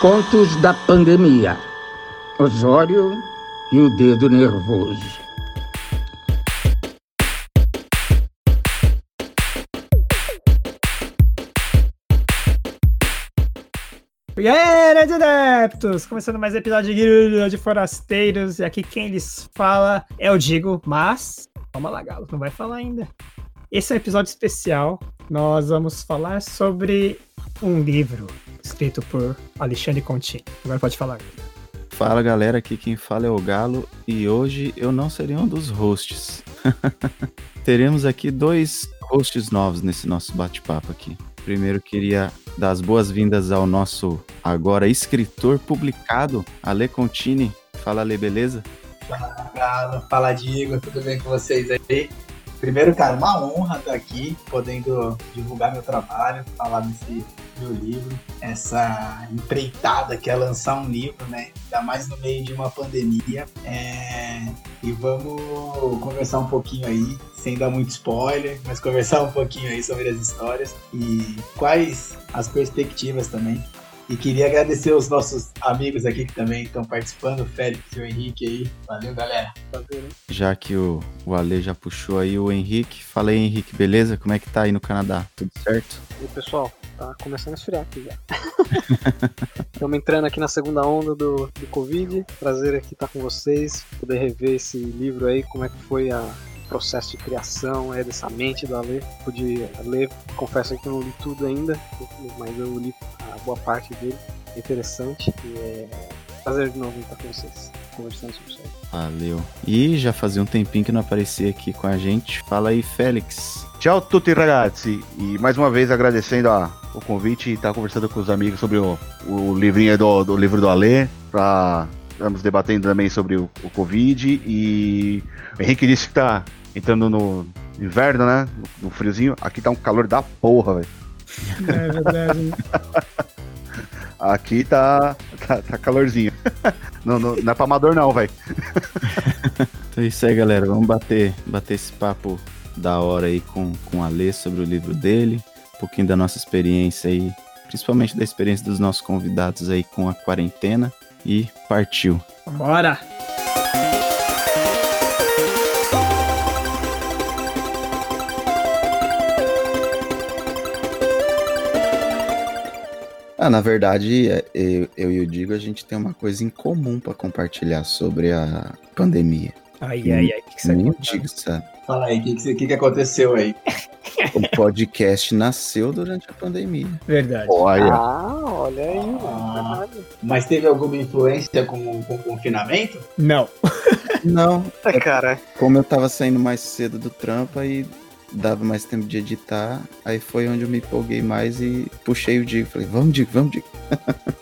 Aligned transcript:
Contos 0.00 0.56
da 0.62 0.72
Pandemia. 0.72 1.58
Osório 2.38 3.22
e 3.70 3.78
o 3.78 3.94
Dedo 3.98 4.30
Nervoso. 4.30 5.20
E 14.38 14.48
aí, 14.48 14.96
Adeptos! 14.96 16.06
Começando 16.06 16.38
mais 16.38 16.54
um 16.54 16.56
episódio 16.56 16.94
de 16.94 17.50
de 17.50 17.58
Forasteiros. 17.58 18.58
E 18.58 18.64
aqui 18.64 18.82
quem 18.82 19.08
lhes 19.08 19.50
fala 19.54 20.06
é 20.18 20.32
o 20.32 20.38
Digo, 20.38 20.80
mas... 20.86 21.46
Calma 21.74 21.90
lá, 21.90 22.02
Galo, 22.02 22.26
não 22.32 22.38
vai 22.38 22.48
falar 22.48 22.76
ainda. 22.76 23.06
Esse 23.70 23.92
é 23.92 23.96
um 23.96 23.98
episódio 23.98 24.30
especial. 24.30 24.98
Nós 25.28 25.68
vamos 25.68 26.02
falar 26.02 26.40
sobre 26.40 27.20
um 27.62 27.82
livro 27.82 28.28
escrito 28.70 29.02
por 29.02 29.36
Alexandre 29.58 30.00
Conti. 30.00 30.44
Agora 30.64 30.78
pode 30.78 30.96
falar. 30.96 31.18
Fala 31.90 32.22
galera, 32.22 32.58
aqui 32.58 32.76
quem 32.76 32.96
fala 32.96 33.26
é 33.26 33.30
o 33.30 33.38
Galo 33.38 33.86
e 34.06 34.26
hoje 34.26 34.72
eu 34.76 34.90
não 34.90 35.10
serei 35.10 35.36
um 35.36 35.46
dos 35.46 35.68
hosts. 35.68 36.42
Teremos 37.64 38.06
aqui 38.06 38.30
dois 38.30 38.88
hosts 39.02 39.50
novos 39.50 39.82
nesse 39.82 40.08
nosso 40.08 40.32
bate-papo 40.34 40.90
aqui. 40.90 41.18
Primeiro 41.44 41.80
queria 41.80 42.32
dar 42.56 42.70
as 42.70 42.80
boas-vindas 42.80 43.52
ao 43.52 43.66
nosso 43.66 44.22
agora 44.42 44.88
escritor 44.88 45.58
publicado, 45.58 46.44
Ale 46.62 46.88
Contini. 46.88 47.52
Fala 47.84 48.00
Ale, 48.00 48.16
beleza? 48.16 48.62
Fala 49.06 49.50
Galo, 49.54 50.06
fala 50.08 50.32
Diego, 50.32 50.80
tudo 50.80 51.02
bem 51.02 51.18
com 51.18 51.28
vocês 51.28 51.68
aí? 51.70 52.08
Primeiro, 52.60 52.94
cara, 52.94 53.16
uma 53.16 53.42
honra 53.42 53.78
estar 53.78 53.94
aqui, 53.94 54.36
podendo 54.50 55.16
divulgar 55.34 55.72
meu 55.72 55.82
trabalho, 55.82 56.44
falar 56.56 56.80
desse 56.80 57.24
meu 57.60 57.72
livro, 57.72 58.18
essa 58.40 59.28
empreitada 59.30 60.16
que 60.16 60.30
é 60.30 60.34
lançar 60.34 60.80
um 60.80 60.88
livro, 60.88 61.24
né? 61.26 61.50
Ainda 61.64 61.82
mais 61.84 62.08
no 62.08 62.16
meio 62.18 62.44
de 62.44 62.52
uma 62.52 62.70
pandemia. 62.70 63.46
É... 63.64 64.46
E 64.82 64.92
vamos 64.92 65.40
conversar 66.00 66.38
um 66.38 66.48
pouquinho 66.48 66.86
aí, 66.86 67.18
sem 67.36 67.56
dar 67.56 67.70
muito 67.70 67.90
spoiler, 67.90 68.58
mas 68.64 68.80
conversar 68.80 69.22
um 69.22 69.30
pouquinho 69.30 69.68
aí 69.68 69.82
sobre 69.82 70.08
as 70.08 70.16
histórias 70.20 70.74
e 70.92 71.36
quais 71.56 72.16
as 72.32 72.48
perspectivas 72.48 73.28
também 73.28 73.62
e 74.10 74.16
queria 74.16 74.46
agradecer 74.46 74.92
os 74.92 75.08
nossos 75.08 75.52
amigos 75.60 76.04
aqui 76.04 76.24
que 76.24 76.34
também 76.34 76.64
estão 76.64 76.84
participando, 76.84 77.40
o 77.40 77.46
Félix 77.46 77.84
e 77.94 78.00
o 78.00 78.04
Henrique 78.04 78.44
aí. 78.44 78.70
Valeu, 78.84 79.14
galera. 79.14 79.54
Valeu, 79.70 80.08
Já 80.28 80.56
que 80.56 80.74
o, 80.74 80.98
o 81.24 81.32
Ale 81.32 81.62
já 81.62 81.76
puxou 81.76 82.18
aí 82.18 82.36
o 82.36 82.50
Henrique, 82.50 83.04
falei 83.04 83.38
Henrique, 83.38 83.76
beleza? 83.76 84.16
Como 84.16 84.34
é 84.34 84.40
que 84.40 84.50
tá 84.50 84.62
aí 84.62 84.72
no 84.72 84.80
Canadá? 84.80 85.24
Tudo 85.36 85.52
certo? 85.62 86.00
E 86.20 86.26
pessoal, 86.26 86.72
tá 87.00 87.14
começando 87.22 87.54
a 87.54 87.56
esfriar 87.56 87.82
aqui 87.82 88.04
já. 88.04 88.18
Estamos 89.72 89.96
entrando 89.96 90.26
aqui 90.26 90.38
na 90.38 90.48
segunda 90.48 90.86
onda 90.86 91.14
do, 91.14 91.46
do 91.46 91.66
Covid. 91.70 92.26
Prazer 92.38 92.74
aqui 92.74 92.92
estar 92.92 93.08
com 93.08 93.20
vocês, 93.20 93.84
poder 93.98 94.18
rever 94.18 94.56
esse 94.56 94.76
livro 94.76 95.26
aí, 95.26 95.42
como 95.44 95.64
é 95.64 95.70
que 95.70 95.78
foi 95.84 96.10
a, 96.10 96.22
processo 96.68 97.10
de 97.10 97.16
criação 97.16 97.92
é 97.92 98.04
dessa 98.04 98.28
mente 98.28 98.66
do 98.66 98.76
Ale. 98.76 99.02
Pude 99.24 99.66
ler, 99.84 100.10
confesso 100.36 100.78
que 100.78 100.86
eu 100.86 100.92
não 100.92 101.00
li 101.00 101.12
tudo 101.22 101.46
ainda, 101.46 101.78
mas 102.38 102.56
eu 102.58 102.78
li 102.78 102.94
a 103.32 103.38
boa 103.38 103.56
parte 103.56 103.94
dele. 103.94 104.16
É 104.54 104.58
interessante 104.58 105.32
e 105.44 105.58
é 105.58 105.88
prazer 106.44 106.70
de 106.70 106.78
novo 106.78 106.98
estar 107.00 107.16
com 107.16 107.28
vocês, 107.28 107.72
conversando 107.96 108.32
sobre 108.34 108.52
isso 108.52 108.60
aí. 108.62 108.70
Valeu. 108.92 109.40
E 109.66 109.96
já 109.96 110.12
fazia 110.12 110.42
um 110.42 110.46
tempinho 110.46 110.84
que 110.84 110.92
não 110.92 111.00
aparecia 111.00 111.50
aqui 111.50 111.72
com 111.72 111.86
a 111.86 111.96
gente. 111.96 112.42
Fala 112.48 112.70
aí, 112.70 112.82
Félix. 112.82 113.66
Tchau, 113.78 114.00
tutti 114.00 114.32
ragazzi. 114.32 115.02
E 115.18 115.38
mais 115.38 115.56
uma 115.56 115.70
vez 115.70 115.90
agradecendo 115.90 116.48
a, 116.48 116.79
o 116.94 117.00
convite 117.00 117.50
e 117.50 117.54
estar 117.54 117.72
conversando 117.72 118.08
com 118.08 118.20
os 118.20 118.30
amigos 118.30 118.58
sobre 118.58 118.78
o, 118.78 118.98
o 119.26 119.54
livrinho 119.54 119.96
do, 119.96 120.24
do 120.24 120.36
livro 120.36 120.60
do 120.60 120.68
Alê, 120.68 121.06
para 121.30 121.86
estamos 122.12 122.42
debatendo 122.42 122.86
também 122.86 123.08
sobre 123.08 123.36
o, 123.36 123.48
o 123.62 123.70
Covid 123.70 124.42
e 124.44 125.24
o 125.58 125.62
Henrique 125.62 125.86
disse 125.86 126.08
que 126.08 126.14
tá 126.14 126.44
entrando 126.76 127.08
no 127.08 127.46
inverno, 127.80 128.26
né? 128.26 128.46
No 128.82 128.90
friozinho. 128.90 129.34
Aqui 129.40 129.62
tá 129.62 129.70
um 129.70 129.74
calor 129.74 130.06
da 130.06 130.22
porra, 130.22 130.74
velho. 130.74 130.88
É 131.66 131.92
verdade. 131.92 132.54
Aqui 134.20 134.64
tá, 134.64 135.16
tá, 135.46 135.62
tá 135.62 135.78
calorzinho. 135.78 136.32
não, 137.04 137.18
não, 137.18 137.36
não 137.36 137.52
é 137.52 137.54
pra 137.54 137.64
amador 137.64 137.94
não, 137.94 138.12
velho. 138.12 138.30
então 139.90 140.04
é 140.04 140.06
isso 140.06 140.26
aí, 140.26 140.34
galera. 140.34 140.66
Vamos 140.66 140.86
bater, 140.86 141.32
bater 141.46 141.74
esse 141.74 141.90
papo 141.92 142.38
da 142.76 143.00
hora 143.00 143.28
aí 143.28 143.40
com, 143.40 143.72
com 143.86 144.04
a 144.04 144.08
Lê 144.08 144.30
sobre 144.30 144.60
o 144.60 144.64
livro 144.64 144.94
dele. 144.94 145.42
Um 145.80 145.88
pouquinho 145.88 146.06
da 146.06 146.14
nossa 146.14 146.36
experiência 146.36 147.08
aí. 147.08 147.32
Principalmente 147.66 148.14
da 148.14 148.22
experiência 148.22 148.66
dos 148.66 148.78
nossos 148.78 149.00
convidados 149.00 149.70
aí 149.70 149.82
com 149.82 150.10
a 150.10 150.14
quarentena. 150.14 150.92
E 151.24 151.48
partiu. 151.68 152.20
Bora! 152.46 152.98
Ah, 163.38 163.48
na 163.48 163.62
verdade, 163.62 164.30
é, 164.30 164.44
eu, 164.52 164.86
eu 164.98 165.10
e 165.10 165.20
o 165.20 165.26
Digo, 165.26 165.54
a 165.54 165.58
gente 165.58 165.86
tem 165.86 165.96
uma 165.96 166.12
coisa 166.12 166.44
em 166.44 166.50
comum 166.50 167.00
para 167.00 167.14
compartilhar 167.14 167.84
sobre 167.84 168.32
a 168.32 168.74
pandemia. 168.94 169.54
Ai, 169.80 170.02
ai, 170.12 170.32
ai, 170.32 170.40
o 170.40 170.42
que, 170.50 170.56
que 170.56 170.62
você 170.62 170.74
Nem 170.74 170.90
o 170.90 170.96
Digo 171.00 171.28
sabe. 171.28 171.64
Fala 171.86 172.06
aí, 172.06 172.20
o 172.20 172.22
que, 172.22 172.54
que, 172.54 172.66
que 172.66 172.74
aconteceu 172.74 173.34
aí? 173.34 173.54
O 174.34 174.56
podcast 174.56 175.34
nasceu 175.34 175.92
durante 175.92 176.28
a 176.28 176.32
pandemia. 176.32 176.86
Verdade. 177.06 177.46
Olha. 177.48 177.92
Ah, 177.92 178.40
olha 178.44 178.82
aí, 178.82 178.98
Ah. 179.24 179.86
Mas 180.22 180.46
teve 180.46 180.66
alguma 180.66 180.96
influência 180.96 181.64
com, 181.64 182.02
com 182.02 182.14
o 182.14 182.18
confinamento? 182.18 182.98
Não. 183.16 183.48
Não, 184.22 184.64
É, 184.84 185.00
cara, 185.00 185.40
como 185.58 185.78
eu 185.78 185.84
tava 185.84 186.06
saindo 186.08 186.38
mais 186.38 186.60
cedo 186.60 186.98
do 186.98 187.08
trampo, 187.08 187.58
aí 187.58 187.86
dava 188.32 188.62
mais 188.62 188.84
tempo 188.84 189.06
de 189.06 189.16
editar, 189.16 189.80
aí 190.04 190.18
foi 190.20 190.46
onde 190.46 190.62
eu 190.62 190.68
me 190.68 190.78
empolguei 190.78 191.22
mais 191.22 191.60
e 191.60 191.90
puxei 192.04 192.38
o 192.38 192.44
Digo. 192.44 192.68
Falei, 192.68 192.86
vamos, 192.86 193.14
Digo, 193.14 193.30
vamos, 193.32 193.52
Digo. 193.52 193.66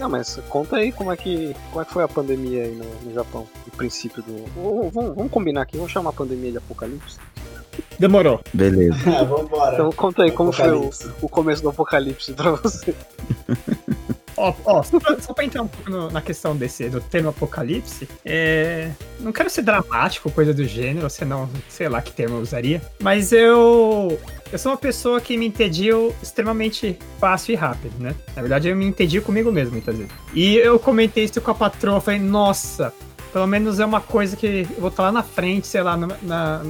não, 0.00 0.08
mas 0.08 0.38
conta 0.48 0.76
aí 0.76 0.90
como 0.90 1.12
é 1.12 1.16
que, 1.16 1.54
como 1.70 1.82
é 1.82 1.84
que 1.84 1.92
foi 1.92 2.02
a 2.02 2.08
pandemia 2.08 2.64
aí 2.64 2.74
no, 2.74 2.84
no 3.08 3.14
Japão, 3.14 3.46
o 3.66 3.70
princípio 3.76 4.22
do... 4.22 4.44
Vamos, 4.92 5.14
vamos- 5.14 5.30
combinar 5.30 5.62
aqui, 5.62 5.76
vamos 5.76 5.92
chamar 5.92 6.10
a 6.10 6.12
pandemia 6.14 6.50
de 6.52 6.58
apocalipse. 6.58 7.18
Demorou. 7.98 8.40
Beleza. 8.52 8.96
Ah, 9.06 9.24
vambora. 9.24 9.74
Então 9.74 9.92
conta 9.92 10.24
aí 10.24 10.32
como 10.32 10.50
foi 10.52 10.72
o, 10.72 10.90
o 11.22 11.28
começo 11.28 11.62
do 11.62 11.68
apocalipse 11.68 12.32
pra 12.32 12.50
você. 12.52 12.94
Ó, 14.36 14.54
ó, 14.64 14.82
só, 14.82 14.98
pra, 14.98 15.20
só 15.20 15.34
pra 15.34 15.44
entrar 15.44 15.62
um 15.62 15.68
pouco 15.68 15.90
no- 15.90 16.10
na 16.10 16.22
questão 16.22 16.56
desse, 16.56 16.88
do 16.88 17.00
termo 17.00 17.28
apocalipse, 17.28 18.08
é, 18.24 18.90
não 19.20 19.32
quero 19.32 19.50
ser 19.50 19.60
dramático, 19.62 20.30
coisa 20.30 20.54
do 20.54 20.64
gênero, 20.64 21.10
senão, 21.10 21.48
sei 21.68 21.88
lá 21.90 22.00
que 22.00 22.10
termo 22.12 22.36
eu 22.36 22.40
usaria, 22.40 22.80
mas 23.02 23.32
eu, 23.32 24.18
eu 24.52 24.58
sou 24.58 24.72
uma 24.72 24.78
pessoa 24.78 25.20
que 25.20 25.36
me 25.36 25.46
entedio 25.46 26.14
extremamente 26.22 26.98
fácil 27.18 27.52
e 27.52 27.56
rápido, 27.56 27.94
né? 27.98 28.14
Na 28.34 28.42
verdade, 28.42 28.68
eu 28.68 28.76
me 28.76 28.84
entendi 28.84 29.20
comigo 29.20 29.52
mesmo 29.52 29.72
muitas 29.72 29.96
vezes. 29.96 30.12
E 30.34 30.56
eu 30.56 30.78
comentei 30.78 31.24
isso 31.24 31.40
com 31.40 31.50
a 31.50 31.54
patroa, 31.54 32.00
falei, 32.00 32.20
nossa, 32.20 32.92
pelo 33.32 33.46
menos 33.46 33.78
é 33.78 33.86
uma 33.86 34.00
coisa 34.00 34.36
que 34.36 34.66
eu 34.68 34.80
vou 34.80 34.88
estar 34.88 35.04
lá 35.04 35.12
na 35.12 35.22
frente, 35.22 35.66
sei 35.66 35.82
lá, 35.82 35.96
na, 35.96 36.08
na 36.22 36.62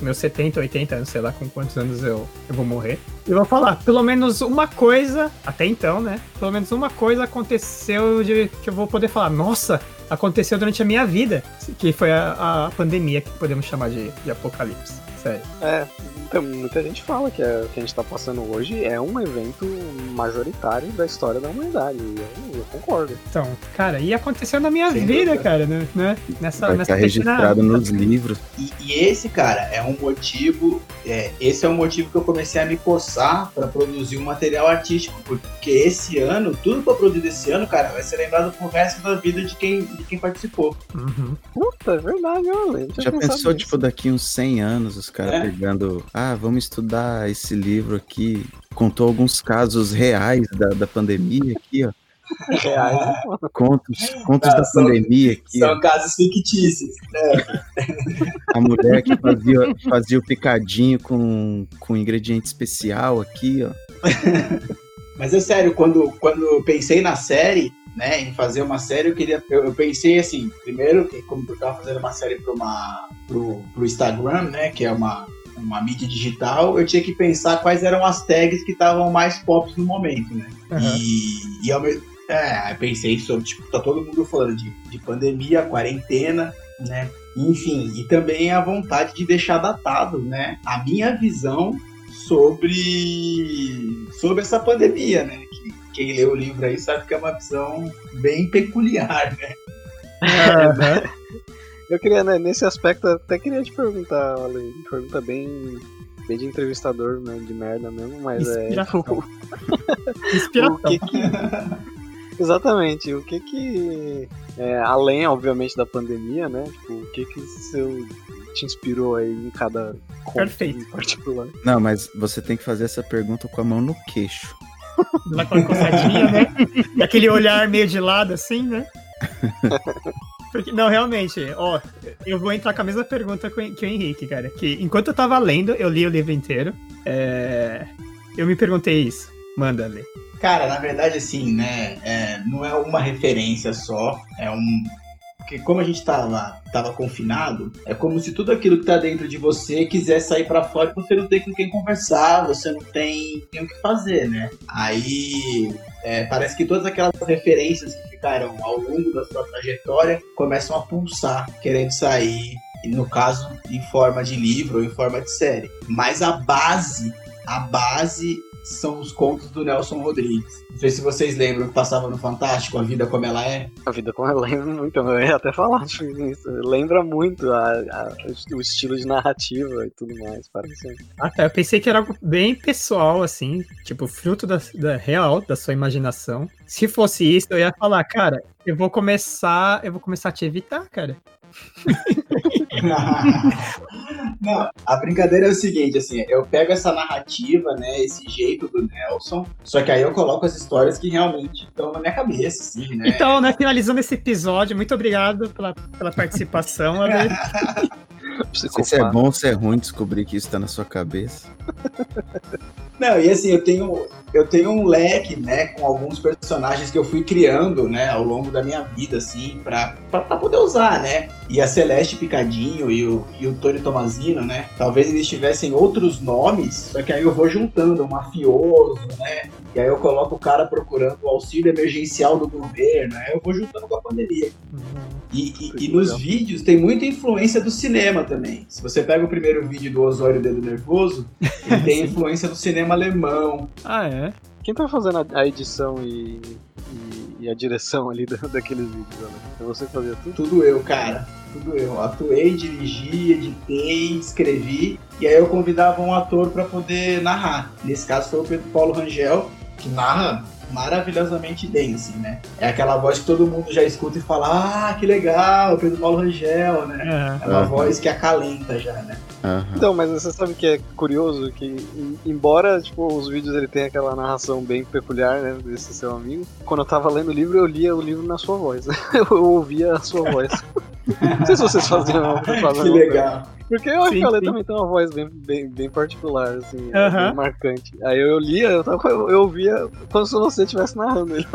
meus 0.00 0.16
70, 0.18 0.60
80 0.60 0.94
anos, 0.94 1.08
sei 1.08 1.20
lá 1.20 1.32
com 1.32 1.48
quantos 1.48 1.76
anos 1.76 2.02
eu, 2.02 2.26
eu 2.48 2.54
vou 2.54 2.64
morrer. 2.64 2.98
E 3.26 3.32
vou 3.32 3.44
falar, 3.44 3.76
pelo 3.76 4.02
menos 4.02 4.40
uma 4.40 4.66
coisa, 4.66 5.30
até 5.44 5.66
então, 5.66 6.00
né? 6.00 6.20
Pelo 6.38 6.50
menos 6.50 6.72
uma 6.72 6.90
coisa 6.90 7.24
aconteceu 7.24 8.24
de 8.24 8.50
que 8.62 8.70
eu 8.70 8.74
vou 8.74 8.86
poder 8.86 9.08
falar, 9.08 9.30
nossa, 9.30 9.80
aconteceu 10.08 10.58
durante 10.58 10.82
a 10.82 10.84
minha 10.84 11.04
vida. 11.06 11.42
Que 11.78 11.92
foi 11.92 12.10
a, 12.12 12.66
a 12.66 12.70
pandemia 12.76 13.20
que 13.20 13.30
podemos 13.30 13.66
chamar 13.66 13.90
de, 13.90 14.10
de 14.24 14.30
apocalipse. 14.30 14.94
Sério. 15.22 15.40
É, 15.60 15.86
então, 16.26 16.40
muita 16.42 16.82
gente 16.82 17.02
fala 17.02 17.30
que 17.30 17.42
é- 17.42 17.62
o 17.64 17.68
que 17.68 17.80
a 17.80 17.82
gente 17.82 17.94
tá 17.94 18.02
passando 18.04 18.40
hoje 18.54 18.84
é 18.84 19.00
um 19.00 19.20
evento 19.20 19.66
majoritário 20.14 20.88
da 20.92 21.04
história 21.04 21.40
da 21.40 21.48
humanidade. 21.48 21.98
E 21.98 22.14
eu, 22.18 22.58
eu 22.60 22.64
concordo. 22.72 23.18
Então, 23.28 23.46
cara, 23.76 24.00
e 24.00 24.14
aconteceu 24.14 24.60
na 24.60 24.70
minha 24.70 24.90
Sem 24.92 25.04
vida, 25.06 25.24
dúvida. 25.32 25.42
cara, 25.42 25.66
né? 25.66 25.86
né? 25.94 26.16
Nessa, 26.40 26.68
Vai 26.68 26.76
nessa 26.76 26.94
registrado 26.94 27.62
nos 27.62 27.88
livros. 27.90 28.38
E, 28.58 28.70
e 28.80 28.92
esse, 28.94 29.28
cara, 29.28 29.62
é 29.72 29.82
um 29.82 29.96
motivo. 30.00 30.80
é, 31.04 31.32
esse 31.40 31.66
é 31.66 31.68
um 31.68 31.74
motivo 31.74 32.10
que 32.10 32.16
eu 32.16 32.22
comecei 32.22 32.60
a 32.62 32.64
me 32.66 32.76
coçar 32.76 33.50
pra 33.54 33.66
produzir 33.66 34.16
um 34.18 34.22
material 34.24 34.66
artístico. 34.68 35.20
Porque 35.24 35.70
esse 35.70 36.18
ano, 36.18 36.56
tudo 36.62 36.82
que 36.82 36.88
eu 36.88 36.94
produzir 36.94 37.28
esse 37.28 37.50
ano, 37.50 37.66
cara, 37.66 37.88
vai 37.88 38.02
ser 38.02 38.16
lembrado 38.16 38.52
pro 38.56 38.68
resto 38.68 39.02
da 39.02 39.14
vida 39.16 39.42
de 39.44 39.54
quem, 39.56 39.84
de 39.84 40.04
quem 40.04 40.18
participou. 40.18 40.76
Uhum. 40.94 41.34
Puta, 41.52 41.92
é 41.92 41.98
verdade, 41.98 42.46
olha. 42.50 42.88
Já 42.98 43.10
pensou, 43.12 43.52
tipo, 43.54 43.76
daqui 43.76 44.10
uns 44.10 44.22
100 44.22 44.60
anos, 44.62 44.96
os 44.96 45.09
caras 45.10 45.34
É. 45.34 45.40
pegando. 45.42 46.04
Ah, 46.14 46.34
vamos 46.34 46.64
estudar 46.64 47.28
esse 47.30 47.54
livro 47.54 47.96
aqui. 47.96 48.46
Contou 48.74 49.08
alguns 49.08 49.42
casos 49.42 49.92
reais 49.92 50.46
da, 50.56 50.68
da 50.68 50.86
pandemia 50.86 51.54
aqui, 51.56 51.84
ó. 51.84 51.92
reais. 52.48 52.96
Contos, 53.52 53.98
contos 54.24 54.48
Ah, 54.50 54.56
da 54.58 54.64
são- 54.64 54.84
pandemia 54.84 55.32
aqui, 55.32 55.62
ó. 55.64 55.68
São 55.68 55.80
casos 55.80 56.14
fictícios. 56.14 56.94
né? 57.12 57.60
A 58.54 58.60
mulher 58.60 59.02
que 59.02 59.16
fazia, 59.16 59.74
fazia 59.88 60.18
o 60.18 60.24
picadinho 60.24 60.98
com, 61.00 61.66
com 61.80 61.96
ingrediente 61.96 62.46
especial 62.46 63.20
aqui, 63.20 63.64
ó. 63.64 63.70
Mas 65.18 65.34
é 65.34 65.40
sério, 65.40 65.74
quando, 65.74 66.10
quando 66.20 66.42
eu 66.42 66.62
pensei 66.64 67.02
na 67.02 67.14
série, 67.14 67.70
né, 67.96 68.20
em 68.20 68.32
fazer 68.32 68.62
uma 68.62 68.78
série, 68.78 69.08
eu 69.08 69.14
queria. 69.14 69.42
Eu, 69.50 69.64
eu 69.64 69.74
pensei 69.74 70.18
assim, 70.18 70.50
primeiro, 70.62 71.08
que 71.08 71.22
como 71.22 71.44
eu 71.48 71.58
tava 71.58 71.78
fazendo 71.78 71.98
uma 71.98 72.12
série 72.12 72.36
para 72.36 72.52
uma, 72.52 73.08
pro, 73.26 73.62
pro 73.74 73.84
Instagram, 73.84 74.50
né? 74.50 74.70
Que 74.70 74.84
é 74.84 74.92
uma, 74.92 75.26
uma 75.56 75.82
mídia 75.82 76.06
digital, 76.06 76.78
eu 76.78 76.86
tinha 76.86 77.02
que 77.02 77.14
pensar 77.14 77.58
quais 77.58 77.82
eram 77.82 78.04
as 78.04 78.24
tags 78.24 78.64
que 78.64 78.72
estavam 78.72 79.10
mais 79.10 79.38
pop 79.38 79.72
no 79.76 79.84
momento, 79.84 80.34
né? 80.34 80.48
Aham. 80.70 80.96
E, 80.96 81.66
e 81.66 81.72
ao 81.72 81.80
mesmo 81.80 82.10
é, 82.30 82.72
pensei 82.74 83.18
sobre, 83.18 83.44
tipo, 83.44 83.68
tá 83.70 83.80
todo 83.80 84.04
mundo 84.04 84.24
falando 84.24 84.56
de, 84.56 84.70
de 84.88 84.98
pandemia, 85.00 85.62
quarentena, 85.62 86.54
né? 86.78 87.10
Enfim, 87.36 87.92
e 87.96 88.04
também 88.04 88.52
a 88.52 88.60
vontade 88.60 89.14
de 89.14 89.26
deixar 89.26 89.58
datado, 89.58 90.20
né? 90.20 90.58
A 90.64 90.84
minha 90.84 91.16
visão 91.16 91.76
sobre, 92.26 94.06
sobre 94.20 94.42
essa 94.42 94.60
pandemia, 94.60 95.24
né? 95.24 95.40
Que 95.92 96.04
quem 96.04 96.16
lê 96.16 96.24
o 96.24 96.34
livro 96.34 96.64
aí 96.64 96.78
sabe 96.78 97.06
que 97.06 97.14
é 97.14 97.16
uma 97.16 97.32
visão 97.32 97.90
bem 98.14 98.48
peculiar, 98.48 99.36
né? 99.36 99.54
Aham. 100.22 101.02
Eu 101.90 101.98
queria, 101.98 102.22
né, 102.22 102.38
nesse 102.38 102.64
aspecto, 102.64 103.08
até 103.08 103.36
queria 103.36 103.62
te 103.64 103.72
perguntar, 103.72 104.34
Ale, 104.34 104.72
pergunta 104.88 105.20
bem, 105.20 105.80
bem 106.28 106.38
de 106.38 106.46
entrevistador, 106.46 107.20
né, 107.20 107.36
de 107.44 107.52
merda 107.52 107.90
mesmo, 107.90 108.20
mas 108.20 108.46
é. 108.46 108.68
Inspiração. 110.32 110.76
O 110.76 110.78
que 110.78 110.98
que. 111.00 112.42
Exatamente, 112.42 113.12
o 113.12 113.22
que 113.22 113.40
que. 113.40 114.28
é, 114.56 114.78
além, 114.78 115.26
obviamente, 115.26 115.76
da 115.76 115.84
pandemia, 115.84 116.48
né? 116.48 116.64
Tipo, 116.64 116.92
o 116.94 117.06
que 117.10 117.26
que 117.26 117.40
seu, 117.40 118.06
te 118.54 118.64
inspirou 118.64 119.16
aí 119.16 119.30
em 119.30 119.50
cada 119.50 119.96
conto 120.24 120.36
Perfeito. 120.36 120.78
em 120.78 120.90
particular? 120.90 121.48
Não, 121.64 121.80
mas 121.80 122.08
você 122.14 122.40
tem 122.40 122.56
que 122.56 122.62
fazer 122.62 122.84
essa 122.84 123.02
pergunta 123.02 123.48
com 123.48 123.60
a 123.60 123.64
mão 123.64 123.80
no 123.80 123.96
queixo. 124.06 124.54
Lá 125.30 125.44
com 125.44 125.54
a 125.56 125.62
coçadinha, 125.62 126.30
né? 126.30 126.46
E 126.96 127.02
aquele 127.02 127.28
olhar 127.28 127.68
meio 127.68 127.86
de 127.86 128.00
lado, 128.00 128.32
assim, 128.34 128.62
né? 128.62 128.86
Porque, 130.52 130.72
não, 130.72 130.88
realmente, 130.88 131.40
ó, 131.56 131.80
eu 132.26 132.38
vou 132.38 132.52
entrar 132.52 132.72
com 132.74 132.80
a 132.80 132.84
mesma 132.84 133.04
pergunta 133.04 133.48
que 133.48 133.60
o 133.60 133.74
que 133.74 133.86
o 133.86 133.88
Henrique, 133.88 134.26
cara. 134.26 134.50
Que 134.50 134.78
enquanto 134.80 135.08
eu 135.08 135.14
tava 135.14 135.38
lendo, 135.38 135.72
eu 135.72 135.88
li 135.88 136.04
o 136.04 136.10
livro 136.10 136.32
inteiro. 136.32 136.74
é, 137.06 137.86
Eu 138.36 138.46
me 138.46 138.56
perguntei 138.56 139.02
isso. 139.02 139.30
Manda 139.56 139.86
ler. 139.86 140.04
Cara, 140.40 140.66
na 140.66 140.78
verdade, 140.80 141.18
assim, 141.18 141.54
né? 141.54 141.98
é, 142.02 142.40
não 142.46 142.64
é 142.64 142.74
uma 142.74 143.00
referência 143.00 143.72
só, 143.72 144.18
é 144.38 144.50
um. 144.50 144.82
Porque 145.40 145.58
como 145.58 145.80
a 145.80 145.84
gente 145.84 146.04
tava, 146.04 146.60
tava 146.72 146.92
confinado, 146.92 147.72
é 147.84 147.92
como 147.94 148.20
se 148.20 148.32
tudo 148.32 148.52
aquilo 148.52 148.78
que 148.78 148.86
tá 148.86 148.96
dentro 148.96 149.26
de 149.26 149.36
você 149.36 149.84
quisesse 149.86 150.28
sair 150.28 150.46
pra 150.46 150.62
fora 150.62 150.90
e 150.90 150.94
você 150.94 151.16
não 151.16 151.26
tem 151.26 151.40
com 151.40 151.52
quem 151.52 151.68
conversar, 151.68 152.46
você 152.46 152.70
não 152.70 152.80
tem, 152.80 153.40
tem 153.50 153.64
o 153.64 153.66
que 153.66 153.80
fazer, 153.80 154.28
né? 154.28 154.48
Aí 154.68 155.74
é, 156.04 156.24
parece 156.26 156.56
que 156.56 156.64
todas 156.64 156.86
aquelas 156.86 157.12
referências 157.26 157.94
que 157.94 158.10
ficaram 158.10 158.56
ao 158.62 158.78
longo 158.78 159.12
da 159.12 159.24
sua 159.24 159.44
trajetória 159.48 160.22
começam 160.36 160.76
a 160.76 160.82
pulsar, 160.82 161.50
querendo 161.60 161.90
sair, 161.90 162.54
no 162.84 163.08
caso, 163.08 163.50
em 163.68 163.82
forma 163.90 164.22
de 164.22 164.36
livro 164.36 164.78
ou 164.78 164.84
em 164.84 164.90
forma 164.90 165.20
de 165.20 165.30
série. 165.30 165.70
Mas 165.88 166.22
a 166.22 166.32
base, 166.32 167.12
a 167.46 167.60
base 167.60 168.38
são 168.64 169.00
os 169.00 169.12
contos 169.12 169.50
do 169.50 169.64
Nelson 169.64 170.00
Rodrigues. 170.02 170.64
Não 170.70 170.78
sei 170.78 170.90
se 170.90 171.00
vocês 171.00 171.36
lembram 171.36 171.68
que 171.68 171.74
passava 171.74 172.08
no 172.08 172.16
Fantástico, 172.18 172.78
A 172.78 172.82
Vida 172.82 173.06
Como 173.06 173.24
Ela 173.26 173.44
É. 173.46 173.68
A 173.86 173.90
vida 173.90 174.12
como 174.12 174.28
ela 174.28 174.40
lembra 174.42 174.66
muito, 174.66 174.96
eu 174.98 175.20
ia 175.20 175.36
até 175.36 175.52
falar 175.52 175.86
sobre 175.88 176.30
isso. 176.30 176.48
Lembra 176.48 177.02
muito 177.02 177.50
a- 177.52 177.72
a- 177.72 178.16
o 178.54 178.60
estilo 178.60 178.96
de 178.96 179.06
narrativa 179.06 179.86
e 179.86 179.90
tudo 179.90 180.16
mais, 180.18 180.48
parece. 180.48 180.96
Ah, 181.18 181.30
tá. 181.30 181.44
Eu 181.44 181.50
pensei 181.50 181.80
que 181.80 181.88
era 181.88 181.98
algo 181.98 182.14
bem 182.22 182.54
pessoal, 182.54 183.22
assim, 183.22 183.64
tipo, 183.84 184.06
fruto 184.06 184.46
da, 184.46 184.60
da 184.74 184.96
real, 184.96 185.40
da 185.40 185.56
sua 185.56 185.72
imaginação. 185.72 186.48
Se 186.66 186.86
fosse 186.86 187.24
isso, 187.24 187.48
eu 187.50 187.58
ia 187.58 187.74
falar, 187.78 188.04
cara, 188.04 188.42
eu 188.64 188.76
vou 188.76 188.88
começar, 188.90 189.84
eu 189.84 189.92
vou 189.92 190.00
começar 190.00 190.28
a 190.28 190.32
te 190.32 190.44
evitar, 190.44 190.88
cara. 190.88 191.16
Não, 194.40 194.70
a 194.86 194.96
brincadeira 194.96 195.46
é 195.46 195.50
o 195.50 195.54
seguinte, 195.54 195.98
assim, 195.98 196.24
eu 196.28 196.44
pego 196.44 196.72
essa 196.72 196.92
narrativa, 196.92 197.74
né, 197.74 198.00
esse 198.00 198.28
jeito 198.28 198.68
do 198.68 198.86
Nelson, 198.86 199.46
só 199.62 199.82
que 199.82 199.90
aí 199.90 200.02
eu 200.02 200.12
coloco 200.12 200.46
as 200.46 200.56
histórias 200.56 200.98
que 200.98 201.10
realmente 201.10 201.64
estão 201.64 201.92
na 201.92 202.00
minha 202.00 202.12
cabeça, 202.12 202.62
assim, 202.62 202.94
né? 202.96 203.08
Então, 203.08 203.40
né, 203.40 203.52
finalizando 203.52 204.00
esse 204.00 204.14
episódio, 204.14 204.76
muito 204.76 204.94
obrigado 204.94 205.50
pela, 205.50 205.74
pela 205.74 206.12
participação, 206.12 206.96
sei 208.54 208.68
se 208.84 208.96
é 208.96 209.10
bom 209.10 209.24
ou 209.24 209.32
se 209.32 209.48
é 209.48 209.52
ruim 209.52 209.78
descobrir 209.78 210.24
que 210.24 210.36
isso 210.36 210.48
tá 210.50 210.58
na 210.58 210.66
sua 210.66 210.84
cabeça. 210.84 211.48
Não, 212.98 213.18
e 213.18 213.30
assim, 213.30 213.48
eu 213.50 213.64
tenho, 213.64 214.06
eu 214.34 214.46
tenho 214.46 214.70
um 214.70 214.84
leque, 214.86 215.34
né, 215.34 215.68
com 215.68 215.86
alguns 215.86 216.18
personagens 216.18 216.90
que 216.90 216.98
eu 216.98 217.02
fui 217.04 217.24
criando, 217.24 217.88
né, 217.88 218.10
ao 218.10 218.22
longo 218.22 218.50
da 218.50 218.62
minha 218.62 218.82
vida, 218.82 219.16
assim, 219.16 219.58
pra, 219.64 219.96
pra, 220.10 220.20
pra 220.20 220.36
poder 220.36 220.58
usar, 220.58 221.00
né? 221.00 221.30
E 221.48 221.62
a 221.62 221.66
Celeste 221.66 222.16
Picadinho 222.16 222.90
e 222.90 223.06
o, 223.08 223.24
e 223.40 223.46
o 223.46 223.54
Tony 223.54 223.80
Tomazino, 223.80 224.42
né? 224.44 224.66
Talvez 224.76 225.08
eles 225.08 225.26
tivessem 225.26 225.72
outros 225.72 226.20
nomes, 226.20 226.74
só 226.92 227.02
que 227.02 227.10
aí 227.10 227.22
eu 227.22 227.32
vou 227.32 227.48
juntando 227.48 228.04
um 228.04 228.08
mafioso, 228.08 229.00
né? 229.18 229.48
E 229.74 229.80
aí 229.80 229.86
eu 229.86 229.96
coloco 229.96 230.34
o 230.34 230.38
cara 230.38 230.66
procurando 230.66 231.16
o 231.22 231.28
auxílio 231.28 231.72
emergencial 231.72 232.36
do 232.36 232.46
governo, 232.46 233.16
aí 233.16 233.32
eu 233.32 233.40
vou 233.42 233.54
juntando 233.54 233.88
com 233.88 233.94
a 233.96 234.02
pandemia. 234.02 234.50
E, 235.32 235.54
e- 235.60 235.84
e 235.84 235.88
nos 235.88 236.18
vídeos 236.20 236.60
tem 236.62 236.76
muita 236.76 237.04
influência 237.06 237.60
do 237.60 237.70
cinema 237.70 238.24
também. 238.24 238.66
Se 238.68 238.82
você 238.82 239.00
pega 239.00 239.24
o 239.24 239.28
primeiro 239.28 239.66
vídeo 239.66 239.92
do 239.92 240.02
Osório 240.02 240.40
Dedo 240.42 240.60
Nervoso, 240.60 241.24
ele 241.70 241.82
tem 241.84 242.04
influência 242.04 242.48
do 242.48 242.56
cinema 242.56 242.94
alemão. 242.94 243.68
Ah, 243.84 244.06
é? 244.08 244.32
Quem 244.62 244.74
tá 244.74 244.86
fazendo 244.88 245.26
a, 245.34 245.46
edição 245.46 245.96
e, 246.02 246.40
e- 246.92 247.36
e 247.40 247.48
a 247.50 247.54
direção 247.54 248.10
ali 248.10 248.26
da- 248.26 248.36
daqueles 248.48 248.86
vídeos, 248.86 249.20
né? 249.20 249.28
É 249.60 249.64
você 249.64 249.86
que 249.86 249.92
fazia 249.92 250.14
tudo? 250.22 250.34
Tudo 250.34 250.62
eu, 250.64 250.80
cara. 250.80 251.26
Tudo 251.52 251.76
eu. 251.76 252.00
Atuei, 252.00 252.54
dirigi, 252.54 253.32
editei, 253.32 254.18
escrevi. 254.18 255.00
E 255.20 255.26
aí 255.26 255.34
eu 255.34 255.46
convidava 255.48 256.00
um 256.02 256.14
ator 256.14 256.50
pra 256.50 256.64
poder 256.64 257.22
narrar. 257.22 257.72
Nesse 257.82 258.06
caso 258.06 258.28
foi 258.30 258.40
o 258.40 258.44
Pedro 258.44 258.68
Paulo 258.70 258.92
Rangel, 258.92 259.50
que 259.78 259.88
narra 259.88 260.44
maravilhosamente 260.70 261.66
bem, 261.66 261.94
assim, 261.94 262.16
né? 262.18 262.40
É 262.58 262.68
aquela 262.68 262.96
voz 262.96 263.18
que 263.18 263.24
todo 263.26 263.46
mundo 263.46 263.72
já 263.72 263.82
escuta 263.82 264.18
e 264.18 264.20
fala, 264.20 264.90
ah, 264.90 264.94
que 264.94 265.04
legal, 265.06 265.76
Pedro 265.78 265.98
Paulo 265.98 266.18
Rangel, 266.18 266.86
né? 266.86 267.38
É. 267.42 267.44
É 267.44 267.48
uma 267.48 267.58
Aham. 267.60 267.68
voz 267.68 267.98
que 267.98 268.08
acalenta 268.08 268.78
já, 268.78 268.92
né? 269.02 269.16
Aham. 269.42 269.64
Então, 269.74 269.94
mas 269.94 270.10
você 270.10 270.30
sabe 270.32 270.54
que 270.54 270.66
é 270.66 270.80
curioso 270.96 271.50
que, 271.52 271.64
em- 271.64 272.18
embora 272.26 272.80
tipo, 272.80 273.06
os 273.06 273.28
vídeos 273.28 273.54
ele 273.54 273.66
tenha 273.68 273.86
aquela 273.86 274.14
narração 274.14 274.62
bem 274.62 274.84
peculiar, 274.84 275.40
né, 275.40 275.56
desse 275.64 275.94
seu 275.94 276.14
amigo, 276.14 276.46
quando 276.64 276.80
eu 276.80 276.84
tava 276.86 277.10
lendo 277.10 277.28
o 277.28 277.32
livro, 277.32 277.56
eu 277.58 277.66
lia 277.66 277.94
o 277.96 278.00
livro 278.00 278.22
na 278.26 278.36
sua 278.36 278.56
voz. 278.58 278.86
Eu 279.14 279.42
ouvia 279.44 279.94
a 279.94 280.00
sua 280.00 280.30
voz. 280.30 280.50
Não 281.38 281.46
sei 281.46 281.56
se 281.56 281.62
vocês 281.62 281.88
faziam 281.88 282.36
vocês 282.44 282.60
fazem 282.60 282.82
Que 282.82 282.90
coisa. 282.90 283.06
legal. 283.06 283.42
Porque 283.68 283.88
eu 283.88 284.02
acho 284.02 284.10
Sim, 284.10 284.18
que 284.18 284.24
a 284.24 284.28
Ale 284.28 284.38
sim. 284.40 284.44
também 284.46 284.64
tem 284.64 284.74
uma 284.76 284.86
voz 284.86 285.12
bem, 285.12 285.28
bem, 285.32 285.68
bem 285.68 285.88
particular, 285.88 286.56
assim, 286.56 286.90
Aham. 286.92 287.26
bem 287.28 287.34
marcante. 287.34 287.96
Aí 288.02 288.18
eu 288.20 288.36
lia, 288.40 288.68
eu, 288.68 288.82
tava, 288.82 289.08
eu 289.08 289.42
ouvia 289.42 289.86
como 290.10 290.26
se 290.26 290.32
você 290.34 290.64
estivesse 290.64 290.96
narrando 290.96 291.36
ele. 291.36 291.46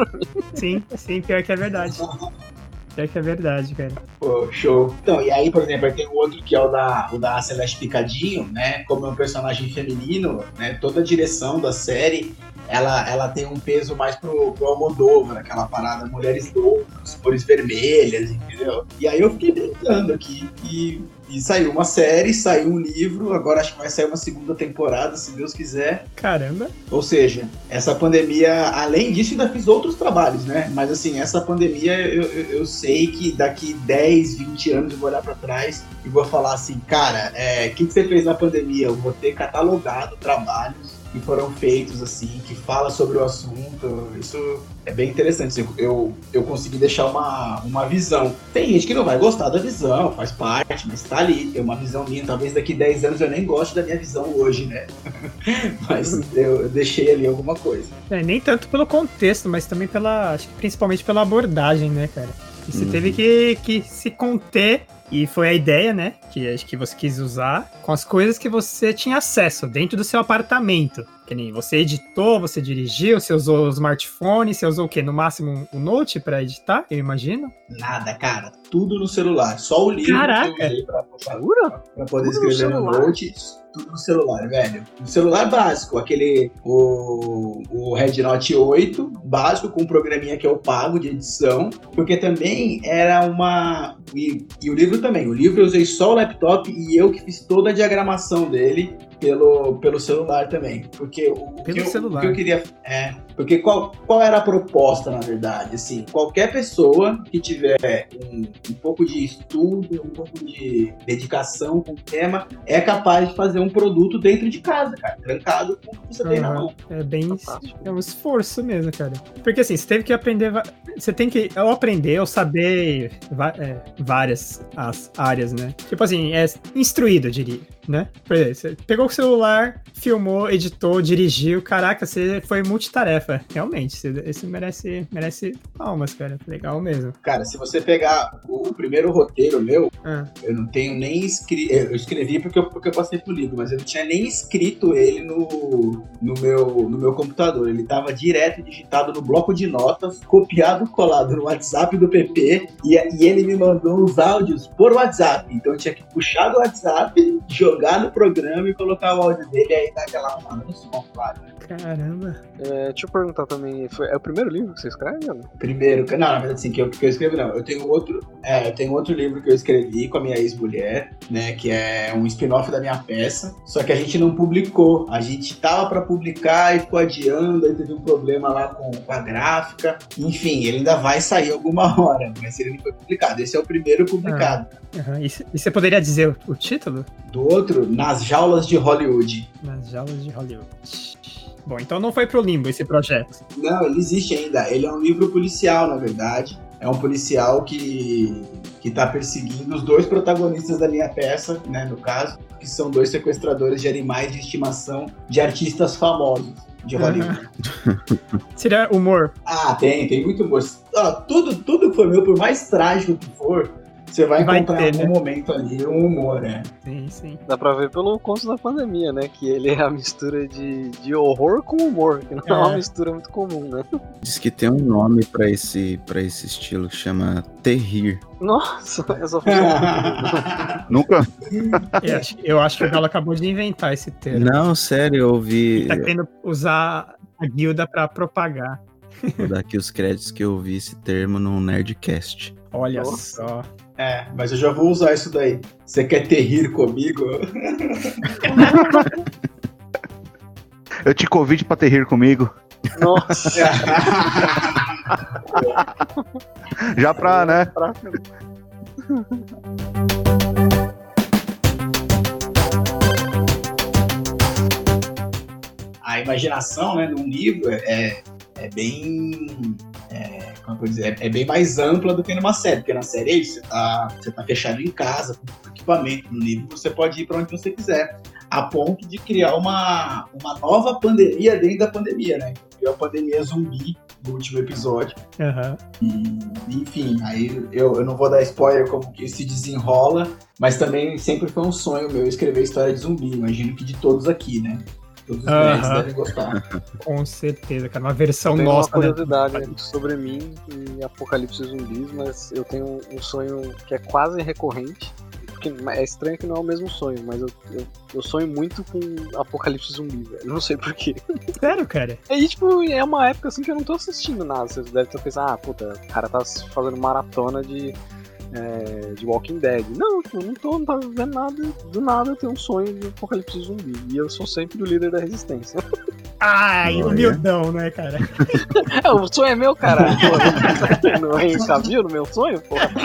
Sim, 0.54 0.82
sim, 0.96 1.22
pior 1.22 1.44
que 1.44 1.52
é 1.52 1.56
verdade. 1.58 1.98
Pior 2.96 3.08
que 3.10 3.20
é 3.20 3.22
verdade, 3.22 3.76
cara. 3.76 3.92
Pô, 4.20 4.50
show. 4.52 4.96
Então, 5.04 5.22
e 5.22 5.30
aí, 5.30 5.52
por 5.52 5.64
exemplo, 5.64 5.86
aí 5.86 5.92
tem 5.92 6.08
o 6.08 6.16
outro 6.16 6.42
que 6.42 6.56
é 6.56 6.60
o 6.60 6.70
da, 6.70 7.10
o 7.12 7.20
da 7.20 7.42
Celeste 7.42 7.78
Picadinho, 7.78 8.48
né? 8.54 8.84
Como 8.84 9.06
é 9.06 9.10
um 9.10 9.16
personagem 9.16 9.70
feminino, 9.70 10.44
né? 10.58 10.78
Toda 10.80 11.02
a 11.02 11.04
direção 11.04 11.60
da 11.60 11.74
série, 11.74 12.34
ela, 12.70 13.08
ela 13.10 13.28
tem 13.28 13.46
um 13.46 13.60
peso 13.60 13.96
mais 13.98 14.16
pro, 14.16 14.54
pro 14.54 14.68
Almodóvar, 14.68 15.38
aquela 15.38 15.68
parada 15.68 16.06
mulheres 16.06 16.54
loucas, 16.54 17.20
cores 17.22 17.44
vermelhas, 17.44 18.32
entendeu? 18.32 18.86
E 18.98 19.08
aí 19.08 19.20
eu 19.20 19.32
fiquei 19.32 19.52
brincando 19.52 20.14
aqui 20.14 20.50
e, 20.64 21.02
e 21.30 21.42
saiu 21.42 21.72
uma 21.72 21.84
série, 21.84 22.34
saiu 22.34 22.70
um 22.70 22.80
livro, 22.80 23.34
agora 23.34 23.62
acho 23.62 23.74
que 23.74 23.80
vai 23.80 23.90
sair 23.90 24.06
uma 24.06 24.18
segunda 24.18 24.54
temporada, 24.54 25.18
se 25.18 25.32
Deus 25.32 25.54
quiser. 25.54 26.06
Caramba. 26.16 26.70
Ou 26.92 27.02
seja, 27.02 27.48
essa 27.70 27.96
pandemia, 27.96 28.70
além 28.70 29.12
disso, 29.12 29.32
ainda 29.32 29.50
fiz 29.50 29.68
outros 29.68 29.96
trabalhos, 29.96 30.46
né? 30.46 30.72
Mas 30.74 30.92
assim, 30.92 31.20
essa 31.20 31.42
pandemia 31.42 32.00
eu, 32.00 32.24
eu, 32.24 32.60
eu 32.60 32.66
sei 32.66 33.08
que 33.08 33.32
daqui 33.32 33.74
10, 33.74 34.38
20 34.38 34.72
anos 34.72 34.94
eu 34.94 35.00
vou 35.00 35.10
olhar 35.10 35.22
pra 35.22 35.36
trás 35.36 35.84
e 36.04 36.10
vou 36.10 36.26
falar 36.26 36.54
assim, 36.54 36.80
cara, 36.88 37.32
é, 37.34 37.68
o 37.68 37.74
que, 37.74 37.86
que 37.86 37.94
você 37.94 38.08
fez 38.08 38.26
na 38.26 38.34
pandemia? 38.34 38.88
Eu 38.88 38.96
vou 38.96 39.14
ter 39.14 39.34
catalogado 39.34 40.16
trabalhos 40.18 40.95
que 41.16 41.26
foram 41.26 41.50
feitos, 41.52 42.04
assim, 42.04 42.42
que 42.46 42.54
fala 42.54 42.90
sobre 42.90 43.18
o 43.18 43.24
assunto. 43.24 44.10
Isso 44.20 44.38
é 44.86 44.92
bem 44.92 45.10
interessante. 45.10 45.48
assim, 45.62 45.68
Eu, 45.78 46.14
eu 46.34 46.44
consegui 46.44 46.78
deixar 46.78 47.06
uma, 47.06 47.62
uma 47.62 47.86
visão. 47.88 48.36
Tem 48.54 48.68
gente 48.74 48.86
que 48.86 48.94
não 48.94 49.06
vai 49.06 49.18
gostar 49.18 49.48
da 49.50 49.58
visão, 49.60 50.12
faz 50.12 50.32
parte, 50.32 50.86
mas 50.88 51.02
tá 51.04 51.20
ali, 51.20 51.46
tem 51.52 51.62
uma 51.62 51.76
visão 51.78 52.04
minha. 52.06 52.26
Talvez 52.26 52.54
daqui 52.54 52.74
10 52.74 53.06
anos 53.06 53.22
eu 53.22 53.30
nem 53.30 53.46
goste 53.46 53.74
da 53.76 53.82
minha 53.84 53.98
visão 53.98 54.26
hoje, 54.36 54.66
né? 54.66 54.88
Mas 55.90 56.12
eu, 56.34 56.64
eu 56.64 56.70
deixei 56.70 57.12
ali 57.14 57.26
alguma 57.28 57.56
coisa. 57.56 57.88
É, 58.10 58.22
nem 58.22 58.42
tanto 58.42 58.68
pelo 58.68 58.86
contexto, 58.86 59.48
mas 59.48 59.66
também 59.66 59.88
pela. 59.88 60.34
Acho 60.34 60.48
que 60.48 60.54
principalmente 60.56 61.04
pela 61.04 61.22
abordagem, 61.22 61.90
né, 61.90 62.10
cara? 62.14 62.30
E 62.68 62.72
você 62.72 62.84
Uhum. 62.86 62.92
teve 62.92 63.12
que, 63.12 63.58
que 63.64 63.82
se 63.88 64.10
conter. 64.12 64.82
E 65.12 65.28
foi 65.28 65.50
a 65.50 65.54
ideia, 65.54 65.94
né? 65.94 66.14
Que 66.32 66.48
acho 66.52 66.66
que 66.66 66.76
você 66.76 66.96
quis 66.96 67.20
usar 67.20 67.72
com 67.84 67.92
as 67.92 68.04
coisas 68.04 68.38
que 68.38 68.50
você 68.50 68.94
tinha 68.94 69.18
acesso 69.18 69.68
dentro 69.68 69.96
do 69.96 70.04
seu 70.04 70.20
apartamento. 70.20 71.06
Que 71.26 71.34
nem 71.34 71.52
você 71.52 71.78
editou, 71.78 72.40
você 72.40 72.62
dirigiu, 72.62 73.20
você 73.20 73.34
usou 73.34 73.66
o 73.66 73.70
smartphone, 73.70 74.54
você 74.54 74.66
usou 74.66 74.86
o 74.86 74.90
quê? 74.90 75.02
No 75.02 75.12
máximo 75.12 75.68
o 75.74 75.80
Note 75.80 76.20
pra 76.20 76.44
editar, 76.44 76.86
eu 76.90 77.00
imagino. 77.00 77.52
Nada, 77.68 78.14
cara. 78.14 78.52
Tudo 78.70 79.00
no 79.00 79.08
celular. 79.08 79.58
Só 79.58 79.88
o 79.88 79.92
livro 79.92 80.14
Caraca. 80.14 80.54
que 80.54 80.62
eu 80.62 80.68
usei 80.68 80.84
pra, 80.84 81.04
pra, 81.04 81.40
pra 81.96 82.06
poder 82.06 82.06
Tudo 82.06 82.24
no 82.24 82.30
escrever 82.30 82.70
no, 82.70 82.76
celular? 82.76 83.00
Note. 83.00 83.34
Tudo 83.74 83.92
no 83.92 83.98
celular, 83.98 84.48
velho. 84.48 84.84
No 85.00 85.08
celular 85.08 85.50
básico, 85.50 85.98
aquele. 85.98 86.52
O, 86.64 87.64
o 87.72 87.96
Red 87.96 88.22
Note 88.22 88.56
8, 88.56 89.12
básico, 89.24 89.70
com 89.70 89.82
um 89.82 89.88
programinha 89.88 90.38
que 90.38 90.46
eu 90.46 90.58
pago 90.58 91.00
de 91.00 91.10
edição. 91.10 91.72
Porque 91.94 92.18
também 92.18 92.82
era 92.86 93.26
uma. 93.26 93.98
E, 94.14 94.46
e 94.62 94.70
o 94.70 94.76
livro 94.76 94.95
também. 95.02 95.28
O 95.28 95.34
livro 95.34 95.62
eu 95.62 95.66
usei 95.66 95.86
só 95.86 96.12
o 96.12 96.16
laptop 96.16 96.72
e 96.72 96.98
eu 96.98 97.12
que 97.12 97.22
fiz 97.22 97.42
toda 97.42 97.70
a 97.70 97.74
diagramação 97.74 98.50
dele 98.50 98.96
pelo, 99.26 99.80
pelo 99.80 100.00
celular 100.00 100.48
também. 100.48 100.86
Porque 100.96 101.30
o, 101.30 101.64
Pelo 101.64 101.64
que 101.64 101.80
eu, 101.80 101.86
celular. 101.86 102.20
o 102.20 102.22
que 102.22 102.28
eu 102.28 102.34
queria. 102.34 102.64
É. 102.84 103.16
Porque 103.36 103.58
qual, 103.58 103.92
qual 104.06 104.22
era 104.22 104.38
a 104.38 104.42
proposta, 104.42 105.10
na 105.10 105.20
verdade? 105.20 105.76
Assim, 105.76 106.06
qualquer 106.12 106.52
pessoa 106.52 107.22
que 107.30 107.40
tiver 107.40 108.08
um, 108.32 108.44
um 108.70 108.74
pouco 108.76 109.04
de 109.04 109.26
estudo, 109.26 110.02
um 110.06 110.10
pouco 110.10 110.46
de 110.46 110.94
dedicação 111.06 111.82
com 111.82 111.94
o 111.94 111.96
tema, 111.96 112.48
é 112.66 112.80
capaz 112.80 113.30
de 113.30 113.36
fazer 113.36 113.60
um 113.60 113.70
produto 113.70 114.20
dentro 114.20 114.50
de 114.50 114.60
casa, 114.62 114.96
cara. 114.96 115.18
Trancado 115.22 115.80
com 115.84 115.96
o 115.96 116.00
que 116.02 116.16
você 116.16 116.24
tem 116.24 116.40
na 116.40 116.54
mão. 116.54 116.74
É 116.90 117.04
bem. 117.04 117.24
Fantástico. 117.28 117.80
É 117.84 117.92
um 117.92 118.00
esforço 118.00 118.64
mesmo, 118.64 118.92
cara. 118.92 119.14
Porque 119.44 119.62
assim, 119.62 119.76
você 119.76 119.88
teve 119.88 120.04
que 120.04 120.14
aprender. 120.14 120.54
Você 120.96 121.12
tem 121.12 121.30
que 121.30 121.50
ou 121.58 121.72
aprender 121.72 122.20
ou 122.20 122.26
saber 122.26 123.12
é, 123.60 123.78
várias 124.00 124.66
as 124.78 125.12
áreas, 125.18 125.52
né? 125.52 125.74
Tipo 125.90 126.04
assim, 126.04 126.34
é 126.34 126.46
instruído, 126.76 127.28
eu 127.28 127.32
diria, 127.32 127.60
né? 127.88 128.08
Você 128.28 128.76
pegou 128.88 129.06
o 129.06 129.10
celular, 129.10 129.82
filmou, 129.94 130.50
editou, 130.50 131.02
dirigiu. 131.02 131.62
Caraca, 131.62 132.06
você 132.06 132.42
foi 132.42 132.64
multitarefa. 132.64 133.42
Realmente, 133.54 133.96
você, 133.96 134.24
esse 134.26 134.46
merece, 134.46 135.08
merece 135.12 135.54
palmas, 135.78 136.14
cara. 136.14 136.38
Legal 136.48 136.82
mesmo. 136.82 137.14
Cara, 137.22 137.46
se 137.46 137.58
você 137.58 137.82
pegar 137.82 138.40
o, 138.48 138.70
o 138.70 138.74
primeiro 138.74 139.12
roteiro 139.12 139.62
meu, 139.62 139.92
Ah, 140.04 140.26
eu 140.44 140.54
não 140.54 140.68
tenho 140.68 140.98
nem 140.98 141.26
escrito. 141.26 141.72
Eu 141.72 141.96
escrevi 141.96 142.40
porque 142.40 142.60
eu, 142.60 142.66
porque 142.70 142.90
eu 142.90 142.94
passei 142.94 143.20
pro 143.20 143.34
livro, 143.34 143.58
mas 143.58 143.72
eu 143.72 143.78
não 143.78 143.86
tinha 143.86 144.04
nem 144.04 144.26
escrito 144.26 144.96
ele 144.96 145.22
no, 145.22 146.04
no, 146.22 146.34
meu, 146.42 146.68
no 146.90 146.98
meu 146.98 147.14
computador. 147.14 147.70
Ele 147.70 147.84
tava 147.84 148.14
direto 148.14 148.62
digitado 148.62 149.14
no 149.14 149.22
bloco 149.22 149.54
de 149.54 149.68
notas, 149.68 150.20
copiado, 150.26 150.88
colado 150.90 151.36
no 151.36 151.44
WhatsApp 151.44 151.98
do 151.98 152.08
PP, 152.08 152.68
e, 152.84 152.96
e 152.96 153.26
ele 153.26 153.44
me 153.44 153.56
mandou 153.56 154.04
os 154.04 154.20
áudios 154.20 154.68
por 154.68 154.94
WhatsApp. 154.94 155.54
Então 155.54 155.74
eu 155.74 155.78
tinha 155.78 155.94
que 155.94 156.04
puxar 156.14 156.50
do 156.50 156.60
WhatsApp, 156.60 157.40
jogar 157.48 157.75
no 158.02 158.12
programa 158.12 158.70
e 158.70 158.74
colocar 158.74 159.16
o 159.18 159.22
áudio 159.24 159.48
dele 159.50 159.68
e 159.70 159.74
aí 159.74 159.94
dar 159.94 160.04
aquela 160.04 160.28
arrumada 160.30 160.64
no 160.66 160.74
som, 160.74 161.04
claro. 161.14 161.40
caramba. 161.68 162.36
É, 162.60 162.90
deixa 162.92 163.06
eu 163.06 163.10
perguntar 163.10 163.46
também, 163.46 163.88
foi- 163.90 164.08
é 164.08 164.16
o 164.16 164.20
primeiro 164.20 164.50
livro 164.50 164.74
que 164.74 164.82
você 164.82 164.88
escreve? 164.88 165.26
Primeiro, 165.60 166.06
não, 166.12 166.18
na 166.20 166.34
verdade, 166.40 166.54
assim, 166.54 166.72
que 166.72 166.82
eu, 166.82 166.90
que 166.90 167.06
eu 167.06 167.10
escrevi, 167.10 167.36
não. 167.36 167.50
Eu 167.50 167.64
tenho 167.64 167.88
outro, 167.88 168.20
é, 168.44 168.68
eu 168.68 168.74
tenho 168.76 168.94
outro 168.94 169.14
livro 169.14 169.42
que 169.42 169.50
eu 169.50 169.56
escrevi 169.56 170.08
com 170.08 170.18
a 170.18 170.22
minha 170.22 170.38
ex-mulher, 170.38 171.12
né, 171.30 171.54
que 171.54 171.72
é 171.72 172.14
um 172.16 172.26
spin-off 172.28 172.70
da 172.72 172.80
minha 172.80 172.98
peça, 172.98 173.54
só 173.66 173.84
que 173.84 173.92
a 173.92 173.96
gente 173.96 174.18
não 174.18 174.36
publicou. 174.36 175.08
A 175.10 175.20
gente 175.22 175.60
tava 175.60 175.90
pra 175.90 176.02
publicar 176.02 176.76
e 176.76 176.80
ficou 176.82 177.00
adiando, 177.00 177.66
aí 177.66 177.74
teve 177.76 177.94
um 177.94 178.02
problema 178.02 178.50
lá 178.50 178.68
com, 178.70 178.92
com 178.92 179.12
a 179.12 179.20
gráfica. 179.20 179.98
Enfim, 180.18 180.64
ele 180.66 180.78
ainda 180.78 180.96
vai 180.96 181.20
sair 181.20 181.52
alguma 181.52 181.86
hora, 182.00 182.32
mas 182.42 182.60
ele 182.60 182.72
não 182.72 182.80
foi 182.80 182.94
publicado. 182.94 183.42
Esse 183.42 183.58
é 183.58 183.60
o 183.60 183.64
primeiro 183.66 184.06
publicado. 184.06 184.68
Aham. 184.98 185.20
E, 185.20 185.26
e 185.54 185.60
você 185.60 185.70
poderia 185.70 186.00
dizer 186.00 186.30
o, 186.30 186.36
o 186.52 186.56
título? 186.56 187.06
Do 187.32 187.42
outro, 187.66 187.92
Nas 187.92 188.24
Jaulas 188.24 188.68
de 188.68 188.78
Hollywood. 188.78 189.50
Nas 189.64 189.90
jaulas 189.90 190.24
de 190.24 190.30
Hollywood. 190.30 190.68
Bom, 191.66 191.78
então 191.80 192.00
não 192.00 192.12
foi 192.12 192.28
pro 192.28 192.42
limbo 192.42 192.70
esse 192.70 192.86
projeto. 192.86 193.44
Não, 193.58 193.86
ele 193.86 193.98
existe 193.98 194.36
ainda. 194.36 194.70
Ele 194.70 194.86
é 194.86 194.92
um 194.92 195.02
livro 195.02 195.30
policial, 195.30 195.88
na 195.88 195.96
verdade. 195.96 196.60
É 196.80 196.88
um 196.88 196.94
policial 196.94 197.64
que, 197.64 198.44
que 198.80 198.92
tá 198.92 199.08
perseguindo 199.08 199.76
os 199.76 199.82
dois 199.82 200.06
protagonistas 200.06 200.78
da 200.78 200.88
minha 200.88 201.10
peça, 201.10 201.60
né, 201.68 201.86
no 201.86 201.98
caso, 201.98 202.38
que 202.60 202.70
são 202.70 202.92
dois 202.92 203.10
sequestradores 203.10 203.82
de 203.82 203.88
animais 203.88 204.32
de 204.32 204.40
estimação 204.40 205.08
de 205.28 205.42
artistas 205.42 205.96
famosos 205.96 206.54
de 206.86 206.96
Hollywood. 206.96 207.50
Seria 208.56 208.88
humor. 208.92 209.34
Ah, 209.44 209.74
tem, 209.74 210.08
tem 210.08 210.24
muito 210.24 210.44
humor. 210.44 210.62
Ó, 210.96 211.12
tudo, 211.12 211.56
tudo 211.56 211.90
que 211.90 211.96
for 211.96 212.08
meu, 212.08 212.24
por 212.24 212.38
mais 212.38 212.70
trágico 212.70 213.16
que 213.16 213.30
for, 213.36 213.72
você 214.16 214.26
vai 214.26 214.44
Vai 214.46 214.60
encontrar 214.60 214.78
ter, 214.78 214.96
em 214.96 215.02
algum 215.02 215.14
né? 215.14 215.20
momento 215.20 215.52
ali 215.52 215.86
um 215.86 216.06
humor, 216.06 216.42
né? 216.42 216.64
Sim, 216.84 217.08
sim. 217.10 217.38
Dá 217.48 217.58
pra 217.58 217.74
ver 217.74 217.90
pelo 217.90 218.18
conto 218.20 218.48
da 218.48 218.58
pandemia, 218.58 219.12
né? 219.12 219.28
Que 219.28 219.50
ele 219.50 219.70
é 219.70 219.82
a 219.82 219.90
mistura 219.90 220.48
de, 220.48 220.90
de 220.90 221.14
horror 221.14 221.62
com 221.64 221.76
humor, 221.78 222.20
que 222.20 222.34
não 222.34 222.44
é, 222.48 222.54
uma 222.54 222.74
É. 222.74 222.76
mistura 222.78 223.12
muito 223.12 223.30
comum, 223.30 223.68
né? 223.70 223.84
Diz 224.22 224.38
que 224.38 224.50
tem 224.50 224.70
um 224.70 224.78
nome 224.78 225.26
pra 225.26 225.50
esse, 225.50 226.00
pra 226.06 226.22
esse 226.22 226.46
estilo, 226.46 226.90
chama 226.90 227.44
Terrir. 227.62 228.20
Nossa, 228.40 229.06
eu 229.20 229.28
só 229.28 229.42
Nunca. 230.90 231.28
Eu 232.02 232.18
acho, 232.18 232.38
eu 232.44 232.60
acho 232.60 232.78
que 232.78 232.86
o 232.86 232.92
Galo 232.92 233.06
acabou 233.06 233.36
de 233.36 233.48
inventar 233.48 233.94
esse 233.94 234.12
termo. 234.12 234.46
Não, 234.46 234.74
sério, 234.76 235.20
eu 235.20 235.34
ouvi. 235.34 235.86
Tá 235.88 235.98
querendo 235.98 236.28
usar 236.44 237.16
a 237.40 237.46
guilda 237.48 237.88
pra 237.88 238.08
propagar. 238.08 238.82
Vou 239.38 239.48
dar 239.48 239.60
aqui 239.60 239.78
os 239.78 239.90
créditos 239.92 240.32
que 240.32 240.44
eu 240.44 240.54
ouvi 240.54 240.78
esse 240.78 240.96
termo 240.98 241.40
no 241.40 241.60
Nerdcast. 241.60 242.54
Olha 242.72 243.02
Nossa. 243.02 243.36
só. 243.48 243.62
É, 243.98 244.26
mas 244.36 244.52
eu 244.52 244.58
já 244.58 244.72
vou 244.72 244.90
usar 244.90 245.14
isso 245.14 245.32
daí. 245.32 245.60
Você 245.86 246.04
quer 246.04 246.28
ter 246.28 246.42
rir 246.42 246.72
comigo? 246.72 247.24
Eu 251.06 251.14
te 251.14 251.28
convido 251.28 251.64
pra 251.66 251.76
ter 251.78 251.88
rir 251.90 252.06
comigo. 252.06 252.50
Nossa, 253.00 253.50
Já 256.98 257.14
pra, 257.14 257.46
né? 257.46 257.66
pra- 257.66 257.94
a 266.02 266.20
imaginação, 266.20 266.96
né, 266.96 267.08
num 267.08 267.28
livro 267.28 267.70
é, 267.72 268.22
é 268.56 268.70
bem. 268.74 269.76
É, 270.12 270.45
como 270.66 270.80
eu 270.82 270.88
dizer, 270.88 271.18
é 271.20 271.30
bem 271.30 271.46
mais 271.46 271.78
ampla 271.78 272.14
do 272.14 272.24
que 272.24 272.34
numa 272.34 272.54
série, 272.54 272.78
porque 272.78 272.94
na 272.94 273.02
série 273.02 273.32
é 273.32 273.36
isso, 273.36 273.56
você 273.56 273.62
tá, 273.62 274.08
você 274.20 274.32
tá 274.32 274.44
fechado 274.44 274.82
em 274.82 274.92
casa, 274.92 275.36
com 275.36 275.70
equipamento. 275.70 276.34
No 276.34 276.40
livro 276.40 276.68
você 276.72 276.90
pode 276.90 277.22
ir 277.22 277.28
para 277.28 277.38
onde 277.38 277.52
você 277.52 277.72
quiser, 277.72 278.18
a 278.50 278.64
ponto 278.64 279.08
de 279.08 279.18
criar 279.18 279.56
uma, 279.56 280.28
uma 280.42 280.58
nova 280.60 281.00
pandemia 281.00 281.58
dentro 281.60 281.80
da 281.80 281.88
pandemia, 281.88 282.38
né? 282.38 282.54
Criou 282.78 282.94
a 282.94 282.98
pandemia 282.98 283.44
zumbi 283.44 283.96
no 284.26 284.34
último 284.34 284.60
episódio. 284.60 285.16
Aham. 285.40 285.78
E, 286.02 286.78
enfim, 286.78 287.18
aí 287.24 287.48
eu, 287.72 287.96
eu 287.96 288.06
não 288.06 288.16
vou 288.16 288.30
dar 288.30 288.42
spoiler 288.42 288.90
como 288.90 289.12
que 289.12 289.28
se 289.28 289.46
desenrola, 289.46 290.28
mas 290.60 290.78
também 290.78 291.18
sempre 291.18 291.48
foi 291.48 291.64
um 291.64 291.72
sonho 291.72 292.12
meu 292.12 292.28
escrever 292.28 292.64
história 292.64 292.94
de 292.94 293.00
zumbi. 293.00 293.34
Imagino 293.34 293.76
que 293.76 293.84
de 293.84 293.96
todos 293.98 294.28
aqui, 294.28 294.62
né? 294.62 294.80
Todos 295.28 295.44
os 295.44 295.50
nerds 295.50 295.90
devem 295.90 296.14
gostar. 296.14 296.84
Com 297.04 297.26
certeza, 297.26 297.90
cara. 297.90 298.06
Uma 298.06 298.14
versão 298.14 298.56
Tem 298.56 298.66
uma 298.66 298.74
nossa, 298.74 298.90
né? 298.90 299.08
curiosidade 299.08 299.82
sobre 299.82 300.16
mim 300.16 300.54
e 300.70 301.04
Apocalipse 301.04 301.64
Zumbis, 301.64 302.12
mas 302.12 302.52
eu 302.52 302.64
tenho 302.64 303.02
um 303.12 303.22
sonho 303.22 303.74
que 303.88 303.96
é 303.96 303.98
quase 303.98 304.42
recorrente. 304.42 305.14
Porque 305.48 305.74
é 305.90 306.04
estranho 306.04 306.38
que 306.38 306.46
não 306.46 306.58
é 306.58 306.60
o 306.60 306.64
mesmo 306.64 306.88
sonho, 306.90 307.24
mas 307.26 307.42
eu, 307.42 307.48
eu, 307.72 307.88
eu 308.14 308.22
sonho 308.22 308.48
muito 308.48 308.84
com 308.84 309.00
Apocalipse 309.40 309.94
Zumbi, 309.94 310.24
velho. 310.24 310.46
Não 310.46 310.60
sei 310.60 310.78
porquê. 310.78 311.16
Sério, 311.60 311.88
cara. 311.88 312.20
E, 312.30 312.48
tipo, 312.48 312.84
é 312.84 313.04
uma 313.04 313.30
época 313.30 313.48
assim 313.48 313.62
que 313.62 313.72
eu 313.72 313.76
não 313.76 313.84
tô 313.84 313.94
assistindo 313.94 314.44
nada. 314.44 314.68
Vocês 314.68 314.86
devem 314.88 315.04
estar 315.04 315.20
pensando, 315.20 315.50
ah, 315.50 315.58
puta, 315.58 315.94
o 315.94 316.08
cara 316.14 316.28
tá 316.28 316.44
fazendo 316.44 316.98
maratona 316.98 317.64
de, 317.64 317.94
é, 318.54 319.14
de 319.14 319.26
Walking 319.26 319.60
Dead. 319.60 319.86
Não, 319.98 320.22
eu 320.34 320.42
não 320.42 320.54
tô, 320.54 320.72
não 320.80 320.86
tá 320.86 320.96
vendo 320.98 321.34
nada. 321.34 321.64
Do 321.92 322.02
nada 322.02 322.32
eu 322.32 322.36
tenho 322.36 322.54
um 322.54 322.56
sonho 322.56 322.94
de 322.94 323.08
Apocalipse 323.08 323.60
Zumbi. 323.62 323.94
E 324.10 324.18
eu 324.18 324.30
sou 324.30 324.48
sempre 324.48 324.82
o 324.82 324.86
líder 324.86 325.12
da 325.12 325.20
resistência. 325.20 325.80
Ai, 326.40 326.96
Olha. 327.02 327.08
humildão, 327.08 327.72
né, 327.72 327.90
cara? 327.90 328.20
É, 329.04 329.10
o 329.10 329.26
sonho 329.34 329.52
é 329.52 329.56
meu. 329.56 329.76
Pô, 329.76 329.86
Não 331.22 331.40
é 331.40 331.58
Cavill 331.66 332.04
no 332.04 332.10
meu 332.10 332.26
sonho, 332.26 332.62
porra. 332.62 332.92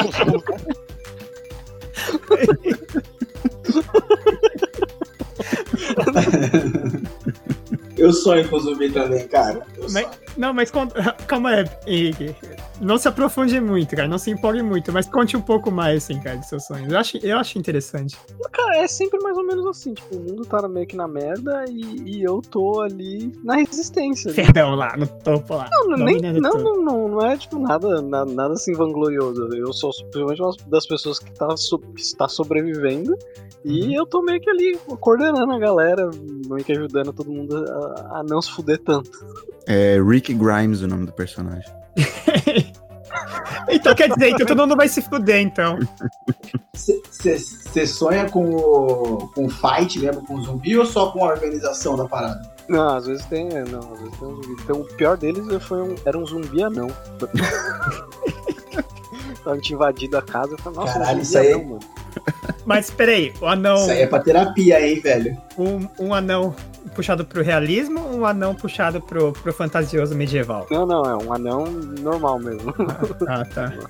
Eu 7.97 8.13
sonho 8.13 8.49
com 8.49 8.59
zumbi 8.59 8.91
também, 8.91 9.27
cara. 9.29 9.67
Eu 9.77 9.85
Mas- 9.91 10.05
sonho. 10.05 10.09
Não, 10.37 10.53
mas 10.55 10.71
conta- 10.71 11.13
calma 11.27 11.51
aí, 11.51 11.65
Henrique. 11.87 12.35
não 12.81 12.97
se 12.99 13.09
aprofunde 13.09 13.61
muito, 13.61 13.95
cara. 13.97 14.09
Não 14.09 14.19
se 14.19 14.31
empolgue 14.31 14.63
muito, 14.63 14.93
mas 14.93 15.07
conte 15.09 15.37
um 15.37 15.41
pouco 15.41 15.71
mais, 15.71 16.05
assim, 16.05 16.21
cara, 16.21 16.37
de 16.37 16.49
seus 16.49 16.65
sonhos. 16.67 16.91
Eu 16.93 16.99
acho, 16.99 17.17
eu 17.19 17.39
acho 17.39 17.59
interessante. 17.59 18.17
Cara, 18.53 18.79
é 18.79 18.87
sempre 18.87 19.19
mais 19.23 19.37
ou 19.37 19.45
menos 19.45 19.67
assim, 19.67 19.95
tipo, 19.95 20.17
o 20.17 20.21
mundo 20.21 20.45
tá 20.45 20.67
meio 20.69 20.87
que 20.87 20.97
na 20.97 21.09
merda 21.09 21.65
e, 21.69 22.19
e 22.19 22.23
eu 22.23 22.41
tô 22.41 22.81
ali 22.81 23.33
na 23.45 23.57
resistência. 23.57 24.31
né? 24.31 24.37
Perdão 24.37 24.75
lá, 24.75 24.97
no 24.97 25.07
topo 25.07 25.55
lá. 25.57 25.69
Não, 25.73 25.85
não, 25.89 26.05
nem, 26.05 26.21
não, 26.21 26.53
não, 26.53 26.83
não, 26.83 27.09
não 27.09 27.27
é 27.27 27.37
tipo 27.37 27.59
nada, 27.59 28.01
nada, 28.01 28.33
nada 28.33 28.55
assim 28.55 28.73
vanglorioso. 28.73 29.49
Eu 29.55 29.73
sou 29.73 29.93
simplesmente 29.93 30.41
uma 30.43 30.55
das 30.69 30.87
pessoas 30.87 31.19
que, 31.19 31.31
tá, 31.33 31.57
so- 31.57 31.79
que 31.79 32.01
está 32.01 32.29
sobrevivendo 32.29 33.17
e 33.65 33.95
eu 33.95 34.07
tô 34.07 34.23
meio 34.23 34.41
que 34.41 34.49
ali 34.49 34.79
coordenando 35.01 35.53
a 35.53 35.59
galera, 35.59 36.11
meio 36.49 36.65
que 36.65 36.73
ajudando 36.73 37.13
todo 37.13 37.31
mundo 37.31 37.57
a, 37.57 38.21
a 38.21 38.25
não 38.25 38.41
se 38.41 38.51
fuder 38.53 38.79
tanto. 38.79 39.11
É 39.67 40.01
Rick 40.03 40.20
Grimes 40.29 40.83
o 40.83 40.89
nome 40.89 41.07
do 41.07 41.13
personagem. 41.13 41.71
Então 43.69 43.95
quer 43.95 44.09
dizer, 44.09 44.31
então 44.31 44.47
todo 44.47 44.59
mundo 44.59 44.77
vai 44.77 44.89
se 44.89 45.03
fuder, 45.03 45.41
então. 45.41 45.79
Você 46.73 47.87
sonha 47.87 48.29
com 48.29 48.45
o, 48.55 49.29
com 49.35 49.49
fight 49.49 49.99
mesmo, 49.99 50.25
com 50.27 50.35
o 50.35 50.43
zumbi 50.43 50.77
ou 50.77 50.87
só 50.87 51.11
com 51.11 51.25
a 51.25 51.29
organização 51.29 51.97
da 51.97 52.07
parada? 52.07 52.41
Não, 52.69 52.97
às 52.97 53.07
vezes 53.07 53.25
tem. 53.27 53.49
Não, 53.49 53.81
às 53.93 54.01
vezes 54.01 54.19
tem 54.19 54.29
um 54.29 54.35
zumbi. 54.43 54.63
Então 54.63 54.81
o 54.81 54.85
pior 54.95 55.17
deles 55.17 55.45
foi 55.65 55.83
um, 55.83 55.95
era 56.05 56.19
um 56.19 56.27
zumbi 56.27 56.63
anão. 56.63 56.89
Então 59.41 59.55
a 59.55 59.57
gente 59.57 59.73
invadido 59.73 60.19
a 60.19 60.23
casa 60.23 60.55
e 60.55 60.69
nossa, 60.71 60.93
Caralho, 60.93 61.19
um 61.19 61.23
isso 61.23 61.39
aí- 61.39 61.53
anão, 61.53 61.65
mano. 61.65 61.81
Mas 62.67 62.91
peraí, 62.91 63.33
o 63.41 63.47
anão. 63.47 63.77
Isso 63.77 63.91
aí 63.91 64.03
é 64.03 64.07
pra 64.07 64.21
terapia, 64.21 64.87
hein, 64.87 65.01
velho? 65.01 65.41
Um, 65.57 65.89
um 65.99 66.13
anão 66.15 66.55
puxado 66.95 67.25
pro 67.25 67.43
realismo 67.43 68.01
ou 68.01 68.19
um 68.21 68.27
anão 68.27 68.55
puxado 68.55 69.01
pro, 69.01 69.33
pro 69.33 69.53
fantasioso 69.53 70.15
medieval? 70.15 70.67
Não, 70.71 70.87
não, 70.87 71.05
é 71.05 71.17
um 71.25 71.33
anão 71.33 71.65
normal 72.01 72.39
mesmo. 72.39 72.75
Ah, 73.29 73.45
tá. 73.45 73.73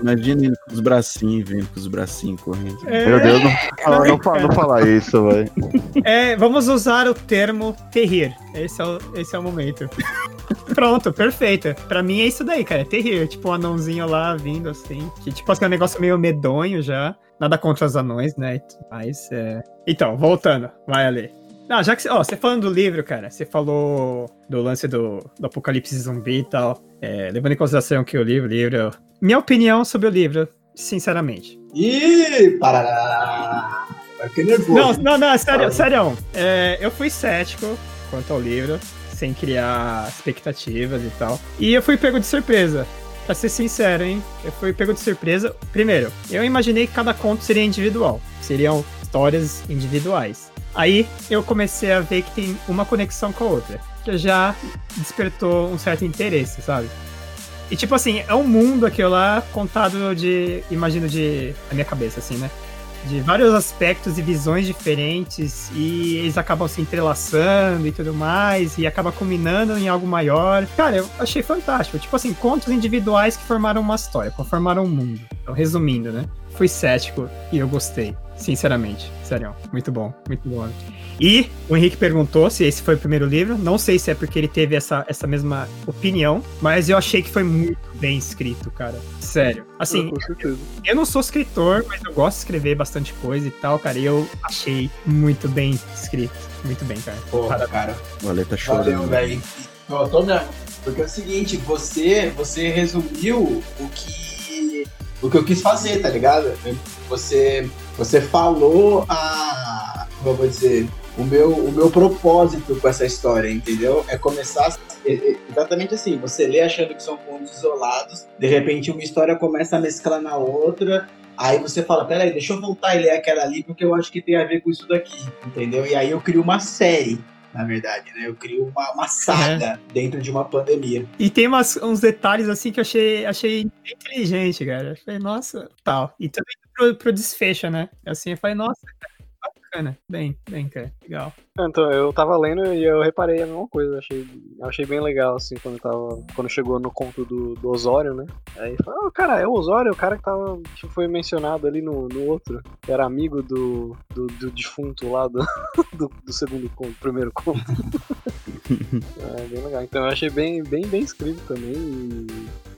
Imagina 0.00 0.44
ele 0.46 0.56
com 0.64 0.72
os 0.72 0.80
bracinhos, 0.80 1.48
vindo 1.48 1.66
com 1.66 1.80
os 1.80 1.88
bracinhos 1.88 2.40
correndo. 2.40 2.78
Meu 2.84 3.20
Deus, 3.20 3.42
não, 3.42 3.50
fala- 3.82 4.06
não, 4.06 4.22
fala- 4.22 4.40
não 4.42 4.52
falar 4.52 4.86
isso, 4.86 5.28
velho. 5.28 5.50
É, 6.04 6.36
vamos 6.36 6.68
usar 6.68 7.08
o 7.08 7.14
termo 7.14 7.74
terrir. 7.90 8.32
Esse 8.54 8.80
é 8.80 8.84
o, 8.84 8.98
esse 9.16 9.34
é 9.34 9.38
o 9.38 9.42
momento. 9.42 9.90
Pronto, 10.72 11.12
perfeito. 11.12 11.74
Pra 11.88 12.00
mim 12.02 12.20
é 12.20 12.26
isso 12.26 12.44
daí, 12.44 12.64
cara. 12.64 12.82
É 12.82 12.84
terrir. 12.84 13.26
Tipo 13.26 13.48
um 13.48 13.54
anãozinho 13.54 14.06
lá 14.06 14.36
vindo 14.36 14.68
assim. 14.68 15.10
Que 15.24 15.32
tipo 15.32 15.50
assim, 15.50 15.64
é 15.64 15.66
um 15.66 15.70
negócio 15.70 16.00
meio 16.00 16.16
medonho 16.16 16.80
já. 16.80 17.16
Nada 17.40 17.58
contra 17.58 17.84
os 17.86 17.96
anões, 17.96 18.36
né? 18.36 18.60
mais. 18.90 19.28
é. 19.32 19.62
Então, 19.86 20.16
voltando. 20.16 20.70
Vai 20.86 21.06
ali. 21.06 21.30
Não, 21.68 21.82
já 21.82 21.94
que 21.94 22.02
você. 22.02 22.08
Ó, 22.08 22.18
você 22.24 22.36
falando 22.36 22.62
do 22.62 22.70
livro, 22.72 23.04
cara, 23.04 23.30
você 23.30 23.44
falou 23.44 24.26
do 24.48 24.62
lance 24.62 24.88
do, 24.88 25.18
do 25.38 25.46
apocalipse 25.46 25.96
zumbi 25.98 26.38
e 26.38 26.44
tal. 26.44 26.82
É, 27.00 27.30
levando 27.30 27.52
em 27.52 27.56
consideração 27.56 28.02
que 28.02 28.16
o 28.16 28.22
livro, 28.22 28.48
livro. 28.48 28.90
Minha 29.20 29.38
opinião 29.38 29.84
sobre 29.84 30.08
o 30.08 30.10
livro, 30.10 30.48
sinceramente. 30.74 31.60
Ih, 31.74 32.56
parará. 32.58 33.86
Vai 34.18 34.28
ficar 34.30 34.44
nervoso. 34.44 34.72
Não, 35.02 35.12
não, 35.12 35.18
não, 35.18 35.38
sério, 35.38 35.60
Fala. 35.60 35.70
sério. 35.72 36.18
É, 36.34 36.78
eu 36.80 36.90
fui 36.90 37.10
cético 37.10 37.78
quanto 38.10 38.32
ao 38.32 38.40
livro, 38.40 38.80
sem 39.12 39.34
criar 39.34 40.08
expectativas 40.08 41.02
e 41.02 41.10
tal. 41.18 41.38
E 41.58 41.74
eu 41.74 41.82
fui 41.82 41.96
pego 41.96 42.18
de 42.18 42.26
surpresa. 42.26 42.86
Pra 43.26 43.34
ser 43.34 43.50
sincero, 43.50 44.04
hein? 44.04 44.22
Eu 44.42 44.50
fui 44.52 44.72
pego 44.72 44.94
de 44.94 45.00
surpresa. 45.00 45.54
Primeiro, 45.70 46.10
eu 46.30 46.42
imaginei 46.42 46.86
que 46.86 46.94
cada 46.94 47.12
conto 47.12 47.44
seria 47.44 47.62
individual. 47.62 48.22
Seriam 48.40 48.82
histórias 49.02 49.62
individuais. 49.68 50.47
Aí 50.78 51.08
eu 51.28 51.42
comecei 51.42 51.90
a 51.90 51.98
ver 51.98 52.22
que 52.22 52.30
tem 52.30 52.56
uma 52.68 52.84
conexão 52.84 53.32
com 53.32 53.42
a 53.42 53.48
outra. 53.48 53.80
Que 54.04 54.16
já 54.16 54.54
despertou 54.96 55.68
um 55.68 55.76
certo 55.76 56.04
interesse, 56.04 56.62
sabe? 56.62 56.88
E 57.68 57.74
tipo 57.74 57.96
assim, 57.96 58.22
é 58.28 58.32
um 58.32 58.44
mundo 58.44 58.86
aquilo 58.86 59.10
lá 59.10 59.42
contado 59.52 60.14
de. 60.14 60.62
Imagino 60.70 61.08
de. 61.08 61.52
na 61.68 61.74
minha 61.74 61.84
cabeça, 61.84 62.20
assim, 62.20 62.36
né? 62.36 62.48
de 63.04 63.20
vários 63.20 63.54
aspectos 63.54 64.18
e 64.18 64.22
visões 64.22 64.66
diferentes 64.66 65.70
e 65.72 66.16
eles 66.16 66.36
acabam 66.36 66.66
se 66.66 66.80
entrelaçando 66.80 67.86
e 67.86 67.92
tudo 67.92 68.12
mais 68.12 68.76
e 68.76 68.86
acaba 68.86 69.12
culminando 69.12 69.78
em 69.78 69.88
algo 69.88 70.06
maior. 70.06 70.66
Cara, 70.76 70.96
eu 70.96 71.08
achei 71.18 71.42
fantástico. 71.42 71.98
Tipo 71.98 72.16
assim, 72.16 72.34
contos 72.34 72.68
individuais 72.68 73.36
que 73.36 73.44
formaram 73.44 73.80
uma 73.80 73.94
história, 73.94 74.32
formaram 74.32 74.84
um 74.84 74.88
mundo. 74.88 75.20
Então, 75.42 75.54
resumindo, 75.54 76.12
né? 76.12 76.24
Fui 76.56 76.66
cético 76.66 77.30
e 77.52 77.58
eu 77.58 77.68
gostei, 77.68 78.16
sinceramente. 78.38 79.10
Sério, 79.24 79.54
muito 79.72 79.92
bom, 79.92 80.12
muito 80.26 80.48
bom. 80.48 80.68
E 81.20 81.50
o 81.68 81.76
Henrique 81.76 81.96
perguntou 81.96 82.48
se 82.48 82.64
esse 82.64 82.80
foi 82.80 82.94
o 82.94 82.98
primeiro 82.98 83.26
livro. 83.26 83.58
Não 83.58 83.76
sei 83.76 83.98
se 83.98 84.10
é 84.10 84.14
porque 84.14 84.38
ele 84.38 84.48
teve 84.48 84.76
essa, 84.76 85.04
essa 85.08 85.26
mesma 85.26 85.68
opinião, 85.86 86.42
mas 86.60 86.88
eu 86.88 86.96
achei 86.96 87.22
que 87.22 87.30
foi 87.30 87.42
muito 87.42 87.78
bem 87.94 88.16
escrito, 88.16 88.70
cara. 88.70 88.98
Sério. 89.20 89.66
Assim, 89.78 90.12
certeza. 90.24 90.56
eu 90.84 90.94
não 90.94 91.04
sou 91.04 91.20
escritor, 91.20 91.84
mas 91.88 92.00
eu 92.04 92.12
gosto 92.12 92.36
de 92.36 92.42
escrever 92.44 92.74
bastante 92.76 93.12
coisa 93.14 93.48
e 93.48 93.50
tal, 93.50 93.78
cara. 93.78 93.98
E 93.98 94.04
eu 94.04 94.28
achei 94.44 94.88
muito 95.04 95.48
bem 95.48 95.78
escrito. 95.94 96.34
Muito 96.64 96.84
bem, 96.84 97.00
cara. 97.00 97.18
Porra, 97.30 97.68
cara. 97.68 97.96
O 98.22 98.28
Ale 98.28 98.44
tá 98.44 98.56
Valeu, 98.66 98.84
chorando. 98.84 99.08
velho. 99.08 99.42
Tô, 99.88 100.08
tô 100.08 100.22
mesmo. 100.22 100.48
Porque 100.84 101.02
é 101.02 101.04
o 101.04 101.08
seguinte, 101.08 101.56
você, 101.58 102.32
você 102.36 102.68
resumiu 102.68 103.62
o 103.78 103.88
que, 103.88 104.27
o 105.22 105.30
que 105.30 105.36
eu 105.36 105.44
quis 105.44 105.60
fazer, 105.60 106.00
tá 106.00 106.08
ligado? 106.08 106.52
Você, 107.08 107.68
você 107.96 108.20
falou 108.20 109.04
a. 109.08 110.06
Como 110.18 110.30
eu 110.30 110.34
vou 110.34 110.48
dizer? 110.48 110.88
O 111.16 111.24
meu, 111.24 111.50
o 111.52 111.72
meu 111.72 111.90
propósito 111.90 112.76
com 112.76 112.88
essa 112.88 113.04
história, 113.04 113.50
entendeu? 113.50 114.04
É 114.08 114.16
começar 114.16 114.76
é- 115.04 115.12
é 115.12 115.36
exatamente 115.50 115.94
assim. 115.94 116.16
Você 116.18 116.46
lê 116.46 116.60
achando 116.60 116.94
que 116.94 117.02
são 117.02 117.16
pontos 117.16 117.56
isolados, 117.56 118.26
de 118.38 118.46
repente 118.46 118.90
uma 118.90 119.02
história 119.02 119.34
começa 119.34 119.76
a 119.76 119.80
mesclar 119.80 120.20
na 120.20 120.36
outra. 120.36 121.08
Aí 121.36 121.58
você 121.58 121.82
fala, 121.82 122.04
peraí, 122.04 122.32
deixa 122.32 122.52
eu 122.52 122.60
voltar 122.60 122.96
e 122.96 123.00
ler 123.00 123.10
aquela 123.10 123.42
ali, 123.42 123.62
porque 123.62 123.84
eu 123.84 123.94
acho 123.94 124.10
que 124.10 124.20
tem 124.20 124.36
a 124.36 124.44
ver 124.44 124.60
com 124.60 124.70
isso 124.70 124.86
daqui, 124.88 125.24
entendeu? 125.46 125.86
E 125.86 125.94
aí 125.94 126.10
eu 126.10 126.20
crio 126.20 126.42
uma 126.42 126.58
série 126.58 127.20
na 127.54 127.64
verdade, 127.64 128.12
né? 128.14 128.26
Eu 128.26 128.34
crio 128.34 128.66
uma, 128.66 128.92
uma 128.92 129.08
saga 129.08 129.80
dentro 129.92 130.20
de 130.20 130.30
uma 130.30 130.44
pandemia. 130.44 131.06
E 131.18 131.30
tem 131.30 131.46
umas- 131.46 131.76
uns 131.76 132.00
detalhes 132.00 132.48
assim 132.48 132.70
que 132.70 132.78
eu 132.80 132.82
achei, 132.82 133.24
achei 133.26 133.70
inteligente, 133.84 134.64
cara. 134.66 134.90
Eu 134.90 134.96
falei, 134.96 135.18
nossa, 135.18 135.68
tal. 135.82 136.14
E 136.20 136.28
também 136.28 136.54
pro, 136.74 136.94
pro 136.96 137.12
desfecho, 137.12 137.68
né? 137.70 137.88
Assim, 138.06 138.30
eu 138.30 138.36
falei, 138.36 138.54
nossa, 138.54 138.80
cara, 139.00 139.14
bacana. 139.70 139.98
Bem, 140.08 140.36
bem, 140.48 140.68
cara. 140.68 140.92
Legal. 141.02 141.32
Então, 141.60 141.90
eu 141.90 142.12
tava 142.12 142.36
lendo 142.36 142.72
e 142.72 142.84
eu 142.84 143.02
reparei 143.02 143.42
a 143.42 143.46
mesma 143.46 143.68
coisa. 143.68 143.98
Achei, 143.98 144.26
achei 144.62 144.86
bem 144.86 145.00
legal, 145.00 145.36
assim, 145.36 145.56
quando 145.56 145.78
tava. 145.78 146.24
Quando 146.34 146.48
chegou 146.48 146.78
no 146.78 146.90
conto 146.90 147.24
do, 147.24 147.54
do 147.54 147.68
Osório, 147.68 148.14
né? 148.14 148.26
Aí 148.56 148.76
falou, 148.82 149.06
ah, 149.06 149.10
cara, 149.10 149.40
é 149.40 149.46
o 149.46 149.52
Osório, 149.52 149.92
o 149.92 149.96
cara 149.96 150.16
que 150.16 150.22
tava. 150.22 150.60
que 150.76 150.88
foi 150.88 151.06
mencionado 151.06 151.66
ali 151.66 151.82
no, 151.82 152.08
no 152.08 152.24
outro. 152.26 152.62
Era 152.88 153.04
amigo 153.04 153.42
do, 153.42 153.96
do, 154.14 154.26
do 154.26 154.50
defunto 154.50 155.10
lá 155.10 155.28
do, 155.28 155.44
do, 155.92 156.10
do 156.24 156.32
segundo 156.32 156.68
conto, 156.70 156.94
primeiro 157.00 157.32
conto. 157.32 157.60
é 159.38 159.46
bem 159.48 159.64
legal. 159.64 159.82
Então 159.82 160.02
eu 160.02 160.08
achei 160.08 160.30
bem, 160.30 160.62
bem, 160.62 160.86
bem 160.86 161.02
escrito 161.02 161.40
também. 161.46 161.74
E 161.74 162.26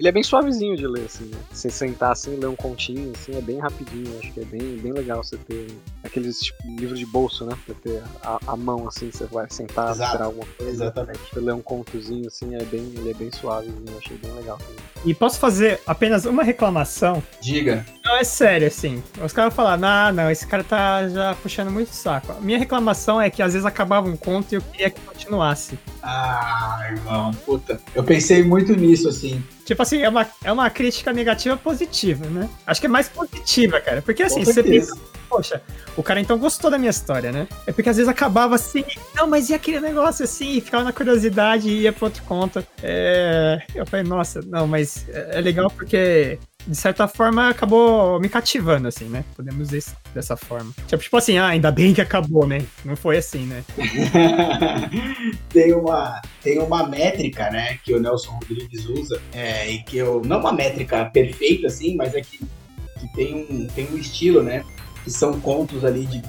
ele 0.01 0.09
é 0.09 0.13
bem 0.13 0.23
suavezinho 0.23 0.75
de 0.79 0.87
ler, 0.87 1.05
assim, 1.05 1.27
né? 1.27 1.37
Você 1.53 1.69
sentar 1.69 2.13
assim, 2.13 2.35
ler 2.35 2.47
um 2.47 2.57
continho, 2.57 3.13
assim, 3.15 3.37
é 3.37 3.41
bem 3.43 3.59
rapidinho. 3.59 4.19
Acho 4.19 4.33
que 4.33 4.41
é 4.41 4.45
bem, 4.47 4.79
bem 4.79 4.93
legal 4.93 5.23
você 5.23 5.37
ter 5.37 5.67
aqueles 6.03 6.41
tipo, 6.41 6.59
livros 6.67 6.99
de 6.99 7.05
bolso, 7.05 7.45
né? 7.45 7.55
Pra 7.67 7.75
ter 7.75 8.03
a, 8.23 8.39
a 8.47 8.57
mão 8.57 8.89
assim, 8.89 9.11
você 9.11 9.27
vai 9.27 9.47
sentar, 9.51 9.91
Exato. 9.91 10.09
esperar 10.09 10.25
alguma 10.25 10.47
coisa. 10.57 10.85
Exatamente. 10.85 11.21
Você 11.31 11.41
ler 11.41 11.53
um 11.53 11.61
contozinho 11.61 12.27
assim, 12.27 12.55
é 12.55 12.65
bem, 12.65 12.81
ele 12.97 13.11
é 13.11 13.15
bem 13.15 13.31
suavezinho, 13.31 13.99
achei 13.99 14.17
bem 14.17 14.33
legal. 14.33 14.59
E 15.05 15.13
posso 15.13 15.39
fazer 15.39 15.79
apenas 15.87 16.25
uma 16.25 16.43
reclamação? 16.43 17.23
Diga. 17.43 17.85
Não, 18.03 18.17
é 18.17 18.25
sério, 18.25 18.69
assim. 18.69 19.03
Os 19.23 19.35
caras 19.35 19.53
falam, 19.53 19.77
não, 19.77 20.13
não, 20.15 20.31
esse 20.31 20.47
cara 20.47 20.65
tá 20.65 21.07
já 21.11 21.35
puxando 21.35 21.71
muito 21.71 21.91
saco. 21.91 22.33
A 22.33 22.41
minha 22.41 22.59
reclamação 22.59 23.21
é 23.21 23.29
que 23.29 23.43
às 23.43 23.53
vezes 23.53 23.67
acabava 23.67 24.09
um 24.09 24.17
conto 24.17 24.53
e 24.53 24.55
eu 24.55 24.63
queria 24.63 24.89
que 24.89 25.01
continuasse. 25.03 25.79
Ah, 26.03 26.89
irmão, 26.91 27.33
puta. 27.45 27.79
Eu 27.95 28.03
pensei 28.03 28.43
muito 28.43 28.75
nisso, 28.75 29.07
assim. 29.07 29.43
Tipo 29.71 29.83
assim, 29.83 30.03
é 30.03 30.09
uma, 30.09 30.27
é 30.43 30.51
uma 30.51 30.69
crítica 30.69 31.13
negativa 31.13 31.57
positiva, 31.57 32.27
né? 32.27 32.51
Acho 32.67 32.81
que 32.81 32.89
é 32.89 32.91
mais 32.91 33.09
positiva, 33.09 33.81
cara. 33.81 34.03
Porque 34.03 34.21
assim, 34.21 34.45
você 34.45 34.65
pensa, 34.65 34.99
poxa, 35.29 35.63
o 35.97 36.03
cara 36.03 36.21
então 36.21 36.37
gostou 36.37 36.73
da 36.73 36.77
minha 36.77 36.91
história, 36.91 37.31
né? 37.31 37.47
É 37.69 37.73
porque 37.73 37.89
às 37.89 37.97
vezes 37.97 38.11
acabava 38.11 38.57
assim, 38.57 38.85
não, 39.15 39.29
mas 39.29 39.49
e 39.49 39.55
aquele 39.55 39.79
negócio 39.79 40.25
assim? 40.25 40.57
E 40.57 40.61
ficava 40.61 40.83
na 40.83 40.93
curiosidade 40.93 41.69
e 41.69 41.83
ia 41.83 41.93
pra 41.93 42.07
outro 42.07 42.21
conto. 42.25 42.67
É, 42.83 43.63
eu 43.73 43.87
falei, 43.87 44.05
nossa, 44.05 44.41
não, 44.45 44.67
mas 44.67 45.09
é 45.09 45.39
é 45.39 45.41
legal 45.41 45.71
porque. 45.71 46.37
De 46.67 46.77
certa 46.77 47.09
forma, 47.09 47.49
acabou 47.49 48.21
me 48.21 48.29
cativando, 48.29 48.89
assim, 48.89 49.07
né? 49.07 49.25
Podemos 49.35 49.69
dizer 49.69 49.93
dessa 50.15 50.37
forma. 50.37 50.73
Tipo, 50.87 51.03
tipo 51.03 51.17
assim, 51.17 51.39
ah, 51.39 51.49
ainda 51.49 51.71
bem 51.71 51.95
que 51.95 52.01
acabou, 52.01 52.47
né? 52.47 52.65
Não 52.85 52.97
foi 52.97 53.17
assim, 53.17 53.47
né? 53.47 53.65
tem, 55.49 55.73
uma, 55.73 56.21
tem 56.43 56.59
uma 56.59 56.87
métrica, 56.87 57.51
né, 57.51 57.79
que 57.85 57.95
o 57.95 58.01
Nelson 58.01 58.33
Rodrigues 58.33 58.85
usa, 58.87 59.21
é, 59.33 59.71
e 59.71 59.83
que 59.83 59.97
eu. 59.97 60.23
Não 60.25 60.41
uma 60.41 60.53
métrica 60.53 61.05
perfeita, 61.07 61.67
assim, 61.67 61.95
mas 61.97 62.15
é 62.15 62.21
que, 62.21 62.39
que 62.39 63.13
tem, 63.15 63.35
um, 63.35 63.67
tem 63.69 63.87
um 63.91 63.97
estilo, 63.97 64.43
né? 64.43 64.65
Que 65.05 65.11
são 65.11 65.41
contos 65.41 65.85
ali 65.85 66.07
de 66.07 66.23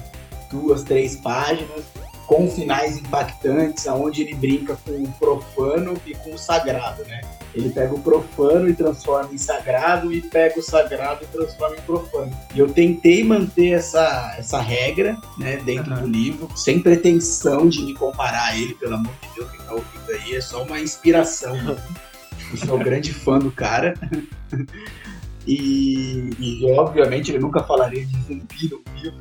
duas, 0.50 0.82
três 0.82 1.16
páginas. 1.16 1.84
Com 2.26 2.50
finais 2.50 2.96
impactantes, 2.96 3.86
aonde 3.86 4.22
ele 4.22 4.34
brinca 4.34 4.76
com 4.84 4.92
o 5.02 5.12
profano 5.12 5.94
e 6.06 6.14
com 6.14 6.34
o 6.34 6.38
sagrado, 6.38 7.04
né? 7.04 7.20
Ele 7.54 7.68
pega 7.68 7.94
o 7.94 8.00
profano 8.00 8.68
e 8.68 8.74
transforma 8.74 9.32
em 9.32 9.38
sagrado, 9.38 10.12
e 10.12 10.22
pega 10.22 10.58
o 10.58 10.62
sagrado 10.62 11.24
e 11.24 11.26
transforma 11.26 11.76
em 11.76 11.80
profano. 11.82 12.32
E 12.54 12.58
eu 12.58 12.72
tentei 12.72 13.22
manter 13.22 13.72
essa, 13.72 14.34
essa 14.38 14.60
regra, 14.60 15.18
né, 15.36 15.58
dentro 15.58 15.92
Aham. 15.92 16.02
do 16.02 16.08
livro, 16.08 16.48
sem 16.56 16.80
pretensão 16.80 17.68
de 17.68 17.82
me 17.82 17.94
comparar 17.94 18.46
a 18.46 18.56
ele, 18.56 18.74
pelo 18.74 18.94
amor 18.94 19.12
de 19.20 19.28
Deus, 19.34 19.50
quem 19.50 19.60
tá 19.60 19.72
ouvindo 19.72 20.10
aí, 20.10 20.34
é 20.34 20.40
só 20.40 20.62
uma 20.62 20.80
inspiração. 20.80 21.54
eu 22.52 22.56
sou 22.56 22.76
um 22.76 22.82
grande 22.82 23.12
fã 23.12 23.38
do 23.38 23.50
cara. 23.50 23.94
E, 25.46 26.30
e, 26.38 26.70
obviamente 26.70 27.32
ele 27.32 27.40
nunca 27.40 27.64
falaria 27.64 28.06
de 28.06 28.16
zumbi 28.22 28.70
no 28.70 28.82
livro. 28.96 29.20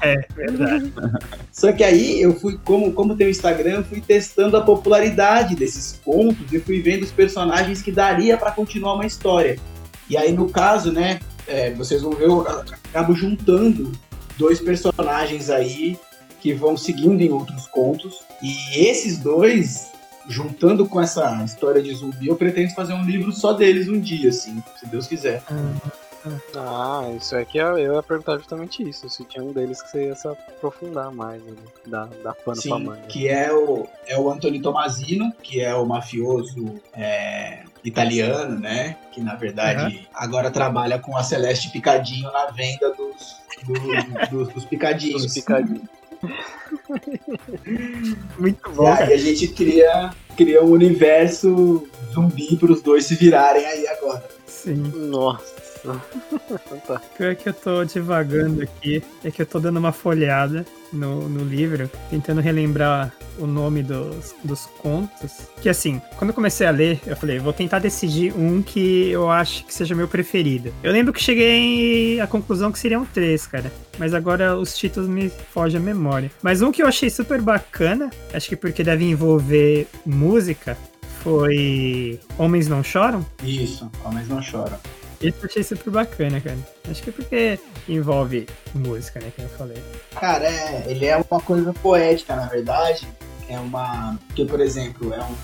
É, 0.00 0.16
verdade. 0.34 0.92
Só 1.52 1.72
que 1.72 1.84
aí 1.84 2.20
eu 2.20 2.34
fui, 2.34 2.58
como, 2.64 2.92
como 2.92 3.16
tem 3.16 3.28
o 3.28 3.30
Instagram, 3.30 3.76
eu 3.76 3.84
fui 3.84 4.00
testando 4.00 4.56
a 4.56 4.62
popularidade 4.62 5.54
desses 5.54 6.00
contos 6.04 6.52
e 6.52 6.58
fui 6.58 6.80
vendo 6.80 7.04
os 7.04 7.12
personagens 7.12 7.80
que 7.80 7.92
daria 7.92 8.36
pra 8.36 8.50
continuar 8.50 8.94
uma 8.94 9.06
história. 9.06 9.58
E 10.10 10.16
aí, 10.16 10.32
no 10.32 10.48
caso, 10.48 10.90
né, 10.90 11.20
é, 11.46 11.70
vocês 11.70 12.02
vão 12.02 12.12
ver, 12.12 12.26
eu 12.26 12.40
acabo 12.40 13.14
juntando 13.14 13.92
dois 14.36 14.60
personagens 14.60 15.50
aí 15.50 15.96
que 16.40 16.52
vão 16.52 16.76
seguindo 16.76 17.20
em 17.20 17.30
outros 17.30 17.68
contos. 17.68 18.18
E 18.42 18.88
esses 18.88 19.18
dois, 19.18 19.91
juntando 20.28 20.86
com 20.86 21.00
essa 21.00 21.42
história 21.44 21.82
de 21.82 21.92
zumbi, 21.94 22.28
eu 22.28 22.36
pretendo 22.36 22.72
fazer 22.74 22.92
um 22.94 23.04
livro 23.04 23.32
só 23.32 23.52
deles 23.52 23.88
um 23.88 23.98
dia, 24.00 24.30
assim, 24.30 24.62
se 24.78 24.86
Deus 24.86 25.06
quiser. 25.06 25.42
Ah, 26.56 27.10
isso 27.16 27.34
aqui 27.36 27.58
eu 27.58 27.76
eu 27.76 27.94
ia 27.94 28.02
perguntar 28.02 28.36
justamente 28.38 28.88
isso. 28.88 29.08
Se 29.10 29.24
tinha 29.24 29.42
um 29.42 29.52
deles 29.52 29.82
que 29.82 29.90
você 29.90 30.06
ia 30.06 30.14
se 30.14 30.28
aprofundar 30.28 31.10
mais, 31.10 31.42
né? 31.42 31.52
Dar, 31.86 32.06
dar 32.22 32.32
pano 32.34 32.44
pra 32.44 32.54
Sim, 32.54 32.84
manga. 32.84 33.00
que 33.08 33.26
é 33.28 33.52
o, 33.52 33.88
é 34.06 34.16
o 34.16 34.30
Anthony 34.30 34.60
Tomasino, 34.62 35.32
que 35.42 35.60
é 35.60 35.74
o 35.74 35.84
mafioso 35.84 36.80
é, 36.94 37.64
italiano, 37.82 38.56
né? 38.60 38.96
Que 39.10 39.20
na 39.20 39.34
verdade 39.34 40.08
agora 40.14 40.48
trabalha 40.50 40.96
com 40.98 41.16
a 41.16 41.24
Celeste 41.24 41.70
Picadinho 41.70 42.30
na 42.30 42.46
venda 42.52 42.94
dos, 42.94 43.36
do- 43.64 44.30
dos, 44.30 44.54
dos 44.54 44.64
picadinhos. 44.70 45.24
Os 45.24 45.34
picadinhos. 45.34 45.82
Muito 48.38 48.70
E 48.70 48.74
bom, 48.74 48.84
cara. 48.84 49.06
aí 49.06 49.12
a 49.12 49.16
gente 49.16 49.48
cria, 49.48 50.10
cria 50.36 50.62
um 50.62 50.70
universo 50.70 51.86
zumbi 52.12 52.56
para 52.56 52.72
os 52.72 52.82
dois 52.82 53.06
se 53.06 53.14
virarem 53.14 53.64
aí 53.64 53.86
agora. 53.88 54.22
Sim. 54.46 54.74
Nossa. 54.74 55.61
Tá. 56.86 57.00
Pior 57.16 57.34
que 57.34 57.48
eu 57.48 57.54
tô 57.54 57.84
divagando 57.84 58.62
aqui, 58.62 59.02
é 59.24 59.30
que 59.30 59.40
eu 59.40 59.46
tô 59.46 59.58
dando 59.58 59.78
uma 59.78 59.92
folhada 59.92 60.66
no, 60.92 61.28
no 61.28 61.44
livro, 61.44 61.90
tentando 62.10 62.40
relembrar 62.40 63.12
o 63.38 63.46
nome 63.46 63.82
dos, 63.82 64.34
dos 64.44 64.66
contos. 64.66 65.48
Que 65.60 65.68
assim, 65.68 66.00
quando 66.16 66.30
eu 66.30 66.34
comecei 66.34 66.66
a 66.66 66.70
ler, 66.70 67.00
eu 67.06 67.16
falei, 67.16 67.38
vou 67.38 67.52
tentar 67.52 67.78
decidir 67.78 68.32
um 68.36 68.62
que 68.62 69.08
eu 69.10 69.30
acho 69.30 69.64
que 69.64 69.72
seja 69.72 69.94
meu 69.94 70.08
preferido. 70.08 70.72
Eu 70.82 70.92
lembro 70.92 71.12
que 71.12 71.22
cheguei 71.22 72.20
à 72.20 72.26
conclusão 72.26 72.70
que 72.70 72.78
seriam 72.78 73.04
três, 73.04 73.46
cara. 73.46 73.72
Mas 73.98 74.12
agora 74.12 74.56
os 74.56 74.76
títulos 74.76 75.08
me 75.08 75.30
fogem 75.30 75.80
a 75.80 75.82
memória. 75.82 76.30
Mas 76.42 76.62
um 76.62 76.70
que 76.70 76.82
eu 76.82 76.86
achei 76.86 77.08
super 77.08 77.40
bacana, 77.40 78.10
acho 78.32 78.48
que 78.48 78.56
porque 78.56 78.84
deve 78.84 79.04
envolver 79.04 79.86
música, 80.04 80.76
foi 81.22 82.18
Homens 82.36 82.68
Não 82.68 82.82
Choram. 82.82 83.24
Isso, 83.42 83.90
homens 84.04 84.28
não 84.28 84.42
choram. 84.42 84.78
Esse 85.22 85.38
eu 85.40 85.48
achei 85.48 85.62
super 85.62 85.90
bacana, 85.90 86.40
cara. 86.40 86.58
Acho 86.90 87.02
que 87.02 87.10
é 87.10 87.12
porque 87.12 87.58
envolve 87.88 88.48
música, 88.74 89.20
né? 89.20 89.32
Que 89.34 89.42
eu 89.42 89.48
falei. 89.50 89.80
Cara, 90.18 90.44
é, 90.44 90.84
ele 90.88 91.06
é 91.06 91.16
uma 91.16 91.40
coisa 91.40 91.72
poética, 91.72 92.34
na 92.34 92.46
verdade. 92.46 93.06
É 93.48 93.58
uma. 93.58 94.18
Que, 94.34 94.44
por 94.44 94.60
exemplo, 94.60 95.14
é 95.14 95.22
um, 95.22 95.34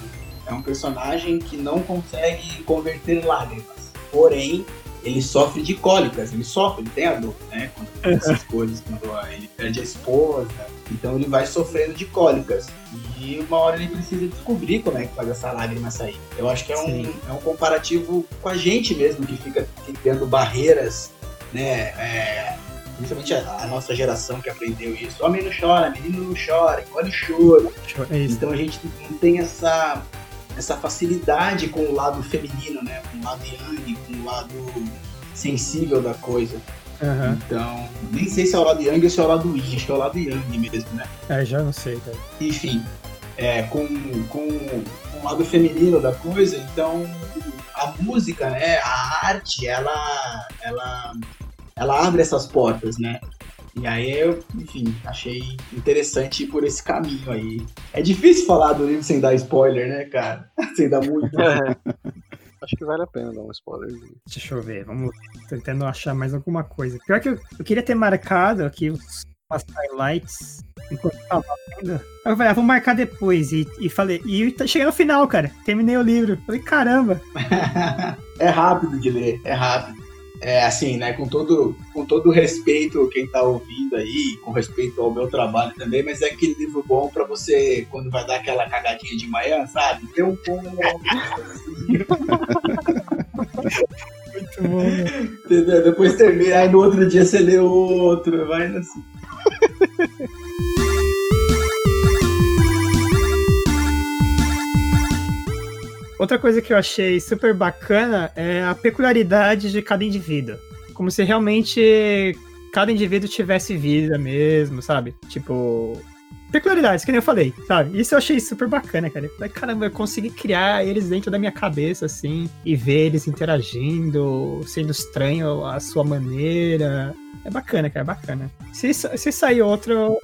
é 0.49 0.53
um 0.53 0.62
personagem 0.62 1.38
que 1.38 1.57
não 1.57 1.81
consegue 1.81 2.62
converter 2.64 3.25
lágrimas. 3.25 3.93
Porém, 4.11 4.67
ele 5.09 5.23
sofre 5.23 5.62
de 5.62 5.75
cólicas, 5.75 6.33
ele 6.33 6.44
sofre, 6.44 6.83
ele 6.83 6.90
tem 6.90 7.07
a 7.07 7.14
dor, 7.14 7.35
né? 7.51 7.71
Quando 7.75 7.88
tem 8.01 8.14
essas 8.14 8.42
coisas, 8.49 8.81
quando 8.81 9.29
ele 9.33 9.49
perde 9.57 9.81
a 9.81 9.83
esposa. 9.83 10.49
Então 10.90 11.16
ele 11.16 11.27
vai 11.27 11.47
sofrendo 11.47 11.94
de 11.94 12.05
cólicas. 12.07 12.68
E 13.18 13.38
uma 13.40 13.59
hora 13.59 13.77
ele 13.77 13.88
precisa 13.88 14.27
descobrir 14.27 14.81
como 14.81 14.99
é 14.99 15.07
que 15.07 15.14
faz 15.14 15.29
essa 15.29 15.53
lágrima 15.53 15.90
sair. 15.90 16.18
Eu 16.37 16.49
acho 16.49 16.64
que 16.64 16.73
é 16.73 16.79
um, 16.79 16.87
Sim. 16.87 17.14
é 17.29 17.33
um 17.33 17.38
comparativo 17.38 18.25
com 18.40 18.49
a 18.49 18.57
gente 18.57 18.94
mesmo, 18.94 19.27
que 19.27 19.37
fica 19.37 19.68
criando 20.03 20.27
barreiras, 20.27 21.11
né? 21.53 21.92
É, 21.99 22.57
principalmente 22.97 23.35
a, 23.35 23.62
a 23.62 23.66
nossa 23.66 23.94
geração 23.94 24.40
que 24.40 24.51
aprendeu 24.51 24.94
isso. 24.94 25.25
Homem 25.25 25.42
não 25.42 25.53
chora, 25.59 25.90
menino 25.90 26.25
não 26.25 26.35
chora, 26.35 26.85
engole 26.88 27.12
choro. 27.12 27.73
É. 28.11 28.18
Então 28.25 28.51
a 28.51 28.57
gente 28.57 28.81
não 29.09 29.18
tem 29.18 29.38
essa, 29.38 30.03
essa 30.59 30.77
facilidade 30.77 31.68
com 31.68 31.81
o 31.81 31.94
lado 31.94 32.23
feminino, 32.23 32.83
né? 32.83 33.01
Com 33.11 33.18
o 33.18 33.25
lado 33.25 33.44
yang, 33.47 33.94
com 33.94 34.12
o 34.12 34.25
lado 34.25 34.75
sensível 35.35 36.03
da 36.03 36.14
coisa. 36.14 36.61
Aham. 37.01 37.38
Então, 37.47 37.88
nem 38.11 38.29
sei 38.29 38.44
se 38.44 38.57
é 38.57 38.59
o 38.59 38.64
lado 38.64 38.83
yang 38.83 39.03
ou 39.05 39.11
se 39.11 39.21
é 39.21 39.23
o 39.23 39.29
lado 39.29 39.57
yin, 39.57 39.77
acho 39.77 39.87
que 39.87 39.92
é 39.92 39.94
o 39.94 39.99
lado 39.99 40.18
yang 40.18 40.59
mesmo, 40.59 40.92
né? 40.94 41.07
É, 41.29 41.44
já 41.44 41.62
não 41.62 41.73
sei, 41.73 41.97
cara. 42.01 42.16
Enfim, 42.40 42.85
é, 43.37 43.62
com, 43.62 43.87
com, 44.29 44.49
com 44.49 45.21
o 45.21 45.25
lado 45.25 45.44
feminino 45.44 46.01
da 46.01 46.12
coisa, 46.12 46.57
então 46.57 47.09
a 47.75 47.94
música, 48.01 48.51
né? 48.51 48.79
A 48.79 49.27
arte, 49.29 49.68
ela, 49.68 50.49
ela, 50.61 51.12
ela 51.77 52.07
abre 52.07 52.21
essas 52.21 52.47
portas, 52.47 52.99
né? 52.99 53.21
E 53.81 53.87
aí 53.87 54.19
eu, 54.19 54.43
enfim, 54.55 54.95
achei 55.05 55.43
interessante 55.73 56.45
ir 56.45 56.47
por 56.49 56.64
esse 56.64 56.83
caminho 56.83 57.31
aí. 57.31 57.61
É 57.93 58.03
difícil 58.03 58.47
falar 58.47 58.73
do 58.73 58.87
livro 58.87 59.03
sem 59.03 59.21
dar 59.21 59.35
spoiler, 59.35 59.88
né, 59.88 60.05
cara? 60.07 60.51
sem 60.77 60.88
dar 60.88 61.01
muito. 61.01 61.41
É. 61.41 61.77
Acho 62.61 62.77
que 62.77 62.85
vale 62.85 63.05
a 63.05 63.07
pena 63.07 63.33
dar 63.33 63.43
um 63.43 63.53
spoiler. 63.53 63.88
Deixa 64.27 64.55
eu 64.55 64.61
ver, 64.61 64.85
vamos 64.85 65.14
tentando 65.49 65.85
achar 65.85 66.12
mais 66.12 66.35
alguma 66.35 66.64
coisa. 66.64 66.99
Pior 67.07 67.21
que 67.21 67.29
eu, 67.29 67.38
eu 67.57 67.64
queria 67.64 67.85
ter 67.85 67.95
marcado 67.95 68.64
aqui 68.64 68.91
os, 68.91 69.23
as 69.49 69.64
highlights 69.71 70.64
enquanto 70.91 71.17
tava 71.29 71.45
vendo. 71.77 71.93
Aí 71.93 72.33
Eu 72.33 72.37
falei, 72.37 72.49
ah, 72.49 72.55
vou 72.55 72.64
marcar 72.64 72.95
depois. 72.95 73.53
E, 73.53 73.67
e 73.81 73.88
falei, 73.88 74.21
e 74.27 74.55
cheguei 74.67 74.85
no 74.85 74.93
final, 74.93 75.27
cara. 75.29 75.51
Terminei 75.64 75.97
o 75.97 76.03
livro. 76.03 76.37
Falei, 76.47 76.61
caramba. 76.61 77.21
é 78.41 78.49
rápido 78.49 78.99
de 78.99 79.11
ler, 79.11 79.41
é 79.45 79.53
rápido. 79.53 80.08
É 80.40 80.64
assim, 80.64 80.96
né? 80.96 81.12
Com 81.12 81.27
todo, 81.27 81.77
com 81.92 82.07
todo 82.07 82.31
respeito 82.31 83.09
quem 83.12 83.27
tá 83.27 83.42
ouvindo 83.42 83.96
aí, 83.96 84.38
com 84.44 84.53
respeito 84.53 85.01
ao 85.01 85.12
meu 85.12 85.29
trabalho 85.29 85.74
também, 85.74 86.03
mas 86.03 86.22
é 86.22 86.27
aquele 86.27 86.55
livro 86.55 86.85
bom 86.87 87.09
pra 87.09 87.24
você, 87.24 87.87
quando 87.90 88.11
vai 88.11 88.24
dar 88.24 88.37
aquela 88.37 88.68
cagadinha 88.68 89.16
de 89.16 89.27
manhã, 89.27 89.66
sabe? 89.66 90.07
Ter 90.12 90.22
um 90.22 90.37
pouco. 90.37 90.64
Muito 94.33 94.62
bom, 94.62 94.83
né? 94.85 95.05
Entendeu? 95.44 95.83
Depois 95.83 96.14
termina, 96.14 96.59
aí 96.59 96.68
no 96.68 96.85
outro 96.85 97.09
dia 97.09 97.24
você 97.24 97.40
lê 97.40 97.59
outro, 97.59 98.46
vai 98.46 98.66
assim. 98.66 99.03
Outra 106.18 106.38
coisa 106.38 106.61
que 106.61 106.72
eu 106.72 106.76
achei 106.76 107.20
super 107.20 107.54
bacana 107.54 108.33
é 108.35 108.64
a 108.64 108.74
peculiaridade 108.74 109.70
de 109.70 109.81
cada 109.81 110.04
indivíduo. 110.04 110.57
Como 110.92 111.11
se 111.11 111.22
realmente 111.22 112.37
cada 112.72 112.90
indivíduo 112.90 113.28
tivesse 113.28 113.76
vida 113.76 114.18
mesmo, 114.18 114.83
sabe? 114.83 115.14
Tipo. 115.28 116.00
Peculiaridades, 116.50 117.04
que 117.04 117.12
nem 117.12 117.18
eu 117.18 117.22
falei, 117.22 117.52
sabe? 117.66 118.00
Isso 118.00 118.14
eu 118.14 118.18
achei 118.18 118.40
super 118.40 118.66
bacana, 118.66 119.11
cara. 119.11 119.28
Falei, 119.28 119.50
caramba, 119.50 119.85
eu 119.85 119.90
consegui 119.90 120.31
criar 120.31 120.83
eles 120.83 121.11
dentro 121.11 121.31
da 121.31 121.38
minha 121.38 121.52
cabeça, 121.52 122.07
assim, 122.07 122.48
e 122.64 122.74
ver 122.74 123.07
eles 123.07 123.28
interagindo, 123.28 124.62
sendo 124.66 124.90
estranho 124.90 125.62
à 125.66 125.78
sua 125.78 126.04
maneira. 126.04 127.14
É 127.44 127.50
bacana, 127.50 127.90
cara, 127.90 128.02
é 128.02 128.07
bacana. 128.07 128.50
Se, 128.72 128.94
se 128.94 129.31
sair 129.31 129.61
outro, 129.61 130.16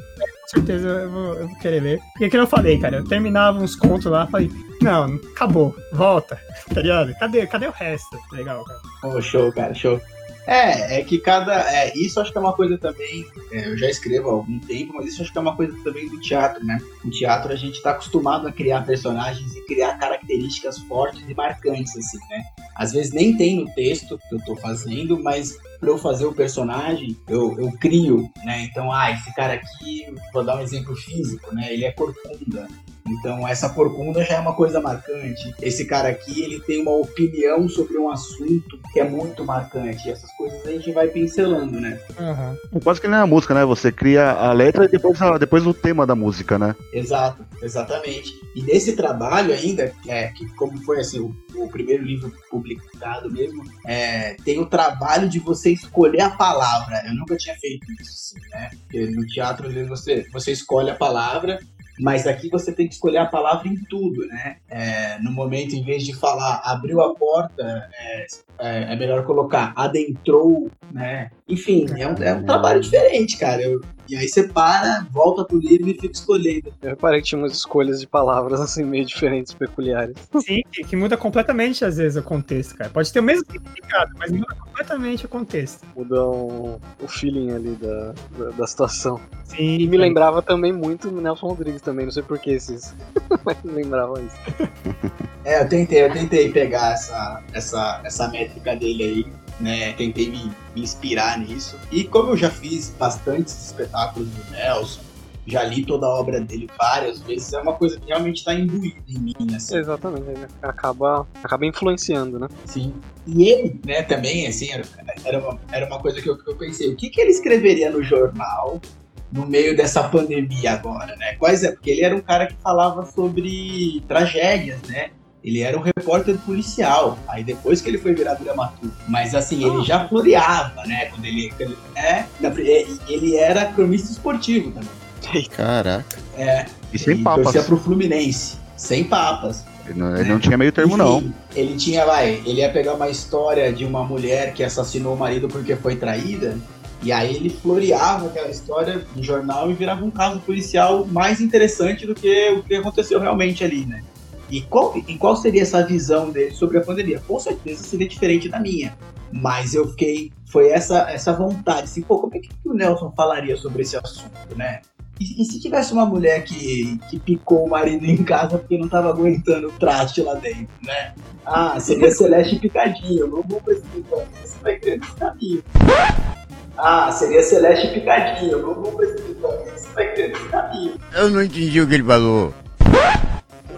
certeza 0.54 0.88
eu 0.88 1.10
vou, 1.10 1.34
eu 1.34 1.48
vou 1.48 1.58
querer 1.58 1.82
ler. 1.82 2.00
Porque 2.12 2.30
que 2.30 2.36
eu 2.36 2.46
falei, 2.46 2.78
cara, 2.78 2.96
eu 2.96 3.04
terminava 3.04 3.58
uns 3.58 3.76
contos 3.76 4.06
lá, 4.06 4.26
falei, 4.26 4.50
não, 4.80 5.14
acabou, 5.32 5.74
volta, 5.92 6.40
tá 6.72 6.80
ligado? 6.80 7.14
Cadê, 7.14 7.46
cadê 7.46 7.66
o 7.66 7.72
resto? 7.72 8.18
Legal, 8.32 8.64
cara. 8.64 8.80
Oh, 9.04 9.20
show, 9.20 9.52
cara, 9.52 9.74
show. 9.74 10.00
É, 10.46 11.00
é 11.00 11.04
que 11.04 11.18
cada. 11.18 11.54
É, 11.72 11.96
isso 11.96 12.20
acho 12.20 12.30
que 12.30 12.36
é 12.36 12.40
uma 12.40 12.52
coisa 12.52 12.76
também. 12.76 13.24
é, 13.50 13.68
eu 13.68 13.78
já 13.78 13.88
escrevo 13.88 14.28
há 14.28 14.32
algum 14.32 14.58
tempo, 14.60 14.92
mas 14.94 15.06
isso 15.06 15.22
acho 15.22 15.32
que 15.32 15.38
é 15.38 15.40
uma 15.40 15.56
coisa 15.56 15.74
também 15.82 16.08
do 16.08 16.20
teatro, 16.20 16.64
né? 16.64 16.78
No 17.02 17.10
teatro 17.10 17.52
a 17.52 17.56
gente 17.56 17.82
tá 17.82 17.92
acostumado 17.92 18.46
a 18.46 18.52
criar 18.52 18.82
personagens 18.82 19.54
e 19.56 19.64
criar 19.64 19.96
características 19.96 20.78
fortes 20.80 21.24
e 21.26 21.34
marcantes, 21.34 21.96
assim, 21.96 22.18
né? 22.28 22.44
Às 22.76 22.92
vezes 22.92 23.12
nem 23.12 23.36
tem 23.36 23.56
no 23.56 23.74
texto 23.74 24.18
que 24.28 24.34
eu 24.34 24.44
tô 24.44 24.54
fazendo, 24.56 25.22
mas 25.22 25.56
pra 25.84 25.92
eu 25.92 25.98
fazer 25.98 26.24
o 26.24 26.32
personagem, 26.32 27.16
eu, 27.28 27.54
eu 27.58 27.70
crio, 27.72 28.30
né? 28.44 28.62
Então, 28.62 28.90
ah, 28.90 29.10
esse 29.10 29.32
cara 29.34 29.54
aqui, 29.54 30.06
vou 30.32 30.42
dar 30.42 30.56
um 30.56 30.60
exemplo 30.60 30.96
físico, 30.96 31.54
né? 31.54 31.72
Ele 31.72 31.84
é 31.84 31.92
corcunda. 31.92 32.66
Então 33.06 33.46
essa 33.46 33.68
corcunda 33.68 34.24
já 34.24 34.34
é 34.34 34.40
uma 34.40 34.54
coisa 34.54 34.80
marcante. 34.80 35.54
Esse 35.60 35.84
cara 35.84 36.08
aqui, 36.08 36.42
ele 36.42 36.60
tem 36.60 36.80
uma 36.82 36.92
opinião 36.92 37.68
sobre 37.68 37.98
um 37.98 38.10
assunto 38.10 38.78
que 38.92 39.00
é 39.00 39.04
muito 39.08 39.44
marcante. 39.44 40.08
E 40.08 40.10
essas 40.10 40.30
coisas 40.32 40.64
a 40.66 40.70
gente 40.70 40.90
vai 40.92 41.08
pincelando, 41.08 41.80
né? 41.80 41.98
Uhum. 42.18 42.80
Quase 42.80 43.00
que 43.00 43.08
nem 43.08 43.18
a 43.18 43.26
música, 43.26 43.52
né? 43.54 43.64
Você 43.64 43.92
cria 43.92 44.30
a 44.30 44.52
letra 44.52 44.84
e 44.86 44.88
depois, 44.88 45.20
a- 45.20 45.38
depois 45.38 45.66
o 45.66 45.74
tema 45.74 46.06
da 46.06 46.14
música, 46.14 46.58
né? 46.58 46.74
Exato, 46.92 47.44
exatamente. 47.62 48.32
E 48.54 48.62
nesse 48.62 48.94
trabalho 48.96 49.52
ainda, 49.52 49.92
é, 50.08 50.28
que 50.28 50.46
como 50.54 50.78
foi 50.84 51.00
assim, 51.00 51.20
o, 51.20 51.34
o 51.56 51.68
primeiro 51.68 52.02
livro 52.04 52.32
publicado 52.50 53.30
mesmo, 53.30 53.62
é, 53.86 54.34
tem 54.44 54.58
o 54.60 54.66
trabalho 54.66 55.28
de 55.28 55.38
você 55.40 55.70
escolher 55.72 56.20
a 56.22 56.30
palavra. 56.30 57.02
Eu 57.06 57.14
nunca 57.14 57.36
tinha 57.36 57.54
feito 57.56 57.84
isso, 58.00 58.12
assim, 58.36 58.48
né? 58.50 58.70
Porque 58.82 59.06
no 59.10 59.26
teatro, 59.26 59.66
às 59.66 59.74
vezes, 59.74 59.88
você, 59.88 60.26
você 60.32 60.52
escolhe 60.52 60.90
a 60.90 60.94
palavra, 60.94 61.58
mas 62.00 62.26
aqui 62.26 62.48
você 62.48 62.72
tem 62.72 62.88
que 62.88 62.94
escolher 62.94 63.18
a 63.18 63.26
palavra 63.26 63.68
em 63.68 63.76
tudo, 63.88 64.26
né? 64.26 64.56
É, 64.68 65.18
no 65.20 65.30
momento, 65.30 65.74
em 65.74 65.84
vez 65.84 66.04
de 66.04 66.14
falar 66.14 66.60
abriu 66.64 67.00
a 67.00 67.14
porta, 67.14 67.88
é, 67.92 68.26
é, 68.58 68.92
é 68.92 68.96
melhor 68.96 69.24
colocar 69.24 69.72
adentrou, 69.76 70.70
né? 70.92 71.30
Enfim, 71.48 71.86
é 71.96 72.08
um, 72.08 72.14
é 72.22 72.34
um 72.34 72.44
trabalho 72.44 72.80
diferente, 72.80 73.36
cara. 73.36 73.62
Eu- 73.62 73.80
e 74.08 74.16
aí 74.16 74.28
você 74.28 74.48
para, 74.48 75.06
volta 75.10 75.44
pro 75.44 75.58
livro 75.58 75.88
e 75.88 75.94
fica 75.94 76.12
escolhendo. 76.12 76.72
Eu 76.82 76.90
reparei 76.90 77.20
que 77.20 77.28
tinha 77.28 77.38
umas 77.38 77.52
escolhas 77.52 78.00
de 78.00 78.06
palavras 78.06 78.60
assim 78.60 78.84
meio 78.84 79.04
diferentes, 79.04 79.54
peculiares. 79.54 80.16
Sim, 80.44 80.62
que, 80.70 80.96
muda 80.96 81.16
completamente, 81.16 81.84
às 81.84 81.96
vezes, 81.96 82.16
o 82.16 82.22
contexto, 82.22 82.76
cara. 82.76 82.90
Pode 82.90 83.12
ter 83.12 83.20
o 83.20 83.22
mesmo 83.22 83.44
significado, 83.50 84.12
mas 84.18 84.30
muda 84.30 84.54
completamente 84.54 85.24
o 85.24 85.28
contexto. 85.28 85.86
Mudam 85.96 86.80
o 87.00 87.08
feeling 87.08 87.52
ali 87.52 87.76
da, 87.76 88.14
da, 88.38 88.50
da 88.50 88.66
situação. 88.66 89.20
Sim, 89.44 89.78
E 89.78 89.86
me 89.86 89.96
lembrava 89.96 90.42
também 90.42 90.72
muito 90.72 91.08
o 91.08 91.20
Nelson 91.20 91.48
Rodrigues 91.48 91.80
também, 91.80 92.06
não 92.06 92.12
sei 92.12 92.22
por 92.22 92.38
que 92.38 92.50
esses. 92.50 92.94
Mas 93.44 93.62
me 93.62 93.72
lembrava 93.72 94.20
isso. 94.20 94.36
É, 95.44 95.62
eu 95.62 95.68
tentei, 95.68 96.02
eu 96.02 96.12
tentei 96.12 96.50
pegar 96.50 96.92
essa, 96.92 97.42
essa, 97.52 98.00
essa 98.04 98.28
métrica 98.28 98.74
dele 98.74 99.04
aí, 99.04 99.32
né? 99.60 99.92
Tentei 99.94 100.30
me, 100.30 100.52
me 100.74 100.82
inspirar 100.82 101.38
nisso. 101.38 101.78
E 101.90 102.04
como 102.04 102.30
eu 102.30 102.36
já 102.36 102.50
fiz 102.50 102.90
bastantes 102.98 103.66
espetáculos 103.66 104.28
do 104.28 104.50
Nelson, 104.50 105.00
já 105.46 105.62
li 105.62 105.84
toda 105.84 106.06
a 106.06 106.08
obra 106.08 106.40
dele 106.40 106.68
várias 106.78 107.20
vezes, 107.20 107.52
é 107.52 107.60
uma 107.60 107.74
coisa 107.74 107.98
que 108.00 108.06
realmente 108.06 108.38
está 108.38 108.54
imbuída 108.54 109.02
em 109.08 109.18
mim, 109.18 109.34
assim. 109.54 109.76
Exatamente, 109.76 110.46
acaba, 110.62 111.26
acaba 111.42 111.66
influenciando, 111.66 112.38
né? 112.38 112.48
Sim. 112.64 112.94
E 113.26 113.48
ele, 113.48 113.80
né, 113.84 114.02
também, 114.02 114.46
assim, 114.46 114.70
era, 114.70 114.84
era, 115.24 115.38
uma, 115.38 115.60
era 115.70 115.86
uma 115.86 115.98
coisa 115.98 116.20
que 116.20 116.28
eu, 116.28 116.38
que 116.38 116.50
eu 116.50 116.56
pensei, 116.56 116.88
o 116.88 116.96
que, 116.96 117.10
que 117.10 117.20
ele 117.20 117.30
escreveria 117.30 117.90
no 117.90 118.02
jornal 118.02 118.80
no 119.30 119.46
meio 119.46 119.76
dessa 119.76 120.04
pandemia 120.04 120.72
agora, 120.72 121.16
né? 121.16 121.34
Quais 121.34 121.64
é? 121.64 121.72
Porque 121.72 121.90
ele 121.90 122.02
era 122.04 122.14
um 122.14 122.20
cara 122.20 122.46
que 122.46 122.54
falava 122.62 123.04
sobre 123.04 124.02
tragédias, 124.06 124.80
né? 124.82 125.10
Ele 125.44 125.60
era 125.60 125.78
um 125.78 125.82
repórter 125.82 126.38
policial, 126.38 127.18
aí 127.28 127.44
depois 127.44 127.82
que 127.82 127.90
ele 127.90 127.98
foi 127.98 128.14
virar 128.14 128.32
dramaturgo. 128.34 128.94
Mas 129.06 129.34
assim, 129.34 129.62
ele 129.62 129.84
já 129.84 130.08
floreava, 130.08 130.82
né? 130.86 131.06
Quando 131.06 131.26
ele, 131.26 131.52
ele- 131.60 131.76
é, 131.94 132.24
ele 133.06 133.36
era 133.36 133.66
cronista 133.66 134.10
esportivo 134.10 134.72
também. 134.72 135.44
Caraca. 135.48 136.16
É, 136.36 136.66
E 136.92 136.98
sem 136.98 137.14
ele 137.14 137.22
papas. 137.22 137.44
torcia 137.44 137.62
pro 137.62 137.76
Fluminense, 137.76 138.56
sem 138.76 139.04
papas. 139.04 139.64
Ele 139.86 139.98
não, 139.98 140.16
ele 140.16 140.28
não 140.30 140.38
tinha 140.40 140.56
meio 140.56 140.72
termo, 140.72 140.96
não. 140.96 141.30
Ele 141.54 141.76
tinha, 141.76 142.06
vai, 142.06 142.42
ele 142.46 142.60
ia 142.60 142.70
pegar 142.70 142.94
uma 142.94 143.10
história 143.10 143.70
de 143.70 143.84
uma 143.84 144.02
mulher 144.02 144.54
que 144.54 144.64
assassinou 144.64 145.14
o 145.14 145.18
marido 145.18 145.46
porque 145.46 145.76
foi 145.76 145.96
traída, 145.96 146.56
e 147.02 147.12
aí 147.12 147.36
ele 147.36 147.50
floreava 147.50 148.28
aquela 148.28 148.48
história 148.48 149.06
no 149.14 149.22
jornal 149.22 149.70
e 149.70 149.74
virava 149.74 150.02
um 150.02 150.10
caso 150.10 150.40
policial 150.40 151.04
mais 151.06 151.38
interessante 151.42 152.06
do 152.06 152.14
que 152.14 152.48
o 152.52 152.62
que 152.62 152.74
aconteceu 152.76 153.20
realmente 153.20 153.62
ali, 153.62 153.84
né? 153.84 154.02
E 154.50 154.62
qual, 154.62 154.96
e 154.96 155.16
qual 155.16 155.36
seria 155.36 155.62
essa 155.62 155.84
visão 155.84 156.30
dele 156.30 156.52
sobre 156.52 156.78
a 156.78 156.80
pandemia? 156.80 157.20
Com 157.26 157.38
certeza 157.40 157.82
seria 157.82 158.08
diferente 158.08 158.48
da 158.48 158.60
minha. 158.60 158.96
Mas 159.32 159.74
eu 159.74 159.88
fiquei. 159.90 160.32
Foi 160.46 160.68
essa, 160.68 161.10
essa 161.10 161.32
vontade, 161.32 161.84
assim, 161.84 162.02
pô, 162.02 162.18
como 162.18 162.36
é 162.36 162.38
que 162.38 162.48
o 162.64 162.72
Nelson 162.72 163.12
falaria 163.16 163.56
sobre 163.56 163.82
esse 163.82 163.96
assunto, 163.96 164.56
né? 164.56 164.80
E, 165.20 165.42
e 165.42 165.44
se 165.44 165.60
tivesse 165.60 165.92
uma 165.92 166.04
mulher 166.04 166.42
que, 166.44 166.98
que 167.08 167.18
picou 167.18 167.64
o 167.64 167.70
marido 167.70 168.04
em 168.04 168.22
casa 168.22 168.58
porque 168.58 168.76
não 168.76 168.88
tava 168.88 169.10
aguentando 169.10 169.68
o 169.68 169.72
traste 169.72 170.22
lá 170.22 170.34
dentro, 170.34 170.68
né? 170.82 171.14
Ah, 171.46 171.78
seria 171.78 172.10
Celeste 172.10 172.58
Picadinho, 172.58 173.26
não 173.28 173.42
vou 173.42 173.60
caminho, 173.60 174.04
você 174.42 174.58
vai 174.62 174.76
querer 174.76 175.00
esse 175.00 175.12
caminho. 175.12 175.62
Ah, 176.76 177.12
seria 177.12 177.42
Celeste 177.42 177.88
Picadinho, 177.94 178.58
não 178.58 178.74
vou 178.74 178.92
caminho, 178.92 179.36
você 179.76 179.88
vai 179.94 180.12
querer 180.14 180.32
esse 180.32 180.48
caminho. 180.48 180.94
Eu 181.12 181.30
não 181.30 181.42
entendi 181.42 181.80
o 181.80 181.86
que 181.86 181.94
ele 181.94 182.04
falou. 182.04 182.52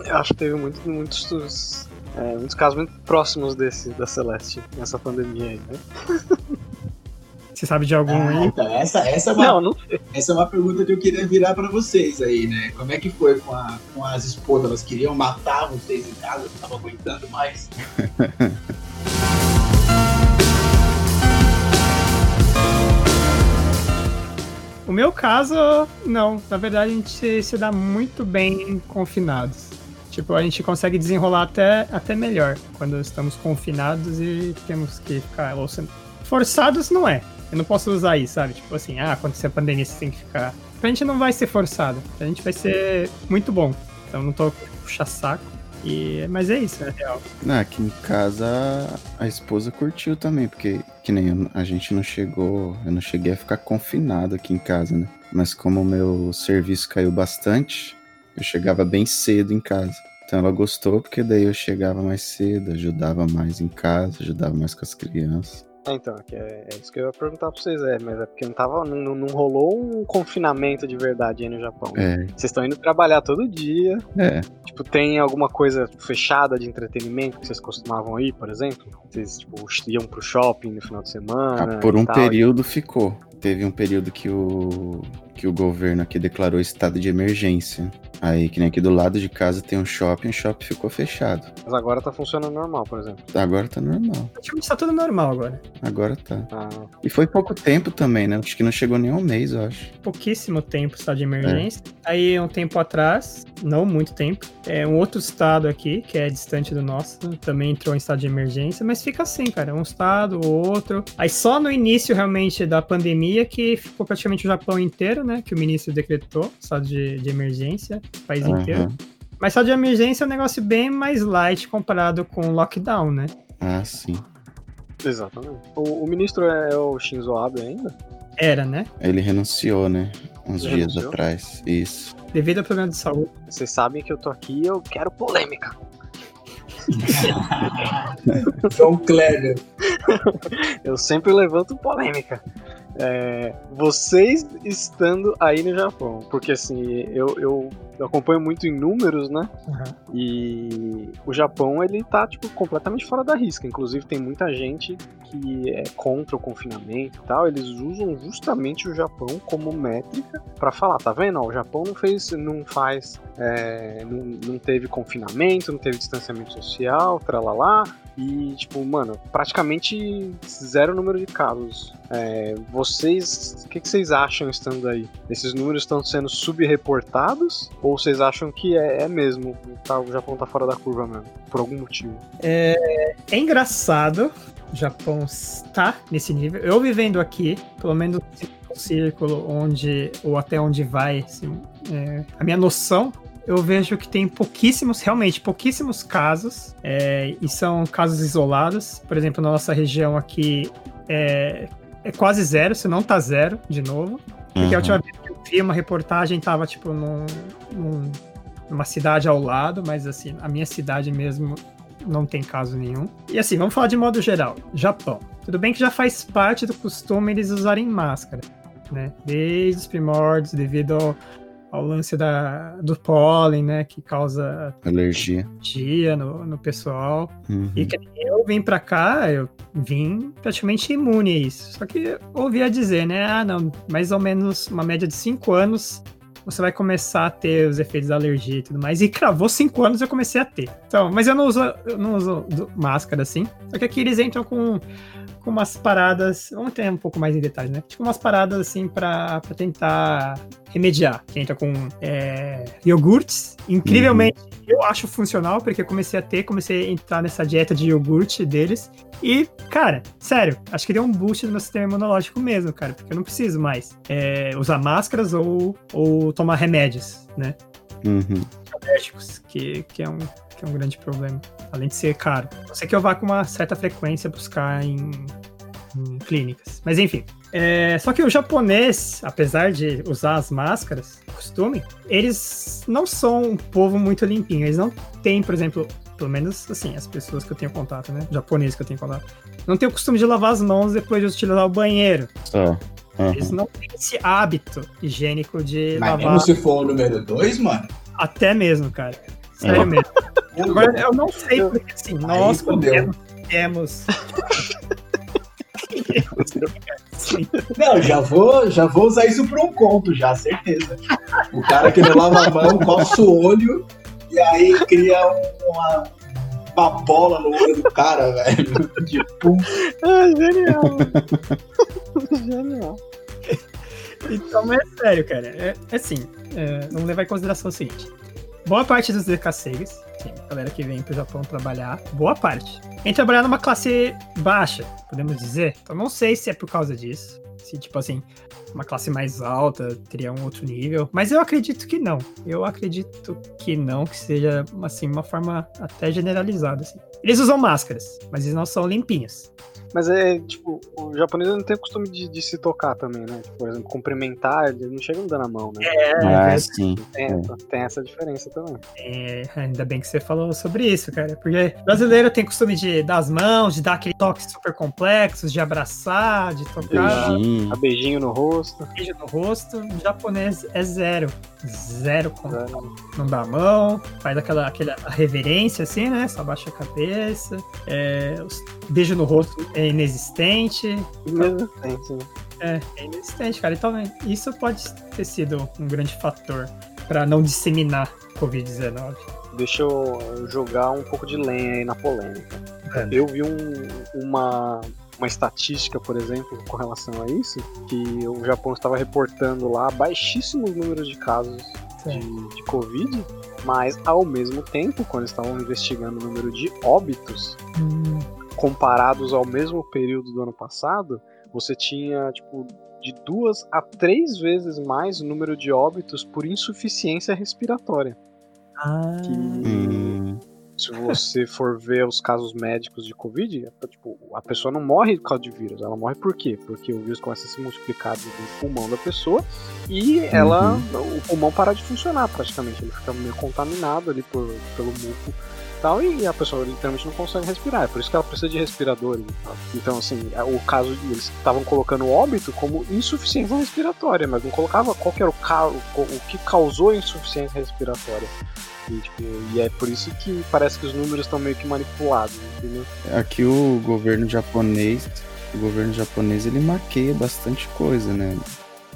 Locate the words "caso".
25.11-25.55, 212.42-212.77, 440.61-440.97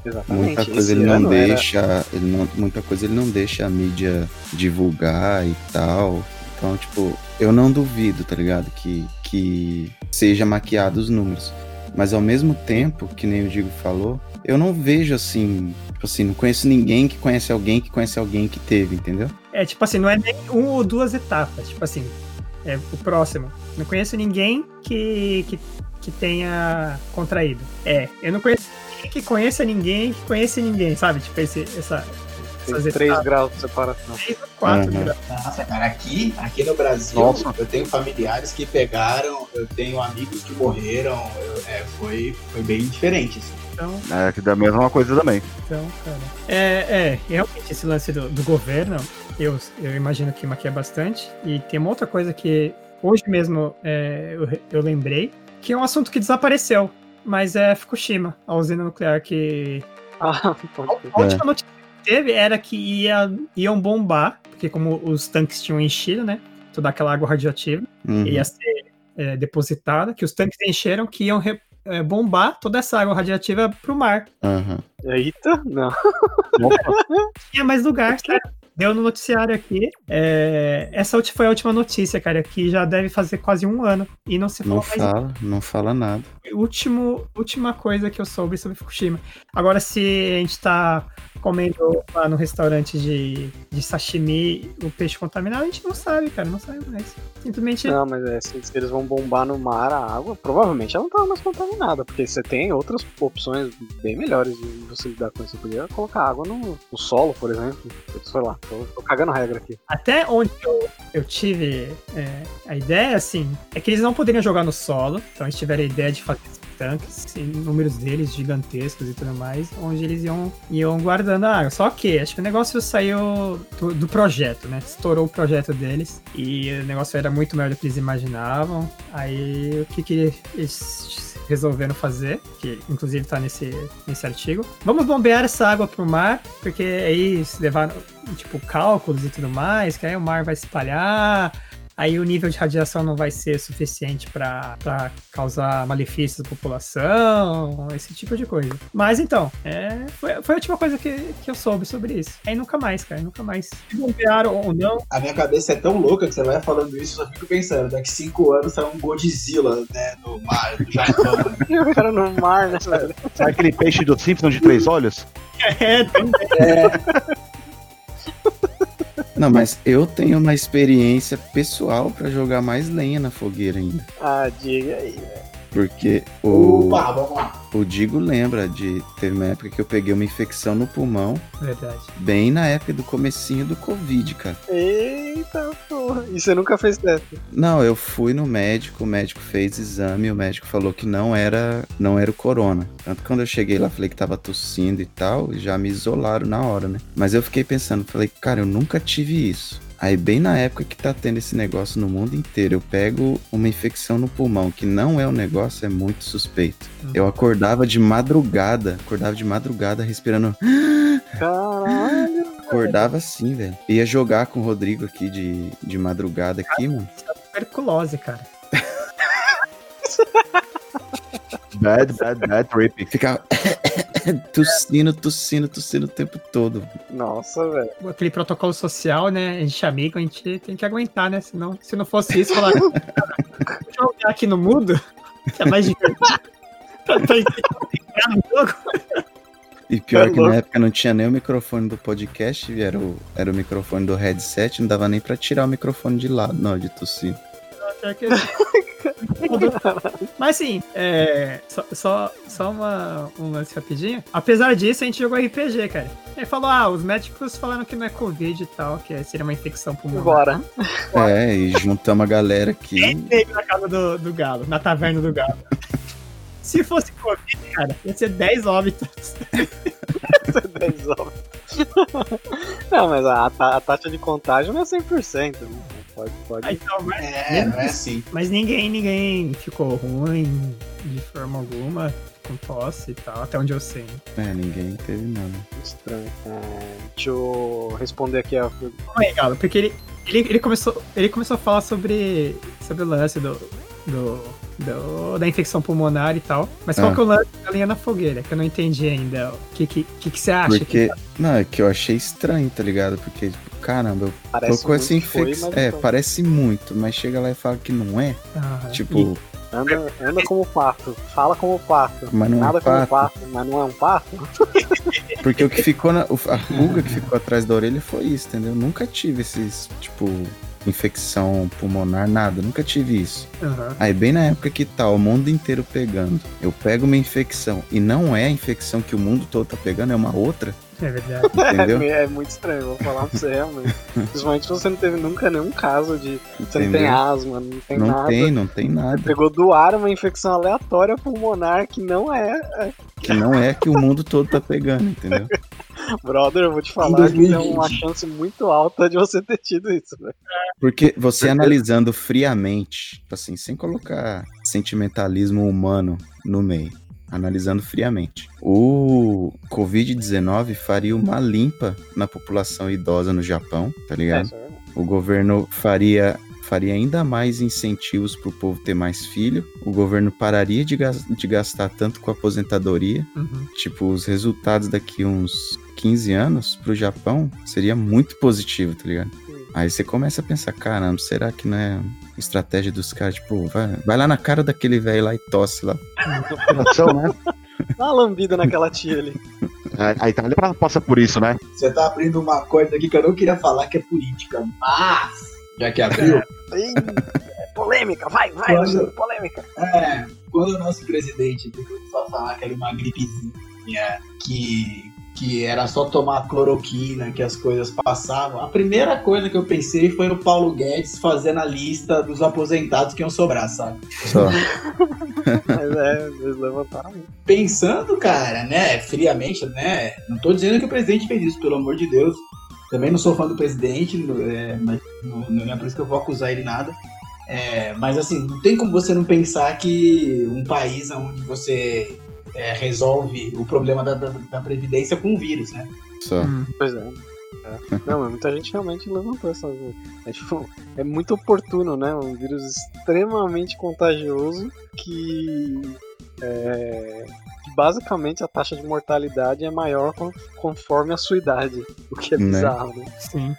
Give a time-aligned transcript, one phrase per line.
[0.04, 0.44] Exatamente.
[0.46, 3.66] Muita Esse coisa ele não ano era- deixa, ele não, muita coisa ele não deixa
[3.66, 6.24] a mídia divulgar e tal.
[6.60, 11.52] Então, tipo, eu não duvido, tá ligado, que que seja maquiado os números.
[11.96, 16.24] Mas ao mesmo tempo, que nem o Digo falou, eu não vejo assim, tipo assim,
[16.24, 19.30] não conheço ninguém que conhece alguém que conhece alguém que teve, entendeu?
[19.52, 21.68] É tipo assim, não é nem uma ou duas etapas.
[21.68, 22.04] Tipo assim,
[22.66, 23.50] é o próximo.
[23.78, 25.58] Não conheço ninguém que, que,
[26.00, 27.60] que tenha contraído.
[27.84, 31.20] É, eu não conheço ninguém que conheça ninguém que conheça ninguém, sabe?
[31.20, 32.06] Tipo, esse, essa,
[32.70, 33.24] Tem essas 3 etapas.
[33.24, 34.14] graus de separação.
[34.16, 35.04] Três ou quatro Uhum.
[35.04, 35.18] graus.
[35.28, 37.54] Nossa, cara, aqui, aqui no Brasil, Nossa.
[37.58, 42.80] eu tenho familiares que pegaram, eu tenho amigos que morreram, eu- é, foi, foi bem
[42.86, 43.38] diferente.
[43.38, 43.52] Assim.
[43.72, 45.42] Então, É, que da mesma coisa também.
[45.64, 46.16] então, cara.
[46.48, 48.96] É, é, realmente esse lance do, do governo,
[49.38, 51.30] eu, eu imagino que maquia bastante.
[51.44, 55.82] E tem uma outra coisa que hoje mesmo é, eu, eu lembrei, que é um
[55.82, 56.90] assunto que desapareceu.
[57.24, 59.82] Mas é Fukushima, a usina nuclear que
[60.18, 60.54] Ah.
[61.14, 65.80] A última notícia que teve era que ia, iam bombar, porque como os tanques tinham
[65.80, 66.40] enchido, né?
[66.72, 68.26] Toda aquela água radioativa Uhum.
[68.26, 68.84] ia ser
[69.16, 73.68] é, depositada, que os tanques encheram, que iam re- é, bombar toda essa água radioativa
[73.82, 74.26] pro mar.
[74.42, 74.78] Aham.
[75.04, 75.90] Eita, não.
[77.52, 78.50] Tinha mais lugar, certo?
[78.76, 79.90] Deu no noticiário aqui.
[80.08, 84.06] É, essa foi a última notícia, cara, que já deve fazer quase um ano.
[84.26, 86.22] E não se Não falou mais fala, não fala nada.
[86.54, 89.20] último, última coisa que eu soube sobre Fukushima.
[89.54, 90.00] Agora, se
[90.34, 91.04] a gente tá
[91.40, 96.48] comendo lá no restaurante de, de sashimi o peixe contaminado, a gente não sabe, cara,
[96.48, 97.14] não sabe mais.
[97.42, 97.88] Simplesmente.
[97.88, 101.26] Não, mas é, se, eles vão bombar no mar a água, provavelmente ela não tava
[101.26, 105.56] mais contaminada, porque você tem outras opções bem melhores de você lidar com isso.
[105.56, 107.90] Você podia colocar água no, no solo, por exemplo.
[108.22, 109.78] Sei lá, tô, tô cagando regra aqui.
[109.88, 114.62] Até onde eu, eu tive é, a ideia, assim, é que eles não poderiam jogar
[114.62, 116.40] no solo, então eles tiveram a ideia de fazer
[116.80, 121.70] tanques, números deles gigantescos e tudo mais, onde eles iam, iam guardando a água.
[121.70, 124.78] Só que acho que o negócio saiu do, do projeto, né?
[124.78, 128.90] Estourou o projeto deles e o negócio era muito maior do que eles imaginavam.
[129.12, 133.70] Aí o que, que eles resolveram fazer, que inclusive tá nesse,
[134.06, 134.64] nesse artigo.
[134.82, 137.92] Vamos bombear essa água pro mar, porque aí levaram,
[138.36, 141.52] tipo, cálculos e tudo mais, que aí o mar vai se espalhar,
[142.00, 148.14] aí o nível de radiação não vai ser suficiente para causar malefícios à população, esse
[148.14, 148.70] tipo de coisa.
[148.90, 152.30] Mas então, é, foi, foi a última coisa que, que eu soube sobre isso.
[152.46, 153.68] Aí nunca mais, cara, nunca mais.
[153.90, 157.20] Se bombearam ou não, A minha cabeça é tão louca que você vai falando isso,
[157.20, 161.34] eu só fico pensando, daqui cinco anos sai um Godzilla, né, no mar do Japão.
[161.90, 163.14] O cara no mar, né, velho?
[163.34, 165.26] Sabe aquele peixe do Simpsons de três olhos?
[165.78, 166.30] é, tem-
[169.40, 174.06] Não, mas eu tenho uma experiência pessoal pra jogar mais lenha na fogueira ainda.
[174.20, 175.50] Ah, diga aí, velho.
[175.70, 177.62] Porque o, Opa, vamos lá.
[177.72, 179.02] o Digo lembra de.
[179.18, 182.00] Teve uma época que eu peguei uma infecção no pulmão, verdade.
[182.18, 184.58] bem na época do comecinho do Covid, cara.
[184.68, 185.69] Eita
[186.10, 186.24] porra.
[186.32, 187.38] E você nunca fez teste?
[187.52, 191.84] Não, eu fui no médico, o médico fez exame, o médico falou que não era,
[191.98, 192.88] não era o corona.
[193.04, 196.46] Tanto que quando eu cheguei lá, falei que tava tossindo e tal, já me isolaram
[196.46, 196.98] na hora, né?
[197.14, 199.80] Mas eu fiquei pensando, falei, cara, eu nunca tive isso.
[199.98, 203.68] Aí bem na época que tá tendo esse negócio no mundo inteiro, eu pego uma
[203.68, 206.88] infecção no pulmão, que não é um negócio, é muito suspeito.
[207.12, 210.56] Eu acordava de madrugada, acordava de madrugada respirando
[211.38, 212.59] Caralho.
[212.70, 213.76] Acordava assim, velho.
[213.88, 217.08] Ia jogar com o Rodrigo aqui de, de madrugada aqui, mano.
[217.52, 218.40] Tuberculose, cara.
[221.76, 223.06] Bad, bad, bad trip.
[223.06, 223.42] Ficava
[224.52, 226.86] tossindo, tossindo, tossindo o tempo todo.
[227.10, 227.90] Nossa, velho.
[228.08, 229.56] Aquele protocolo social, né?
[229.58, 231.40] A gente é amigo, a gente tem que aguentar, né?
[231.40, 232.72] Senão, se não fosse isso, falar.
[232.78, 232.92] "Vou
[233.96, 235.00] jogar aqui no mundo,
[235.56, 236.40] que é mais divertido.
[237.06, 238.74] pra, pra entrar no jogo.
[239.90, 240.50] E pior É que louco.
[240.52, 244.14] na época não tinha nem o microfone do podcast, era o, era o microfone do
[244.14, 247.34] headset, não dava nem pra tirar o microfone de lado, não, de tossir.
[248.00, 248.26] Pior que-
[250.38, 254.22] Mas sim, é, só, só, só uma, um lance rapidinho.
[254.32, 256.10] Apesar disso, a gente jogou RPG, cara.
[256.36, 259.52] Ele falou: ah, os médicos falaram que não é Covid e tal, que seria uma
[259.52, 260.24] infecção pulmonar.
[260.24, 260.60] Bora.
[261.28, 263.14] É, e juntamos a galera aqui.
[263.28, 265.56] Teve na casa do, do Galo, na taverna do Galo.
[266.70, 269.34] Se fosse Covid, cara, ia ser 10 óbitos.
[270.78, 271.32] 10 horas.
[272.92, 275.56] Não, mas a, a, a taxa de contágio não é 100%.
[275.62, 275.78] Né?
[276.14, 276.68] Pode, pode.
[276.68, 278.22] Ah, então, mas, É, não é assim.
[278.30, 282.14] mas ninguém, ninguém ficou ruim de forma alguma,
[282.46, 284.06] com tosse e tal, até onde eu sei.
[284.36, 285.66] É, ninguém teve nada.
[285.82, 286.30] Estranho.
[286.46, 286.60] É,
[287.16, 288.70] deixa eu responder aqui a.
[288.70, 289.94] Calma aí, Galo, porque ele,
[290.28, 292.54] ele, ele, começou, ele começou a falar sobre,
[292.86, 293.54] sobre o lance do,
[294.06, 294.40] do,
[294.84, 296.68] do- da infecção pulmonar e tal.
[296.84, 297.14] Mas qual Ah.
[297.14, 298.42] que é o lance da linha na fogueira?
[298.42, 299.50] Que eu não entendi ainda.
[299.52, 300.78] O que, que, que, que você acha?
[300.78, 301.10] Porque.
[301.38, 303.16] Não, é que eu achei estranho, tá ligado?
[303.18, 305.68] Porque, tipo, caramba, eu Parece tô com essa que infecção.
[305.70, 308.34] mas É, então, parece muito, mas chega lá e fala que não é.
[308.56, 309.38] Ah, Tipo,
[309.72, 312.28] anda, anda como pato, fala como pato.
[312.32, 313.08] mas não é Nada um como pato.
[313.34, 314.48] pato, mas não é um pato?
[315.42, 316.22] Porque o que ficou na.
[316.22, 318.74] A ruga que ficou atrás da orelha foi isso, entendeu?
[318.74, 320.28] Nunca tive esses, tipo,
[320.86, 322.62] infecção pulmonar, nada.
[322.62, 323.48] Nunca tive isso.
[323.62, 323.94] aham.
[323.98, 328.00] Aí, bem na época que tá o mundo inteiro pegando, eu pego uma infecção e
[328.00, 331.46] não é a infecção que o mundo todo tá pegando, é uma outra, É verdade.
[331.74, 332.02] entendeu?
[332.02, 333.94] É, é muito estranho, vou falar pra você realmente.
[334.14, 336.40] Principalmente você não teve nunca nenhum caso de.
[336.58, 338.28] Você não tem asma, não tem não nada.
[338.28, 339.22] tem, não tem nada.
[339.22, 342.92] Pegou do ar uma infecção aleatória pulmonar que não é.
[343.20, 345.46] Que não é que o mundo todo tá pegando, entendeu?
[346.24, 347.72] Brother, eu vou te falar que tem 2020.
[347.74, 350.16] uma chance muito alta de você ter tido isso.
[350.80, 356.92] Porque você analisando friamente, assim, sem colocar sentimentalismo humano no meio,
[357.30, 364.50] analisando friamente, o Covid-19 faria uma limpa na população idosa no Japão, tá ligado?
[364.54, 364.70] é.
[364.94, 369.66] O governo faria faria ainda mais incentivos pro povo ter mais filho.
[369.84, 373.26] O governo pararia de, gas- de gastar tanto com aposentadoria.
[373.34, 373.66] Uhum.
[373.74, 379.30] Tipo, os resultados daqui uns 15 anos pro Japão seria muito positivo, tá ligado?
[379.74, 382.00] Aí você começa a pensar, caramba, será que não é
[382.36, 383.34] estratégia dos caras?
[383.36, 385.94] Tipo, vai, vai lá na cara daquele velho lá e tosse lá.
[385.94, 386.42] Né?
[387.96, 389.34] Dá uma lambida naquela tia ali.
[390.20, 391.56] A, Itália passa por isso, né?
[391.74, 394.64] Você tá abrindo uma coisa aqui que eu não queria falar, que é política.
[394.80, 396.38] Mas, já que abriu,
[396.72, 399.64] é polêmica, vai, vai, Quando- polêmica.
[399.78, 405.09] é, quando o nosso presidente começou a falar que era uma gripezinha, que,
[405.40, 410.10] que era só tomar cloroquina, que as coisas passavam, a primeira coisa que eu pensei
[410.10, 414.00] foi no Paulo Guedes fazendo a lista dos aposentados que iam sobrar, sabe?
[414.26, 414.50] Só.
[415.66, 417.14] Mas é, eles levantaram
[417.46, 420.12] pensando, cara, né, friamente, né?
[420.28, 422.36] Não tô dizendo que o presidente fez isso, pelo amor de Deus.
[422.90, 426.06] Também não sou fã do presidente, é, mas não, não é por isso que eu
[426.06, 426.94] vou acusar ele nada.
[427.48, 432.20] É, mas assim, não tem como você não pensar que um país onde você
[432.54, 435.88] é, resolve o problema da, da, da previdência com um vírus, né?
[436.22, 436.42] Só.
[436.42, 436.66] Hum.
[436.78, 436.98] Pois é.
[437.64, 438.00] É.
[438.06, 439.66] Não, mas muita gente realmente levantou essa.
[440.24, 442.14] É, tipo, é muito oportuno, né?
[442.14, 445.80] Um vírus extremamente contagioso que.
[446.42, 447.26] É,
[447.64, 451.82] que basicamente a taxa de mortalidade é maior con- conforme a sua idade.
[452.10, 452.46] O que é Né?
[452.46, 453.04] bizarro, né?
[453.18, 453.54] Sim.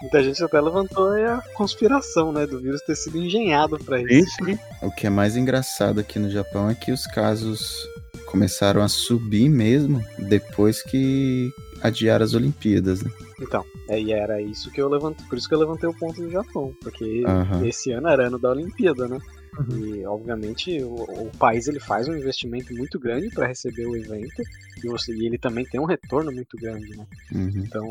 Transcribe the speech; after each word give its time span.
Muita 0.00 0.22
gente 0.22 0.42
até 0.42 0.60
levantou 0.60 1.10
aí 1.10 1.24
a 1.24 1.42
conspiração, 1.54 2.32
né? 2.32 2.46
Do 2.46 2.60
vírus 2.60 2.80
ter 2.82 2.94
sido 2.96 3.18
engenhado 3.18 3.78
pra 3.84 4.00
isso. 4.00 4.12
Isso. 4.48 4.60
O 4.80 4.90
que 4.92 5.06
é 5.06 5.10
mais 5.10 5.36
engraçado 5.36 5.98
aqui 6.00 6.18
no 6.18 6.30
Japão 6.30 6.70
é 6.70 6.74
que 6.74 6.92
os 6.92 7.04
casos 7.06 7.76
começaram 8.30 8.82
a 8.82 8.88
subir 8.88 9.48
mesmo 9.48 10.02
depois 10.18 10.82
que 10.82 11.50
adiaram 11.82 12.24
as 12.24 12.34
Olimpíadas, 12.34 13.02
né? 13.02 13.10
Então, 13.40 13.64
é, 13.88 14.00
e 14.00 14.12
era 14.12 14.40
isso 14.42 14.70
que 14.70 14.80
eu 14.80 14.88
levantei. 14.88 15.24
Por 15.28 15.38
isso 15.38 15.48
que 15.48 15.54
eu 15.54 15.60
levantei 15.60 15.88
o 15.88 15.94
ponto 15.94 16.20
do 16.20 16.28
Japão. 16.30 16.72
Porque 16.82 17.22
Aham. 17.26 17.64
esse 17.66 17.92
ano 17.92 18.08
era 18.08 18.26
ano 18.26 18.38
da 18.38 18.50
Olimpíada, 18.50 19.06
né? 19.08 19.18
Uhum. 19.58 19.78
E 19.78 20.06
obviamente 20.06 20.82
o, 20.82 20.94
o 20.94 21.30
país 21.38 21.66
ele 21.68 21.80
faz 21.80 22.08
um 22.08 22.14
investimento 22.16 22.72
muito 22.74 22.98
grande 22.98 23.28
para 23.30 23.46
receber 23.46 23.86
o 23.86 23.96
evento 23.96 24.42
e, 24.84 24.88
você- 24.88 25.12
e 25.12 25.26
ele 25.26 25.38
também 25.38 25.64
tem 25.64 25.80
um 25.80 25.84
retorno 25.84 26.30
muito 26.30 26.56
grande, 26.56 26.96
né? 26.96 27.04
Uhum. 27.32 27.64
Então 27.64 27.88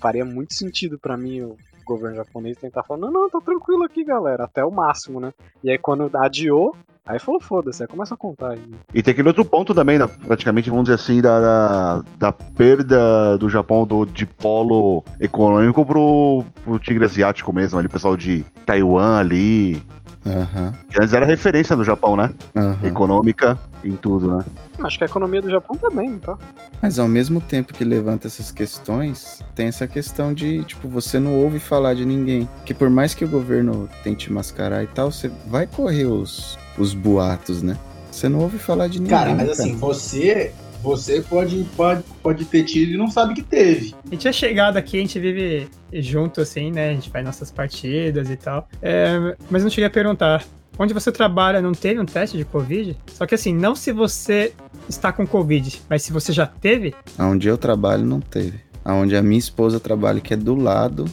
faria 0.00 0.24
muito 0.24 0.52
sentido 0.54 0.98
para 0.98 1.16
mim 1.16 1.42
o 1.42 1.56
governo 1.86 2.16
japonês 2.16 2.58
tentar 2.58 2.82
falar, 2.82 3.00
não, 3.00 3.10
não, 3.12 3.30
tá 3.30 3.40
tranquilo 3.40 3.84
aqui, 3.84 4.02
galera, 4.04 4.44
até 4.44 4.64
o 4.64 4.70
máximo, 4.70 5.20
né? 5.20 5.32
E 5.62 5.70
aí 5.70 5.78
quando 5.78 6.10
adiou, 6.16 6.76
aí 7.06 7.18
falou, 7.18 7.40
foda-se, 7.40 7.82
aí 7.82 7.88
começa 7.88 8.14
a 8.14 8.16
contar. 8.16 8.50
né? 8.56 8.62
E 8.94 9.02
tem 9.02 9.12
aquele 9.12 9.28
outro 9.28 9.44
ponto 9.44 9.74
também, 9.74 9.98
da- 9.98 10.08
praticamente, 10.08 10.68
vamos 10.70 10.84
dizer 10.86 10.94
assim, 10.96 11.20
da, 11.20 11.40
da, 11.40 12.04
da 12.18 12.32
perda 12.32 13.38
do 13.38 13.48
Japão 13.48 13.86
do, 13.86 14.04
de 14.04 14.26
polo 14.26 15.04
econômico 15.20 15.84
pro, 15.86 16.44
pro 16.64 16.78
tigre 16.78 17.04
asiático 17.04 17.52
mesmo, 17.52 17.78
ali, 17.78 17.86
o 17.86 17.90
pessoal 17.90 18.16
de 18.16 18.44
Taiwan 18.64 19.18
ali. 19.18 19.82
Aham. 20.26 20.74
Que 20.90 21.00
antes 21.00 21.14
era 21.14 21.24
referência 21.24 21.76
no 21.76 21.84
Japão, 21.84 22.16
né? 22.16 22.30
Aham. 22.56 22.78
Econômica 22.84 23.56
em 23.84 23.92
tudo, 23.92 24.36
né? 24.38 24.44
Acho 24.82 24.98
que 24.98 25.04
a 25.04 25.06
economia 25.06 25.40
do 25.40 25.48
Japão 25.48 25.76
também, 25.76 26.18
tá? 26.18 26.36
Mas 26.82 26.98
ao 26.98 27.06
mesmo 27.06 27.40
tempo 27.40 27.72
que 27.72 27.84
levanta 27.84 28.26
essas 28.26 28.50
questões, 28.50 29.40
tem 29.54 29.68
essa 29.68 29.86
questão 29.86 30.34
de, 30.34 30.64
tipo, 30.64 30.88
você 30.88 31.20
não 31.20 31.32
ouve 31.36 31.60
falar 31.60 31.94
de 31.94 32.04
ninguém. 32.04 32.48
Que 32.64 32.74
por 32.74 32.90
mais 32.90 33.14
que 33.14 33.24
o 33.24 33.28
governo 33.28 33.88
tente 34.02 34.32
mascarar 34.32 34.82
e 34.82 34.88
tal, 34.88 35.12
você 35.12 35.30
vai 35.46 35.64
correr 35.68 36.06
os, 36.06 36.58
os 36.78 36.94
boatos, 36.94 37.62
né? 37.62 37.76
Você 38.10 38.28
não 38.28 38.40
ouve 38.40 38.58
falar 38.58 38.88
de 38.88 38.98
ninguém. 39.00 39.16
Cara, 39.16 39.30
mas 39.34 39.50
cara. 39.50 39.52
assim, 39.52 39.76
você, 39.76 40.52
você 40.82 41.20
pode, 41.20 41.64
pode, 41.76 42.02
pode 42.22 42.44
ter 42.46 42.64
tido 42.64 42.92
e 42.92 42.96
não 42.96 43.10
sabe 43.10 43.34
que 43.34 43.42
teve. 43.42 43.94
A 44.06 44.10
gente 44.14 44.26
é 44.28 44.32
chegado 44.32 44.76
aqui, 44.76 44.96
a 44.96 45.00
gente 45.00 45.18
vive 45.20 45.68
junto, 45.92 46.40
assim, 46.40 46.70
né? 46.70 46.90
A 46.90 46.94
gente 46.94 47.10
faz 47.10 47.24
nossas 47.24 47.50
partidas 47.50 48.30
e 48.30 48.36
tal. 48.36 48.68
É, 48.80 49.36
mas 49.50 49.62
não 49.62 49.70
cheguei 49.70 49.86
a 49.86 49.90
perguntar. 49.90 50.44
Onde 50.78 50.92
você 50.92 51.10
trabalha 51.10 51.62
não 51.62 51.72
teve 51.72 51.98
um 52.00 52.04
teste 52.04 52.36
de 52.36 52.44
Covid? 52.44 52.96
Só 53.12 53.24
que 53.26 53.34
assim, 53.34 53.54
não 53.54 53.74
se 53.74 53.92
você 53.92 54.52
está 54.88 55.10
com 55.10 55.26
Covid, 55.26 55.80
mas 55.88 56.02
se 56.02 56.12
você 56.12 56.32
já 56.32 56.46
teve, 56.46 56.94
Aonde 57.18 57.48
eu 57.48 57.56
trabalho, 57.56 58.04
não 58.04 58.20
teve. 58.20 58.60
Aonde 58.84 59.16
a 59.16 59.22
minha 59.22 59.38
esposa 59.38 59.80
trabalha, 59.80 60.20
que 60.20 60.34
é 60.34 60.36
do 60.36 60.54
lado, 60.54 61.06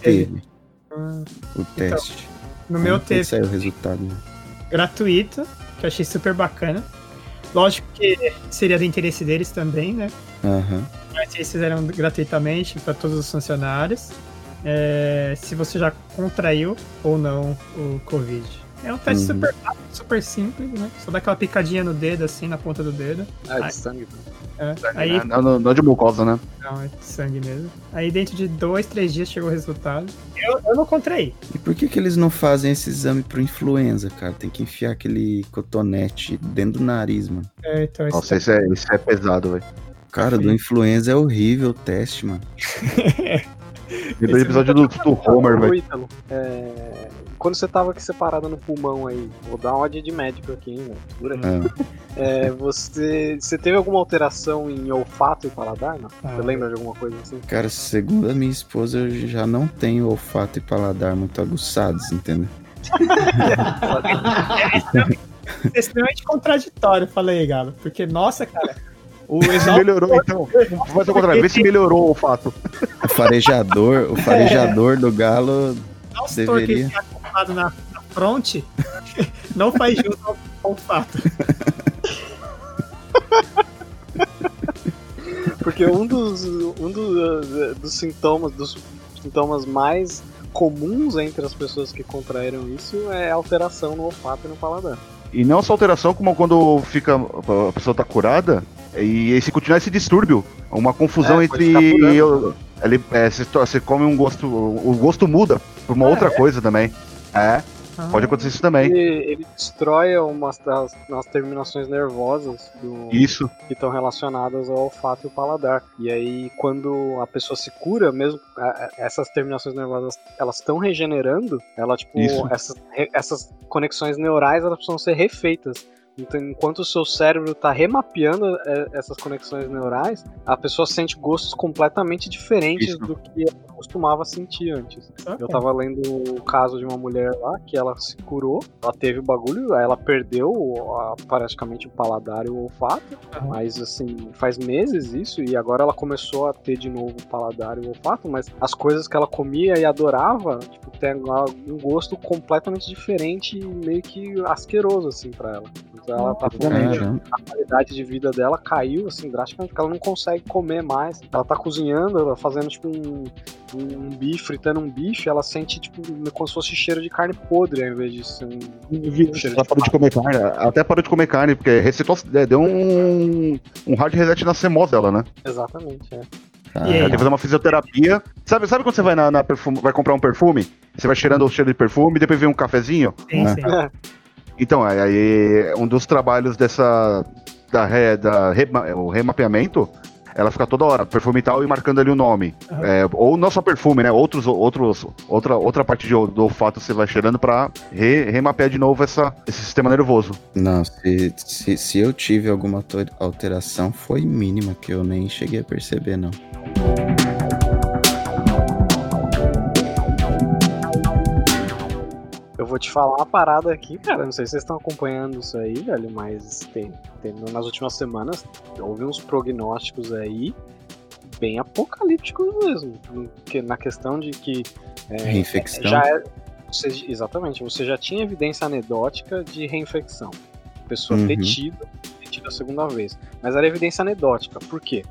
teve 0.00 0.42
Ah, 0.90 1.22
o 1.54 1.64
teste. 1.76 2.26
no 2.70 2.78
meu 2.78 2.94
Não 2.94 2.98
sei 3.00 3.06
teve 3.18 3.24
saiu 3.24 3.44
o 3.44 3.48
resultado. 3.48 4.00
né? 4.02 4.14
Gratuito, 4.72 5.46
que 5.78 5.84
eu 5.84 5.88
achei 5.88 6.04
super 6.04 6.32
bacana. 6.32 6.82
Lógico 7.54 7.86
que 7.94 8.32
seria 8.50 8.78
do 8.78 8.84
interesse 8.84 9.24
deles 9.24 9.50
também, 9.50 9.92
né? 9.92 10.10
Aham. 10.42 10.84
Mas 11.12 11.34
eles 11.34 11.52
fizeram 11.52 11.84
gratuitamente 11.84 12.80
para 12.80 12.94
todos 12.94 13.18
os 13.18 13.30
funcionários. 13.30 14.10
É, 14.64 15.34
se 15.36 15.54
você 15.54 15.78
já 15.78 15.92
contraiu 16.16 16.76
ou 17.04 17.18
não 17.18 17.56
o 17.76 18.00
Covid. 18.06 18.61
É 18.84 18.92
um 18.92 18.98
teste 18.98 19.30
Uhum. 19.30 19.34
super 19.38 19.54
rápido, 19.62 19.82
super 19.92 20.22
simples, 20.22 20.70
né? 20.72 20.90
Só 21.04 21.10
dá 21.10 21.18
aquela 21.18 21.36
picadinha 21.36 21.84
no 21.84 21.94
dedo, 21.94 22.24
assim, 22.24 22.48
na 22.48 22.58
ponta 22.58 22.82
do 22.82 22.90
dedo. 22.90 23.26
Ah, 23.48 23.60
de 23.60 23.74
sangue. 23.74 24.08
É. 24.58 24.74
Aí, 24.94 25.24
Não, 25.24 25.40
não, 25.40 25.58
não 25.58 25.74
de 25.74 25.82
mucosa, 25.82 26.24
né? 26.24 26.38
não, 26.62 26.82
é 26.82 26.90
sangue 27.00 27.40
mesmo. 27.44 27.70
Aí 27.92 28.10
dentro 28.10 28.36
de 28.36 28.46
dois, 28.48 28.86
três 28.86 29.12
dias 29.12 29.28
chegou 29.28 29.48
o 29.48 29.52
resultado. 29.52 30.06
Eu, 30.36 30.60
eu 30.66 30.74
não 30.74 30.84
contraí. 30.84 31.34
E 31.54 31.58
por 31.58 31.74
que, 31.74 31.88
que 31.88 31.98
eles 31.98 32.16
não 32.16 32.28
fazem 32.30 32.72
esse 32.72 32.90
exame 32.90 33.22
pro 33.22 33.40
influenza, 33.40 34.10
cara? 34.10 34.32
Tem 34.32 34.50
que 34.50 34.62
enfiar 34.62 34.92
aquele 34.92 35.44
cotonete 35.50 36.36
dentro 36.36 36.80
do 36.80 36.84
nariz, 36.84 37.28
mano. 37.28 37.42
É, 37.64 37.84
então, 37.84 38.06
esse 38.06 38.16
Nossa, 38.16 38.36
isso 38.36 38.50
é, 38.50 38.66
isso 38.68 38.86
é 38.92 38.98
pesado, 38.98 39.52
velho. 39.52 39.64
Cara, 40.10 40.36
do 40.36 40.52
influenza 40.52 41.10
é 41.10 41.14
horrível 41.14 41.70
o 41.70 41.74
teste, 41.74 42.26
mano. 42.26 42.40
Lembra 44.20 44.36
do 44.38 44.42
episódio 44.44 44.74
do, 44.74 44.88
do 44.88 45.30
Homer, 45.30 45.56
Ô, 45.56 45.60
velho. 45.60 45.84
É, 46.30 47.08
Quando 47.42 47.56
você 47.56 47.66
tava 47.66 47.90
aqui 47.90 48.00
separado 48.00 48.48
no 48.48 48.56
pulmão 48.56 49.08
aí, 49.08 49.28
vou 49.48 49.58
dar 49.58 49.74
uma 49.74 49.90
de 49.90 50.12
médico 50.12 50.52
aqui, 50.52 50.74
hein, 50.74 50.94
aí. 51.24 51.40
Ah, 51.42 51.84
É, 52.14 52.50
você, 52.52 53.36
você 53.40 53.58
teve 53.58 53.76
alguma 53.76 53.98
alteração 53.98 54.70
em 54.70 54.92
olfato 54.92 55.48
e 55.48 55.50
paladar? 55.50 55.98
Não? 55.98 56.08
Ah. 56.22 56.36
Você 56.36 56.42
lembra 56.42 56.68
de 56.68 56.74
alguma 56.74 56.94
coisa 56.94 57.16
assim? 57.20 57.40
cara, 57.40 57.68
segundo 57.68 58.30
a 58.30 58.32
minha 58.32 58.52
esposa, 58.52 58.98
eu 58.98 59.10
já 59.26 59.44
não 59.44 59.66
tenho 59.66 60.08
olfato 60.08 60.60
e 60.60 60.62
paladar 60.62 61.16
muito 61.16 61.40
aguçados, 61.40 62.12
entendeu? 62.12 62.48
é 65.74 65.80
extremamente 65.80 66.22
contraditório, 66.22 67.08
falei 67.08 67.40
aí, 67.40 67.46
Galo. 67.48 67.74
Porque, 67.82 68.06
nossa, 68.06 68.46
cara, 68.46 68.76
o 69.26 69.42
Exalto 69.42 69.80
melhorou, 69.80 70.14
então. 70.14 70.48
Vai 70.94 71.04
ao 71.08 71.12
contrário, 71.12 71.42
vê 71.42 71.48
se 71.48 71.60
melhorou 71.64 72.08
o 72.08 72.14
fato. 72.14 72.54
O 73.02 73.08
farejador, 73.08 74.12
o 74.12 74.16
farejador 74.16 74.96
do 74.96 75.10
galo 75.10 75.76
deveria. 76.36 76.88
Na, 77.32 77.64
na 77.64 77.72
fronte 78.10 78.64
não 79.56 79.72
faz 79.72 79.96
jus 79.96 80.16
ao 80.24 80.36
olfato. 80.62 81.18
Porque 85.58 85.86
um 85.86 86.06
dos, 86.06 86.44
um 86.44 86.90
dos, 86.90 87.76
dos 87.76 87.94
sintomas, 87.94 88.52
dos 88.52 88.76
sintomas 89.22 89.64
mais 89.64 90.22
comuns 90.52 91.16
entre 91.16 91.44
as 91.46 91.54
pessoas 91.54 91.92
que 91.92 92.02
contraíram 92.02 92.68
isso 92.68 93.10
é 93.10 93.30
alteração 93.30 93.96
no 93.96 94.04
olfato 94.04 94.40
e 94.44 94.48
no 94.48 94.56
paladar. 94.56 94.98
E 95.32 95.44
não 95.44 95.62
só 95.62 95.72
alteração, 95.72 96.12
como 96.12 96.34
quando 96.34 96.80
fica 96.82 97.14
a 97.16 97.72
pessoa 97.72 97.94
tá 97.94 98.04
curada, 98.04 98.62
e 98.94 99.32
aí 99.32 99.40
se 99.40 99.50
continuar 99.50 99.78
esse 99.78 99.90
distúrbio, 99.90 100.44
uma 100.70 100.92
confusão 100.92 101.40
É, 101.40 101.44
entre. 101.44 101.72
ele, 102.82 103.00
é, 103.10 103.30
você, 103.30 103.80
come 103.80 104.04
um 104.04 104.16
gosto. 104.16 104.46
O 104.46 104.94
gosto 105.00 105.26
muda 105.26 105.60
por 105.86 105.96
uma 105.96 106.06
Ah, 106.06 106.10
outra 106.10 106.28
é? 106.28 106.30
coisa 106.30 106.60
também. 106.60 106.92
É, 107.34 107.62
pode 108.10 108.26
acontecer 108.26 108.48
isso 108.48 108.60
também. 108.62 108.86
Ele, 108.90 109.00
ele 109.32 109.46
destrói 109.56 110.16
umas 110.18 110.58
das, 110.58 110.94
das 111.08 111.26
terminações 111.26 111.88
nervosas 111.88 112.70
do, 112.82 113.08
Isso. 113.12 113.48
que 113.66 113.74
estão 113.74 113.90
relacionadas 113.90 114.68
ao 114.68 114.78
olfato 114.78 115.26
e 115.26 115.28
o 115.28 115.30
paladar. 115.30 115.82
E 115.98 116.10
aí, 116.10 116.50
quando 116.58 117.18
a 117.20 117.26
pessoa 117.26 117.56
se 117.56 117.70
cura, 117.70 118.12
mesmo 118.12 118.40
a- 118.56 118.90
essas 118.96 119.28
terminações 119.30 119.74
nervosas, 119.74 120.18
elas 120.38 120.56
estão 120.56 120.78
regenerando, 120.78 121.58
ela 121.76 121.96
tipo 121.96 122.18
essas, 122.50 122.76
essas 123.12 123.52
conexões 123.68 124.16
neurais 124.18 124.64
elas 124.64 124.76
precisam 124.76 124.98
ser 124.98 125.14
refeitas. 125.14 125.86
Então, 126.18 126.38
enquanto 126.38 126.80
o 126.80 126.84
seu 126.84 127.06
cérebro 127.06 127.52
está 127.52 127.72
remapeando 127.72 128.44
é, 128.66 128.86
essas 128.92 129.16
conexões 129.16 129.66
neurais, 129.70 130.22
a 130.44 130.56
pessoa 130.58 130.84
sente 130.86 131.16
gostos 131.16 131.54
completamente 131.54 132.28
diferentes 132.28 132.88
Isso. 132.90 132.98
do 132.98 133.16
que 133.16 133.46
costumava 133.82 134.24
sentir 134.24 134.70
antes. 134.70 135.10
Eu 135.38 135.48
tava 135.48 135.72
lendo 135.72 136.00
o 136.36 136.42
caso 136.42 136.78
de 136.78 136.84
uma 136.84 136.96
mulher 136.96 137.30
lá 137.40 137.58
que 137.66 137.76
ela 137.76 137.94
se 137.96 138.16
curou, 138.18 138.60
ela 138.82 138.92
teve 138.92 139.18
o 139.18 139.22
bagulho, 139.22 139.74
ela 139.74 139.96
perdeu 139.96 140.50
a- 140.98 141.14
praticamente 141.26 141.86
o 141.86 141.90
paladar 141.90 142.46
e 142.46 142.50
o 142.50 142.62
olfato, 142.62 143.02
Aham. 143.36 143.48
mas 143.48 143.80
assim, 143.80 144.16
faz 144.34 144.56
meses 144.58 145.12
isso, 145.12 145.42
e 145.42 145.56
agora 145.56 145.82
ela 145.82 145.92
começou 145.92 146.46
a 146.46 146.52
ter 146.52 146.76
de 146.78 146.88
novo 146.88 147.14
o 147.22 147.26
paladar 147.28 147.76
e 147.78 147.86
o 147.86 147.88
olfato, 147.88 148.28
mas 148.28 148.46
as 148.60 148.72
coisas 148.74 149.06
que 149.08 149.16
ela 149.16 149.26
comia 149.26 149.78
e 149.78 149.84
adorava, 149.84 150.58
tipo, 150.58 150.90
tem 150.98 151.14
um 151.14 151.78
gosto 151.78 152.16
completamente 152.16 152.88
diferente 152.88 153.58
e 153.58 153.64
meio 153.66 154.00
que 154.02 154.40
asqueroso, 154.46 155.08
assim, 155.08 155.30
pra 155.30 155.54
ela. 155.56 155.64
Então 155.94 156.18
ela 156.18 156.34
tá 156.34 156.48
Exatamente. 156.52 156.98
Caramba. 156.98 157.22
a 157.32 157.42
qualidade 157.50 157.94
de 157.94 158.04
vida 158.04 158.30
dela 158.30 158.58
caiu 158.58 159.06
assim 159.06 159.30
drasticamente, 159.30 159.70
porque 159.72 159.80
ela 159.80 159.90
não 159.90 159.98
consegue 159.98 160.42
comer 160.48 160.82
mais. 160.82 161.20
Ela 161.32 161.44
tá 161.44 161.54
cozinhando, 161.56 162.18
ela 162.18 162.36
fazendo 162.36 162.68
tipo 162.68 162.88
um, 162.88 163.24
um 163.76 164.10
bife, 164.10 164.44
fritando 164.44 164.80
um 164.80 164.88
bife, 164.90 165.28
ela 165.28 165.42
sente 165.42 165.80
tipo 165.80 166.02
como 166.30 166.48
se 166.48 166.54
fosse 166.54 166.74
cheiro 166.76 167.00
de 167.02 167.08
carne 167.08 167.34
podre 167.48 167.84
ao 167.84 167.92
invés 167.92 168.12
de 168.12 168.26
ser 168.26 168.44
um 168.46 169.34
cheiro 169.34 169.56
Ela 169.56 169.64
parou 169.64 169.84
de 169.84 169.90
comer 169.90 170.12
carne, 170.12 170.36
até 170.58 170.84
parou 170.84 171.02
de 171.02 171.08
comer 171.08 171.26
carne, 171.26 171.54
porque 171.54 171.78
resetou, 171.80 172.16
é, 172.34 172.46
deu 172.46 172.60
um, 172.60 173.58
um 173.86 173.94
hard 173.94 174.14
reset 174.14 174.44
na 174.44 174.54
CMOS 174.54 174.90
dela, 174.90 175.10
né? 175.12 175.24
Exatamente, 175.44 176.08
é. 176.14 176.20
E? 176.74 176.78
Ela 176.78 176.90
tem 177.00 177.10
que 177.10 177.18
fazer 177.18 177.28
uma 177.28 177.36
fisioterapia. 177.38 178.22
Sabe, 178.46 178.66
sabe 178.66 178.82
quando 178.82 178.94
você 178.94 179.02
vai 179.02 179.14
na, 179.14 179.30
na 179.30 179.44
perfume, 179.44 179.78
vai 179.80 179.92
comprar 179.92 180.14
um 180.14 180.18
perfume? 180.18 180.66
Você 180.96 181.06
vai 181.06 181.14
cheirando 181.14 181.44
o 181.44 181.48
cheiro 181.50 181.70
de 181.70 181.74
perfume, 181.76 182.18
depois 182.18 182.40
vem 182.40 182.48
um 182.48 182.54
cafezinho? 182.54 183.12
Sim, 183.30 183.44
Ah. 183.46 183.90
sim. 183.90 183.98
Então, 184.58 184.82
aí- 184.82 185.00
aí 185.00 185.74
um 185.76 185.86
dos 185.86 186.06
trabalhos 186.06 186.56
dessa. 186.56 187.24
Da, 187.70 187.86
re- 187.86 188.18
da 188.18 188.52
rema- 188.52 188.86
o 188.94 189.08
remapeamento, 189.08 189.88
ela 190.34 190.50
fica 190.50 190.66
toda 190.66 190.84
hora, 190.84 191.06
perfume 191.06 191.40
e 191.40 191.42
tal, 191.42 191.62
e 191.62 191.66
marcando 191.66 192.00
ali 192.00 192.10
o 192.10 192.14
nome. 192.14 192.54
Aham. 192.70 192.84
É, 192.86 193.08
ou 193.12 193.36
não 193.36 193.50
só 193.50 193.60
perfume, 193.62 194.02
né? 194.02 194.10
Outros, 194.10 194.46
outros, 194.46 195.06
outra, 195.28 195.56
outra 195.56 195.84
parte 195.84 196.06
de, 196.06 196.12
do 196.12 196.42
olfato 196.42 196.80
você 196.80 196.92
vai 196.92 197.06
cheirando 197.06 197.38
pra 197.38 197.70
re- 197.90 198.30
remapear 198.30 198.68
de 198.70 198.78
novo 198.78 199.02
essa, 199.04 199.34
esse 199.46 199.58
sistema 199.62 199.90
nervoso. 199.90 200.32
Não, 200.54 200.84
se, 200.84 201.32
se, 201.36 201.76
se 201.76 201.98
eu 201.98 202.12
tive 202.12 202.48
alguma 202.48 202.78
alter- 202.78 203.10
alteração, 203.18 203.92
foi 203.92 204.22
mínima, 204.22 204.74
que 204.80 204.92
eu 204.92 205.02
nem 205.04 205.28
cheguei 205.28 205.60
a 205.60 205.64
perceber, 205.64 206.16
não. 206.16 206.30
Vou 212.72 212.78
te 212.78 212.90
falar 212.90 213.16
uma 213.16 213.26
parada 213.26 213.72
aqui, 213.72 213.98
cara. 213.98 214.24
Não 214.24 214.32
sei 214.32 214.46
se 214.46 214.52
vocês 214.52 214.62
estão 214.62 214.76
acompanhando 214.76 215.38
isso 215.40 215.56
aí, 215.58 215.74
velho, 215.74 216.10
mas 216.10 216.60
tem, 216.72 216.90
tem- 217.20 217.34
nas 217.52 217.66
últimas 217.66 217.94
semanas 217.94 218.44
houve 218.80 219.04
uns 219.04 219.18
prognósticos 219.20 220.12
aí 220.12 220.54
bem 221.38 221.58
apocalípticos 221.58 222.46
mesmo. 222.64 222.94
Que, 223.44 223.60
na 223.60 223.76
questão 223.76 224.18
de 224.18 224.30
que 224.30 224.62
é, 225.10 225.16
Reinfecção. 225.22 225.82
já 225.84 226.00
é, 226.06 226.22
você- 226.70 227.04
exatamente, 227.08 227.62
você 227.62 227.84
já 227.84 227.98
tinha 227.98 228.22
evidência 228.22 228.66
anedótica 228.66 229.44
de 229.44 229.66
reinfecção. 229.66 230.30
Pessoa 230.88 231.18
Uhum. 231.18 231.26
tido, 231.36 231.76
ter 232.20 232.28
tido 232.28 232.48
a 232.48 232.50
segunda 232.50 232.86
vez. 232.88 233.18
Mas 233.42 233.54
era 233.54 233.66
evidência 233.66 234.02
anedótica. 234.02 234.58
Por 234.60 234.80
quê? 234.80 235.04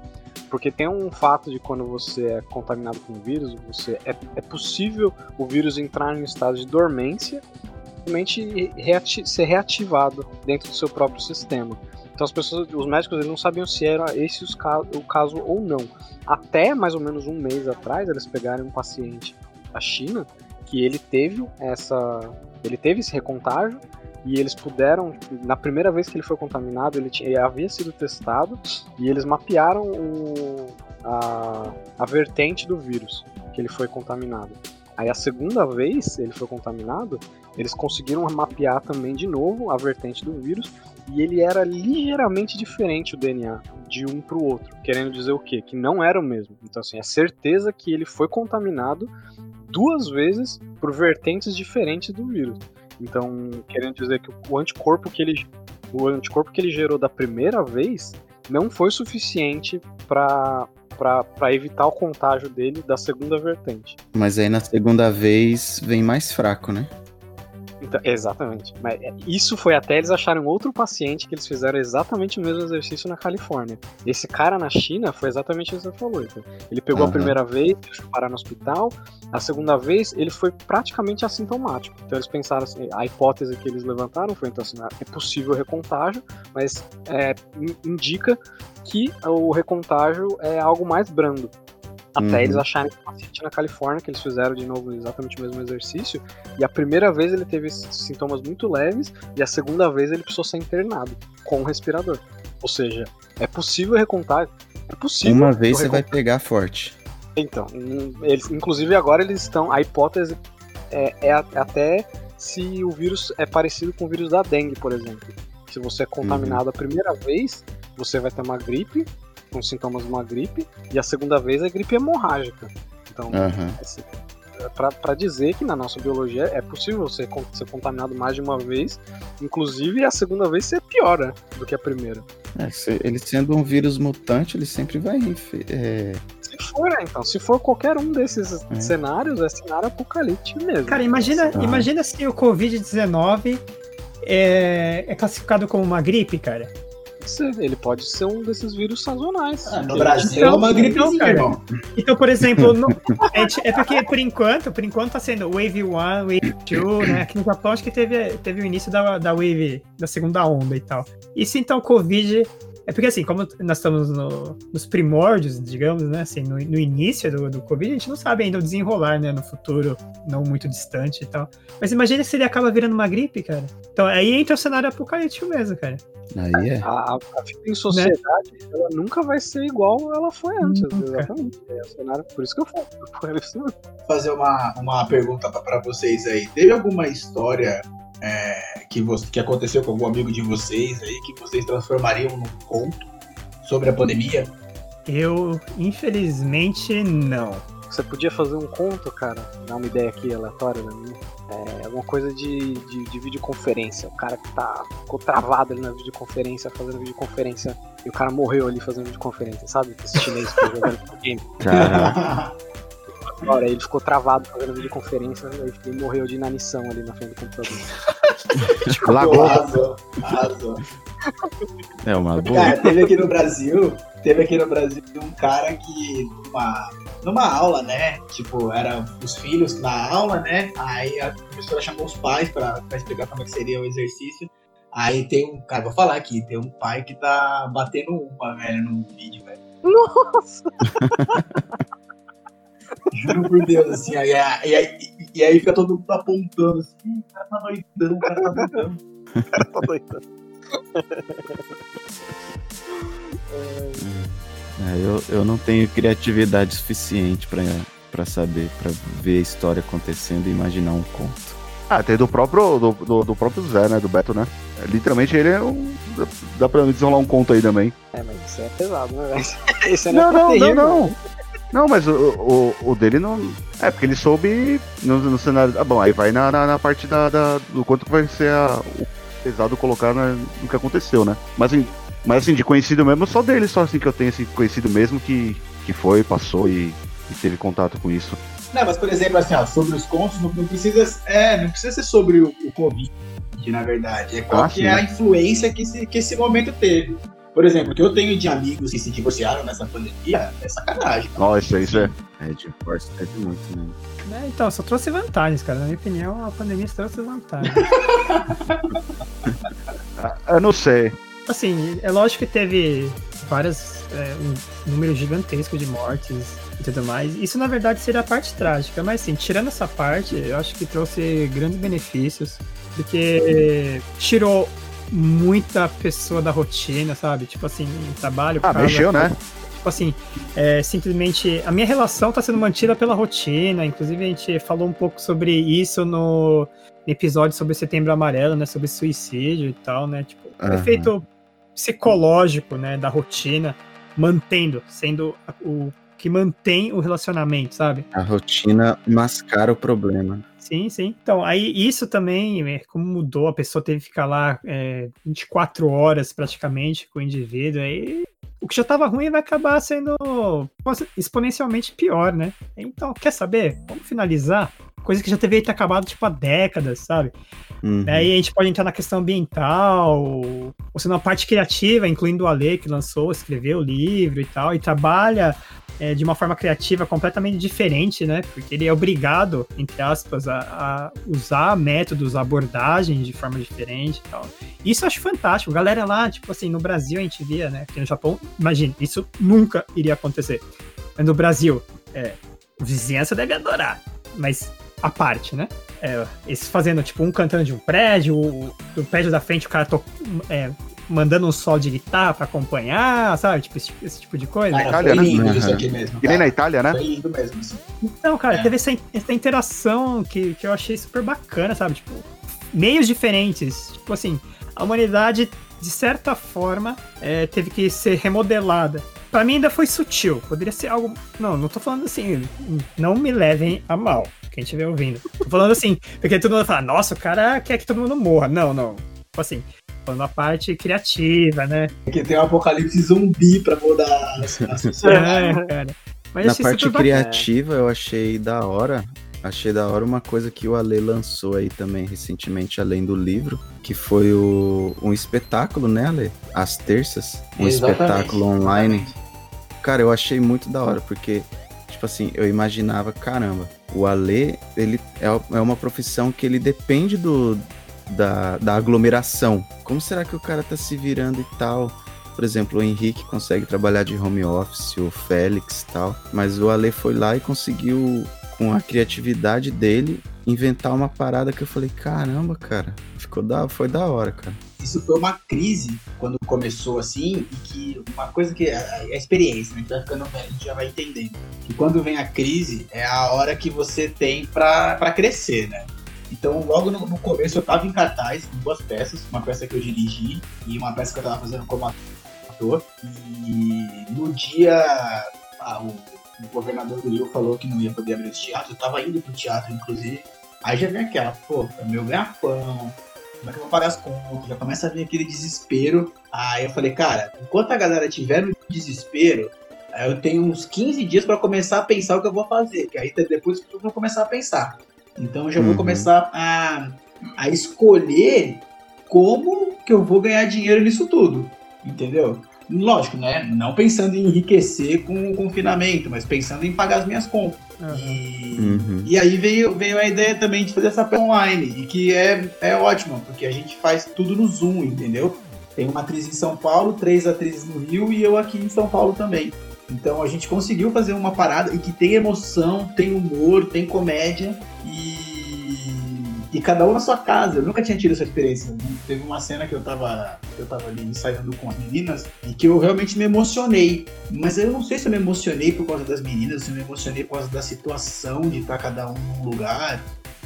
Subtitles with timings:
[0.51, 5.13] Porque tem um fato de quando você é contaminado com vírus, você é, é possível
[5.37, 7.41] o vírus entrar em um estado de dormência
[7.85, 11.77] e simplesmente reati- ser reativado dentro do seu próprio sistema.
[12.13, 15.37] Então as pessoas, os médicos eles não sabiam se era esse os ca- o caso
[15.37, 15.87] ou não.
[16.27, 19.33] Até mais ou menos um mês atrás, eles pegaram um paciente
[19.71, 20.27] da China
[20.65, 22.29] que ele teve essa,
[22.61, 23.79] ele teve esse recontágio
[24.25, 27.91] e eles puderam, na primeira vez que ele foi contaminado, ele, tinha, ele havia sido
[27.91, 28.59] testado
[28.99, 30.67] e eles mapearam o,
[31.03, 34.51] a, a vertente do vírus que ele foi contaminado.
[34.95, 37.19] Aí a segunda vez ele foi contaminado,
[37.57, 40.71] eles conseguiram mapear também de novo a vertente do vírus
[41.11, 45.39] e ele era ligeiramente diferente o DNA de um para o outro, querendo dizer o
[45.39, 45.61] quê?
[45.61, 46.55] Que não era o mesmo.
[46.63, 49.09] Então assim, é certeza que ele foi contaminado
[49.69, 52.59] duas vezes por vertentes diferentes do vírus.
[53.01, 55.45] Então, querendo dizer que o anticorpo que ele
[55.91, 58.13] o anticorpo que ele gerou da primeira vez
[58.49, 63.95] não foi suficiente para para evitar o contágio dele da segunda vertente.
[64.15, 66.87] Mas aí na segunda vez vem mais fraco, né?
[67.81, 68.73] Então, exatamente.
[68.81, 72.61] Mas é, isso foi até eles acharem outro paciente que eles fizeram exatamente o mesmo
[72.63, 73.77] exercício na Califórnia.
[74.05, 76.21] Esse cara na China foi exatamente isso que você falou.
[76.23, 76.43] Então.
[76.69, 77.09] Ele pegou Aham.
[77.09, 78.91] a primeira vez, deixou parar no hospital.
[79.31, 81.95] A segunda vez, ele foi praticamente assintomático.
[82.05, 85.53] Então eles pensaram assim, a hipótese que eles levantaram foi então assim, ah, é possível
[85.53, 86.21] recontágio,
[86.53, 88.37] mas é, in- indica
[88.83, 91.49] que o recontágio é algo mais brando.
[92.13, 92.39] Até Uhum.
[92.39, 95.61] eles acharem que o paciente na Califórnia, que eles fizeram de novo exatamente o mesmo
[95.61, 96.21] exercício,
[96.59, 100.43] e a primeira vez ele teve sintomas muito leves, e a segunda vez ele precisou
[100.43, 101.11] ser internado
[101.45, 102.19] com o respirador.
[102.61, 103.05] Ou seja,
[103.39, 104.47] é possível recontar.
[104.89, 105.35] É possível.
[105.35, 106.93] Uma vez você vai pegar forte.
[107.35, 107.65] então,
[108.23, 109.71] eles, inclusive agora eles estão.
[109.71, 110.37] A hipótese
[110.91, 112.05] é, é a- até
[112.37, 115.29] se o vírus é parecido com o vírus da dengue, por exemplo.
[115.71, 117.63] Se você é contaminado a primeira vez,
[117.95, 119.05] você vai ter uma gripe,
[119.51, 122.67] com sintomas de uma gripe, e a segunda vez é gripe hemorrágica.
[123.11, 123.69] Então, Aham.
[123.81, 124.01] assim,
[124.59, 128.35] é pra, pra dizer que na nossa biologia é possível você con- ser contaminado mais
[128.35, 128.99] de uma vez,
[129.41, 132.23] inclusive a segunda vez ser pior né, do que a primeira.
[132.57, 135.17] É, se- ele sendo um vírus mutante, ele sempre vai.
[135.69, 138.79] é, Se for, né, então, se for qualquer um desses É.
[138.79, 140.85] cenários, é cenário apocalíptico mesmo.
[140.85, 141.63] Cara, imagina, Ah.
[141.63, 143.59] imagina se o Covid-19
[144.23, 146.71] é, é classificado como uma gripe, cara.
[147.29, 149.67] Ser, ele pode ser um desses vírus sazonais.
[149.67, 151.31] Ah, no Brasil Então, é uma então, gripezinha, cara.
[151.31, 151.61] irmão.
[151.97, 152.87] Então, por exemplo, no-
[153.33, 157.21] é, é porque por enquanto, por enquanto tá sendo Wave 1, Wave 2, né?
[157.21, 160.75] Aqui no Japão acho que teve, teve o início da, da Wave, da segunda onda
[160.75, 161.05] e tal.
[161.35, 162.43] E se então Covid.
[162.87, 166.21] É porque assim, como nós estamos no- nos primórdios, digamos, né?
[166.21, 169.31] Assim, no, no início do, do Covid, a gente não sabe ainda o desenrolar, né?
[169.31, 169.95] No futuro,
[170.27, 171.47] não muito distante e tal.
[171.79, 173.63] Mas imagina se ele acaba virando uma gripe, cara.
[173.93, 175.95] Então aí entra o cenário apocalíptico mesmo, cara.
[176.35, 176.77] Aí é.
[176.81, 178.19] A, a- a vida em sociedade
[178.73, 180.81] ela nunca vai ser igual ela foi antes.
[180.81, 181.19] Nunca.
[181.19, 181.59] Exatamente.
[181.69, 182.85] É o cenário, por isso que eu falo.
[183.53, 186.47] Vou fazer uma, uma pergunta pra vocês aí.
[186.47, 187.81] Teve alguma história
[188.21, 192.49] é, que, você, que aconteceu com algum amigo de vocês aí que vocês transformariam num
[192.67, 193.07] conto
[193.63, 194.45] sobre a pandemia?
[195.07, 197.55] Eu, infelizmente, não.
[197.89, 201.15] Você podia fazer um conto, cara, dar uma ideia aqui aleatória da minha.
[201.81, 204.07] É alguma coisa de, de, de videoconferência.
[204.07, 208.67] O cara que tá, ficou travado ali na videoconferência, fazendo videoconferência, e o cara morreu
[208.67, 209.93] ali fazendo videoconferência, sabe?
[210.05, 211.41] Esse chinês que tá jogando videogame.
[211.59, 212.55] Caraca.
[213.41, 217.41] Agora ele ficou travado fazendo videoconferência, aí ele morreu de inanição ali na frente do
[217.41, 217.77] computador.
[219.07, 219.51] Lagoa.
[219.51, 220.75] Arrasou, arrasou.
[222.05, 222.55] É uma boa.
[222.55, 226.89] Cara, teve aqui no Brasil, teve aqui no Brasil um cara que numa,
[227.23, 228.19] numa aula, né?
[228.31, 230.71] Tipo, eram os filhos na aula, né?
[230.77, 234.49] Aí a professora chamou os pais pra, pra explicar como é que seria o exercício.
[234.91, 238.83] Aí tem um, cara, vou falar aqui, tem um pai que tá batendo uma, velho,
[238.83, 239.61] no vídeo, velho.
[239.83, 240.63] Nossa!
[243.13, 244.97] Juro por Deus, assim, aí, aí, aí-
[245.33, 248.49] e aí fica todo mundo apontando assim, "Ih, o cara tá doidão, o cara tá
[248.51, 248.97] doidão.
[249.71, 250.21] Tá doido.
[254.83, 257.61] É, eu, eu não tenho criatividade suficiente pra,
[258.11, 261.61] pra saber, pra ver a história acontecendo e imaginar um conto.
[261.89, 263.99] Ah, tem do próprio, do, do, do próprio Zé, né?
[263.99, 264.47] Do Beto, né?
[264.81, 265.93] É, literalmente ele é um.
[266.57, 267.91] dá- pra desenrolar um conto aí também.
[268.13, 269.27] É, mas isso é pesado, né?
[269.27, 269.45] velho?
[270.07, 270.75] É Não, não, não, terrível.
[270.75, 271.15] não.
[271.71, 273.51] Não, mas o, o, o dele não.
[273.79, 275.73] É, porque ele soube no, no cenário.
[275.79, 278.81] Ah, bom, aí vai na, na, na parte da, da- do quanto vai ser a,
[278.99, 279.07] o
[279.43, 281.35] pesado colocar na- no que aconteceu, né?
[281.57, 281.87] Mas, assim,
[282.25, 285.19] mas assim, de conhecido mesmo, só dele, só assim que eu tenho assim, conhecido mesmo
[285.19, 285.55] que,
[285.85, 286.93] que foi, passou e,
[287.29, 288.37] e teve contato com isso.
[288.73, 291.93] Não, mas por exemplo, assim, ó, sobre os contos, não, não precisa, é, não precisa
[291.93, 293.11] ser sobre o, o Covid,
[293.67, 294.37] na verdade.
[294.37, 294.85] É qual Ah, que sim.
[294.85, 297.15] é a influência que esse, que esse momento teve.
[297.53, 301.29] Por exemplo, o que eu tenho de amigos que se divorciaram nessa pandemia é sacanagem.
[301.37, 302.09] Nossa, isso é.
[302.39, 303.87] É, de force teve muito, né?
[304.43, 305.79] É, então, só trouxe vantagens, cara.
[305.79, 307.73] Na minha opinião, a pandemia só trouxe vantagens.
[310.47, 311.11] Eu não sei.
[311.49, 313.11] assim, é lógico que teve
[313.49, 313.99] várias.
[314.13, 314.53] É, um
[314.91, 317.35] número gigantesco de mortes e tudo mais.
[317.35, 319.03] Isso, na verdade, seria a parte trágica.
[319.03, 322.57] Mas, assim, tirando essa parte, eu acho que trouxe grandes benefícios.
[322.95, 324.67] Porque tirou
[325.11, 327.45] muita pessoa da rotina, sabe?
[327.45, 327.87] Tipo assim,
[328.19, 328.59] trabalho.
[328.63, 329.35] Ah, casa, mexeu, né?
[329.75, 330.13] Tipo assim,
[330.55, 333.85] é, simplesmente a minha relação está sendo mantida pela rotina.
[333.85, 336.67] Inclusive, a gente falou um pouco sobre isso no
[337.05, 338.65] episódio sobre Setembro Amarelo, né?
[338.65, 340.23] Sobre suicídio e tal, né?
[340.23, 340.75] Tipo, o Aham.
[340.75, 341.27] efeito
[341.73, 342.97] psicológico, né?
[342.97, 343.75] Da rotina,
[344.15, 348.05] mantendo, sendo o que mantém o relacionamento, sabe?
[348.13, 350.39] A rotina mascara o problema.
[350.61, 351.15] Sim, sim.
[351.21, 355.89] Então, aí isso também, é, como mudou, a pessoa teve que ficar lá é, 24
[355.89, 358.23] horas praticamente com o indivíduo, aí
[358.61, 360.15] o que já tava ruim vai acabar sendo
[361.17, 362.53] exponencialmente pior, né?
[362.77, 363.75] Então, quer saber?
[363.87, 364.71] Vamos finalizar
[365.03, 367.31] coisa que já ter acabado, tipo, há décadas, sabe?
[367.81, 368.05] Uhum.
[368.07, 372.47] Aí a gente pode entrar na questão ambiental, ou se na parte criativa, incluindo o
[372.47, 375.55] Ale, que lançou, escreveu o livro e tal, e trabalha
[375.99, 378.41] é, de uma forma criativa completamente diferente, né?
[378.53, 384.29] Porque ele é obrigado, entre aspas, a, a usar métodos, abordagens de forma diferente e
[384.29, 384.47] tal.
[384.83, 385.71] Isso eu acho fantástico.
[385.71, 387.83] Galera lá, tipo assim, no Brasil a gente via, né?
[387.83, 390.61] Aqui no Japão, imagina, isso nunca iria acontecer.
[391.17, 391.81] Mas no Brasil,
[392.13, 392.33] é,
[392.79, 394.01] vizinhança deve adorar.
[394.35, 394.71] Mas
[395.01, 395.67] a parte, né?
[396.01, 396.25] É,
[396.55, 400.03] fazendo, tipo, um cantando de um prédio, o, o prédio da frente, o cara to,
[400.49, 400.71] é,
[401.11, 403.61] mandando um sol de guitarra pra acompanhar, sabe?
[403.63, 404.75] Tipo, esse, esse tipo de coisa.
[404.77, 405.29] Cara, Itália, foi né?
[405.29, 405.53] lindo Uhum.
[405.53, 406.19] isso aqui mesmo.
[406.19, 406.47] Que nem na.
[406.47, 406.91] Itália, né?
[406.91, 407.59] Foi lindo mesmo.
[407.59, 407.75] assim.
[408.01, 408.63] Então, cara, É.
[408.63, 411.95] teve essa, essa interação que, que eu achei super bacana, sabe?
[411.95, 412.11] Tipo,
[412.73, 413.91] meios diferentes.
[413.93, 414.39] Tipo assim,
[414.75, 415.49] a humanidade,
[415.81, 419.03] de certa forma, é, teve que ser remodelada.
[419.29, 420.41] Pra mim ainda foi sutil.
[420.47, 421.13] Poderia ser algo.
[421.39, 422.43] Não, não tô falando assim.
[422.97, 424.27] Não me levem a mal.
[424.51, 425.21] Quem estiver ouvindo.
[425.37, 428.49] Tô falando assim, porque todo mundo fala, nossa, o cara quer que todo mundo morra.
[428.49, 428.95] Não, não.
[428.95, 429.63] Tipo assim,
[430.05, 431.87] falando a parte criativa, né?
[432.03, 434.41] Porque tem um apocalipse zumbi pra mudar
[435.03, 435.87] É, cara.
[436.33, 437.03] Mas Na parte bacana.
[437.03, 439.03] criativa, eu achei da hora.
[439.43, 443.59] Achei da hora uma coisa que o Ale lançou aí também recentemente, além do livro,
[443.81, 446.31] que foi o, um espetáculo, né, Ale?
[446.53, 447.41] Às terças.
[447.59, 449.05] Um Exatamente, espetáculo online.
[449.81, 451.41] Cara, eu achei muito da hora, porque,
[451.89, 457.17] tipo assim, eu imaginava, caramba, o Ale, ele é, é uma profissão que ele depende
[457.17, 457.57] do,
[458.11, 459.65] da, da aglomeração.
[459.83, 461.91] Como será que o cara tá se virando e tal?
[462.35, 466.69] Por exemplo, o Henrique consegue trabalhar de home office, o Félix e tal, mas o
[466.69, 468.25] Ale foi lá e conseguiu,
[468.57, 473.87] com a criatividade dele, inventar uma parada que eu falei, caramba, cara, ficou da, foi
[473.87, 474.55] da hora, cara.
[474.81, 478.69] Isso foi uma crise quando começou assim, e que uma coisa que.
[478.69, 479.85] A, a experiência, né?
[479.87, 481.37] Vai ficando velho, a gente já vai entendendo.
[481.65, 485.85] Que quando vem a crise, é a hora que você tem pra crescer, né?
[486.31, 489.75] Então, logo no, no começo, eu tava em cartaz com duas peças, uma peça que
[489.75, 492.83] eu dirigi e uma peça que eu tava fazendo como ator.
[493.45, 494.83] E no dia,
[495.81, 499.01] o, o governador do Rio falou que não ia poder abrir os teatros, eu tava
[499.01, 500.23] indo pro teatro, inclusive.
[500.63, 502.93] Aí já vem aquela, pô, é meu ganha-pão,
[503.41, 504.47] como é que eu vou pagar as contas?
[504.47, 506.13] Já começa a vir aquele desespero.
[506.31, 509.49] Aí eu falei, cara, enquanto a galera tiver no desespero,
[510.05, 512.87] eu tenho uns 15 dias pra começar a pensar o que eu vou fazer.
[512.87, 514.77] Que aí depois eu vou começar a pensar.
[515.21, 515.77] Então eu já vou Uhum.
[515.77, 516.89] começar a,
[517.37, 518.57] a escolher
[519.07, 521.49] como que eu vou ganhar dinheiro nisso tudo.
[521.85, 522.39] Entendeu?
[522.69, 523.43] Lógico, né?
[523.53, 527.59] Não pensando em enriquecer com o confinamento, mas pensando em pagar as minhas contas.
[527.81, 527.95] Aham.
[527.97, 529.03] E, Uhum.
[529.05, 532.49] e aí veio, veio a ideia também de fazer essa peça online, e que é,
[532.61, 535.37] é ótima, porque a gente faz tudo no Zoom, entendeu?
[535.75, 538.87] Tem uma atriz em São Paulo, três atrizes no Rio e eu aqui em São
[538.87, 539.51] Paulo também.
[539.91, 544.57] Então a gente conseguiu fazer uma parada e que tem emoção, tem humor, tem comédia
[544.85, 545.85] e,
[546.53, 547.57] e cada um na sua casa.
[547.57, 548.73] Eu nunca tinha tido essa experiência.
[549.05, 552.67] Teve uma cena que eu tava, eu tava ali ensaiando com as meninas e que
[552.67, 554.07] eu realmente me emocionei.
[554.31, 556.81] Mas eu não sei se eu me emocionei por causa das meninas, se eu me
[556.81, 560.01] emocionei por causa da situação de estar cada um num lugar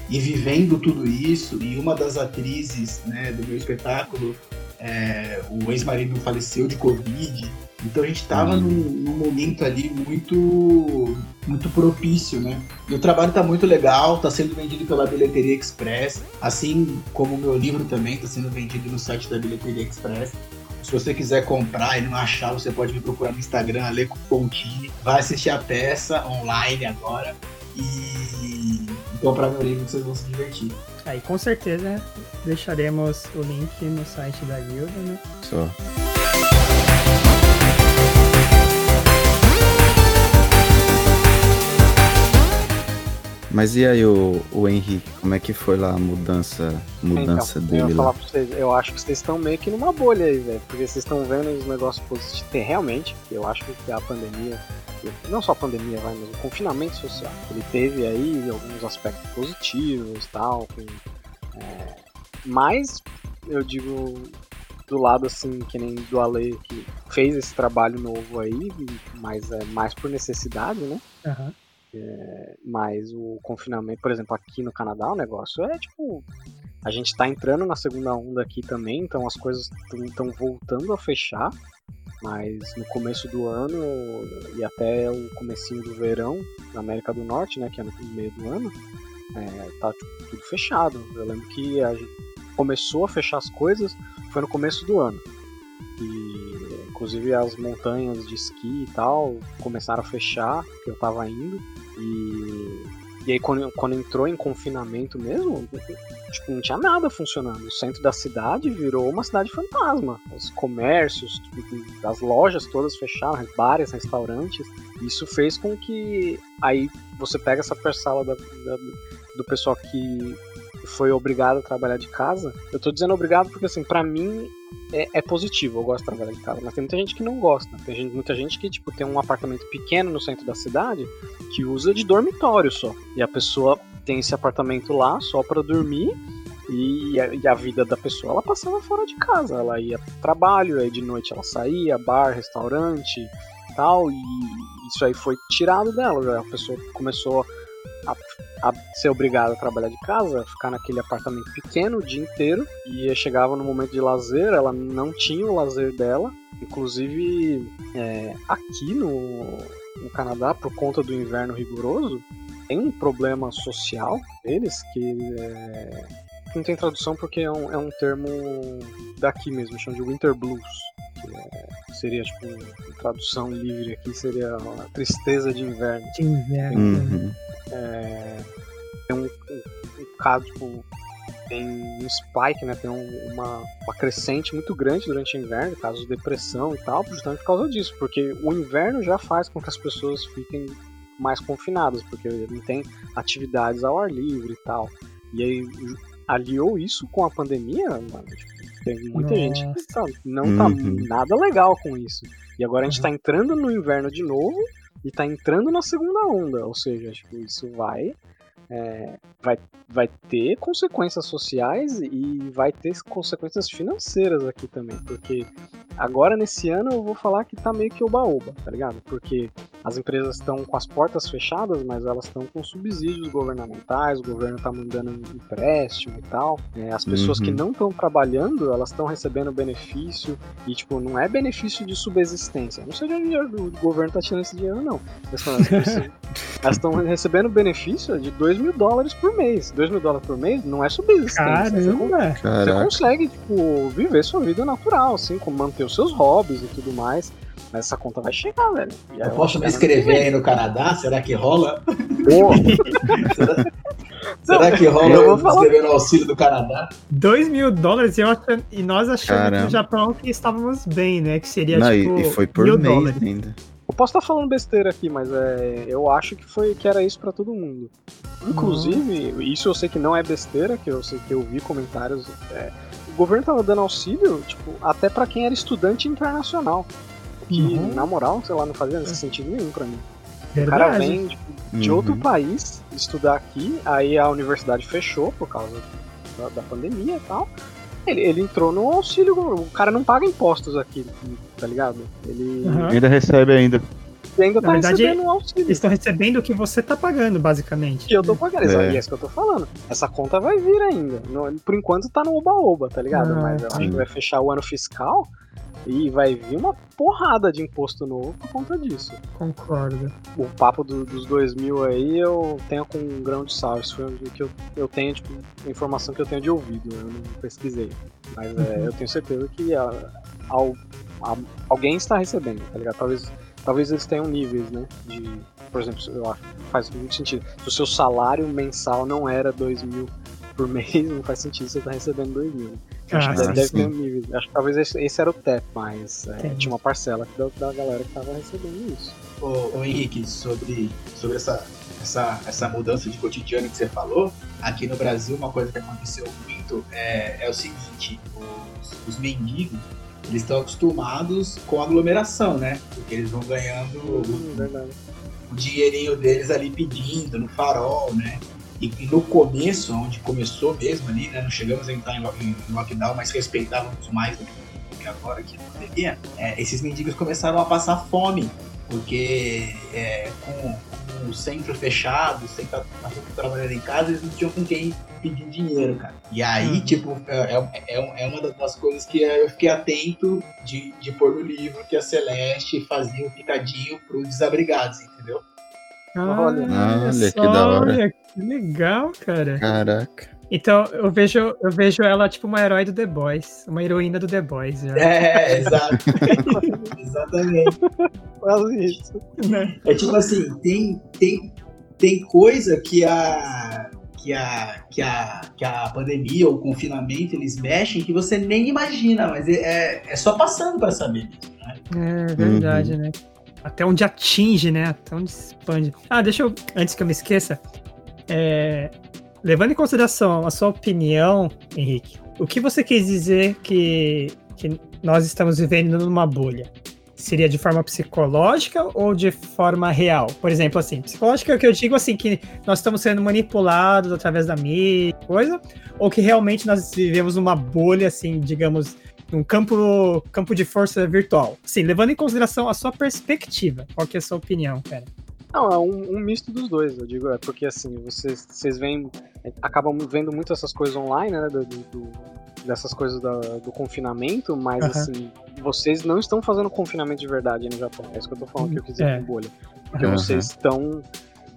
[0.10, 1.62] e vivendo tudo isso.
[1.62, 4.36] E uma das atrizes né, do meu espetáculo,
[4.80, 7.50] é, o ex-marido faleceu de Covid.
[7.86, 8.61] Então a gente estava Uhum.
[8.61, 11.15] num, num momento ali muito
[11.47, 12.59] muito propício, né?
[12.89, 17.38] E o trabalho tá muito legal, tá sendo vendido pela Bilheteria Express, assim como o
[17.38, 20.33] meu livro também tá sendo vendido no site da Bilheteria Express.
[20.81, 24.91] Se você quiser comprar e não achar, você pode me procurar no Instagram, Aleco Pontini.
[25.03, 27.36] Vai assistir a peça online agora
[27.75, 28.86] e
[29.21, 30.71] comprar meu livro que vocês vão se divertir.
[31.05, 32.01] Aí com certeza
[32.43, 35.19] deixaremos o link no site da guilda, né?
[35.43, 35.69] Só.
[43.56, 47.78] Mas e aí o, o Henrique, como é que foi lá a mudança, mudança então,
[47.78, 48.14] eu dele ia falar lá?
[48.14, 50.62] pra vocês, eu acho que vocês estão meio que numa bolha aí, velho.
[50.68, 52.41] Porque vocês estão vendo os negócios positivos.
[52.51, 54.62] Tem realmente, eu acho que a pandemia,
[55.30, 60.26] não só a pandemia, vai, mas o confinamento social, ele teve aí alguns aspectos positivos
[60.34, 60.82] tal, com,
[61.58, 61.95] é,
[62.45, 63.01] mas
[63.47, 64.22] eu digo
[64.86, 68.70] do lado assim, que nem do Ale que fez esse trabalho novo aí,
[69.14, 70.99] mas é mais por necessidade, né?
[71.96, 72.56] Aham.
[72.66, 76.24] Mas o confinamento, por exemplo, aqui no Canadá, o negócio é tipo.
[76.84, 79.72] A gente tá entrando na segunda onda aqui também, então as coisas
[80.06, 81.50] estão voltando a fechar.
[82.22, 83.78] Mas no começo do ano
[84.56, 86.39] e até o comecinho do verão
[86.74, 88.72] na América do Norte, né, que é no meio do ano,
[89.36, 91.04] é, tá tipo, tudo fechado.
[91.16, 92.10] Eu lembro que a gente
[92.56, 93.96] começou a fechar as coisas
[94.32, 95.20] foi no começo do ano.
[96.02, 101.62] E inclusive as montanhas de esqui e tal começaram a fechar, que eu tava indo.
[101.98, 105.68] E E aí quando, quando entrou em confinamento mesmo,
[106.32, 107.66] tipo, não tinha nada funcionando.
[107.66, 110.20] O centro da cidade virou uma cidade fantasma.
[110.32, 114.68] Os comércios, tipo, as lojas todas fecharam, bares, restaurantes.
[115.02, 116.88] Isso fez com que aí
[117.18, 118.78] você pega essa parcela da, da,
[119.38, 120.36] do pessoal que
[120.86, 122.53] foi obrigado a trabalhar de casa.
[122.71, 124.49] Eu tô dizendo obrigado porque, assim, para mim
[124.93, 127.39] é, é, positivo, eu gosto de trabalhar de casa, mas tem muita gente que não
[127.39, 127.75] gosta.
[127.86, 131.05] Tem gente, muita gente que, tipo, tem um apartamento pequeno no centro da cidade
[131.55, 132.93] que usa de dormitório só.
[133.15, 136.11] E a pessoa tem esse apartamento lá só para dormir
[136.69, 139.55] e a, e a, vida da pessoa ela passava fora de casa.
[139.55, 143.27] Ela ia pro trabalho, aí de noite ela saía, bar, restaurante
[143.75, 144.15] tal, e
[144.88, 146.39] isso aí foi tirado dela.
[146.39, 147.45] A pessoa começou
[148.08, 152.68] a, a, ser obrigada a trabalhar de casa, ficar naquele apartamento pequeno o dia inteiro,
[152.86, 156.32] e chegava no momento de lazer, ela não tinha o lazer dela.
[156.62, 159.43] Inclusive, é, aqui no,
[160.01, 162.22] no Canadá, por conta do inverno rigoroso,
[162.68, 166.08] tem um problema social deles que é,
[166.56, 168.28] não tem tradução porque é um, é um termo
[169.20, 170.64] daqui mesmo, chama de Winter Blues.
[171.22, 172.47] Que é, seria tipo
[172.99, 176.08] tradução livre aqui seria a tristeza de inverno.
[176.18, 176.80] De inverno.
[176.80, 177.34] Uhum.
[177.76, 178.38] É,
[179.07, 180.84] tem um, um, um caso, tipo,
[181.47, 182.76] tem um spike, né?
[182.76, 187.05] Tem um, uma, uma crescente muito grande durante o inverno, casos de depressão e tal,
[187.05, 190.65] justamente por causa disso, porque o inverno já faz com que as pessoas fiquem
[191.19, 192.84] mais confinadas, porque não tem
[193.15, 194.89] atividades ao ar livre e tal.
[195.34, 195.67] E aí
[196.28, 199.36] aliou isso com a pandemia, mano, tipo, tem muita Nossa.
[199.36, 200.95] gente que sabe, não tá uhum.
[201.07, 202.26] nada legal com isso.
[202.57, 204.57] E agora a gente tá entrando no inverno de novo
[205.06, 208.16] e tá entrando na segunda onda, ou seja, tipo, isso vai
[208.70, 209.57] é, vai,
[209.88, 215.45] vai ter consequências sociais e vai ter consequências financeiras aqui também, porque
[215.97, 219.01] agora nesse ano eu vou falar que tá meio que oba-oba, tá ligado?
[219.05, 219.49] Porque
[219.86, 224.57] as empresas estão com as portas fechadas, mas elas estão com subsídios governamentais, o governo
[224.57, 226.59] está mandando empréstimo e tal.
[226.76, 227.45] É, as pessoas uhum.
[227.45, 232.84] que não estão trabalhando, elas estão recebendo benefício e, tipo, não é benefício de subsistência.
[232.84, 234.99] Não sei de onde o governo está tirando esse dinheiro, não.
[236.63, 239.72] Elas estão recebendo benefício de 2 mil dólares por mês.
[239.72, 241.36] 2 mil dólares por mês não é subsistência.
[241.43, 242.36] Caramba!
[242.36, 246.68] Você, você consegue, tipo, viver sua vida natural, assim, como manter os seus hobbies e
[246.68, 247.32] tudo mais.
[247.72, 248.91] Mas essa conta vai chegar, velho.
[249.18, 250.95] Eu posso me inscrever aí no Canadá?
[250.95, 251.82] Será que rola?
[253.36, 253.66] será,
[254.43, 256.89] será que rola eu vou inscrever no auxílio do Canadá?
[257.10, 258.18] 2 mil dólares
[258.72, 259.58] e nós achamos Caramba.
[259.58, 261.39] que no Japão que estávamos bem, né?
[261.39, 262.20] Que seria Não, tipo.
[262.20, 263.22] E foi por mês dólares.
[263.22, 263.56] ainda.
[263.96, 267.18] Eu posso estar falando besteira aqui, mas é, eu acho que foi que era isso
[267.18, 267.89] para todo mundo.
[268.46, 269.41] Inclusive, uhum.
[269.41, 272.28] isso eu sei que não é besteira, que eu sei que eu vi comentários.
[272.52, 272.74] É,
[273.08, 276.86] o governo tava dando auxílio, tipo, até para quem era estudante internacional.
[277.48, 277.93] Que, uhum.
[277.93, 279.06] na moral, sei lá, não fazia é.
[279.06, 279.98] sentido nenhum pra mim.
[280.54, 280.68] Verdade.
[280.68, 281.96] O cara vem tipo, de uhum.
[281.96, 285.82] outro país estudar aqui, aí a universidade fechou por causa
[286.38, 287.48] da, da pandemia e tal.
[288.08, 291.06] Ele, ele, entrou no auxílio, o cara não paga impostos aqui,
[291.58, 291.97] tá ligado?
[292.26, 292.88] Ele uhum.
[292.88, 293.82] ainda recebe ainda.
[294.38, 295.65] Ainda Na tá verdade, recebendo auxílio.
[295.65, 298.07] Eles estão recebendo o que você tá pagando, basicamente.
[298.07, 298.95] Que eu tô pagando, é.
[298.95, 299.67] é isso que eu tô falando.
[299.89, 301.21] Essa conta vai vir ainda.
[301.63, 303.33] por enquanto tá no oba-oba, tá ligado?
[303.33, 305.27] Ah, Mas eu acho que vai fechar o ano fiscal
[305.86, 309.13] e vai vir uma porrada de imposto novo por conta disso.
[309.36, 310.11] Concordo.
[310.36, 313.79] O papo do, dos 2000 aí eu tenho com um grão de sal.
[313.79, 315.29] Isso foi o que eu, eu tenho, tipo,
[315.67, 316.89] informação que eu tenho de ouvido.
[316.93, 317.91] Eu não pesquisei.
[318.36, 318.83] Mas é, uhum.
[318.83, 321.38] é, eu tenho certeza que a, a, a,
[321.69, 322.95] alguém está recebendo, tá ligado?
[322.97, 323.31] Talvez,
[323.66, 324.88] talvez eles tenham níveis, né?
[325.07, 325.41] De,
[325.72, 326.41] por exemplo, eu acho
[326.72, 327.45] faz muito sentido.
[327.63, 330.07] Se o seu salário mensal não era 2 mil
[330.55, 332.74] por mês, não faz sentido você estar tá recebendo 2 mil.
[333.11, 334.38] Acho que ah, deve, ter um nível.
[334.38, 337.74] Acho que talvez esse, esse era o TEP, mas é, tinha uma parcela da, da
[337.74, 339.13] galera que estava recebendo isso.
[339.41, 341.66] Ô, ô, Henrique, sobre, sobre essa,
[342.01, 346.26] essa, essa mudança de cotidiano que você falou, aqui no Brasil uma coisa que aconteceu
[346.45, 348.20] muito é, é o seguinte,
[348.82, 349.80] os, os mendigos,
[350.30, 352.80] eles estão acostumados com aglomeração, né?
[352.93, 358.39] Porque eles vão ganhando hum, o, o dinheirinho deles ali pedindo no farol, né?
[358.82, 363.15] E, e, no começo, onde começou mesmo ali, né, não chegamos a entrar em, lockdown,
[363.15, 367.97] mas respeitávamos mais do que agora aqui na pandemia, é, esses mendigos começaram a passar
[368.09, 368.49] fome,
[368.89, 372.86] porque é, com, com, o centro fechado, sem estar
[373.36, 376.13] trabalhando em casa, eles não tinham com quem pedir dinheiro, cara.
[376.31, 376.86] E aí, uhum.
[376.86, 377.55] tipo, é,
[377.88, 381.95] é, é, uma das coisas que eu fiquei atento de, de pôr no livro que
[381.95, 385.41] a Celeste fazia um picadinho para os desabrigados, entendeu?
[386.15, 386.65] Olha,
[387.07, 387.91] olha que da hora.
[387.91, 389.59] Olha, que legal, cara.
[389.59, 390.34] Caraca.
[390.52, 394.28] Então, eu vejo, eu vejo ela tipo uma herói do The Boys, uma heroína do
[394.28, 394.82] The Boys.
[394.82, 394.98] Já.
[394.98, 396.06] É, exato.
[397.00, 397.80] Exatamente.
[398.39, 399.22] Quase isso.
[399.50, 399.76] Né?
[399.86, 401.52] É tipo assim, tem, tem
[401.98, 407.60] tem coisa que a que a, que a, que a pandemia ou o confinamento eles
[407.62, 411.30] mexem que você nem imagina, mas é, é só passando para saber.
[411.93, 412.26] Né?
[412.30, 412.98] É verdade, uhum.
[412.98, 413.12] né?
[413.64, 414.86] Até onde atinge, né?
[414.86, 415.93] Até onde expande.
[416.10, 417.60] Ah, deixa eu, antes que eu me esqueça,
[418.28, 418.89] é,
[419.46, 425.24] levando em consideração a sua opinião, Henrique, o que você quis dizer que, que nós
[425.24, 426.70] estamos vivendo numa bolha?
[427.16, 430.28] seria de forma psicológica ou de forma real?
[430.41, 434.12] Por exemplo, assim, psicológica é o que eu digo assim, que nós estamos sendo manipulados
[434.12, 435.60] através da mídia, coisa,
[435.98, 438.96] ou que realmente nós vivemos numa bolha, assim, digamos,
[439.32, 441.58] num campo, campo de força virtual.
[441.64, 443.88] Sim, levando em consideração a sua perspectiva.
[443.96, 445.06] Qual que é a sua opinião, cara?
[445.56, 449.10] Não, é um, um misto dos dois, eu digo, é porque assim, vocês, vocês veem,
[449.62, 452.12] acabam vendo muito essas coisas online, né, do, do
[452.66, 454.89] dessas coisas da, do confinamento, mas uhum.
[454.89, 455.32] assim,
[455.62, 458.06] vocês não estão fazendo confinamento de verdade no Japão.
[458.14, 459.20] É isso que eu tô falando que eu quis dizer é.
[459.20, 459.49] com bolha.
[459.89, 460.12] Porque uhum.
[460.12, 461.01] vocês estão.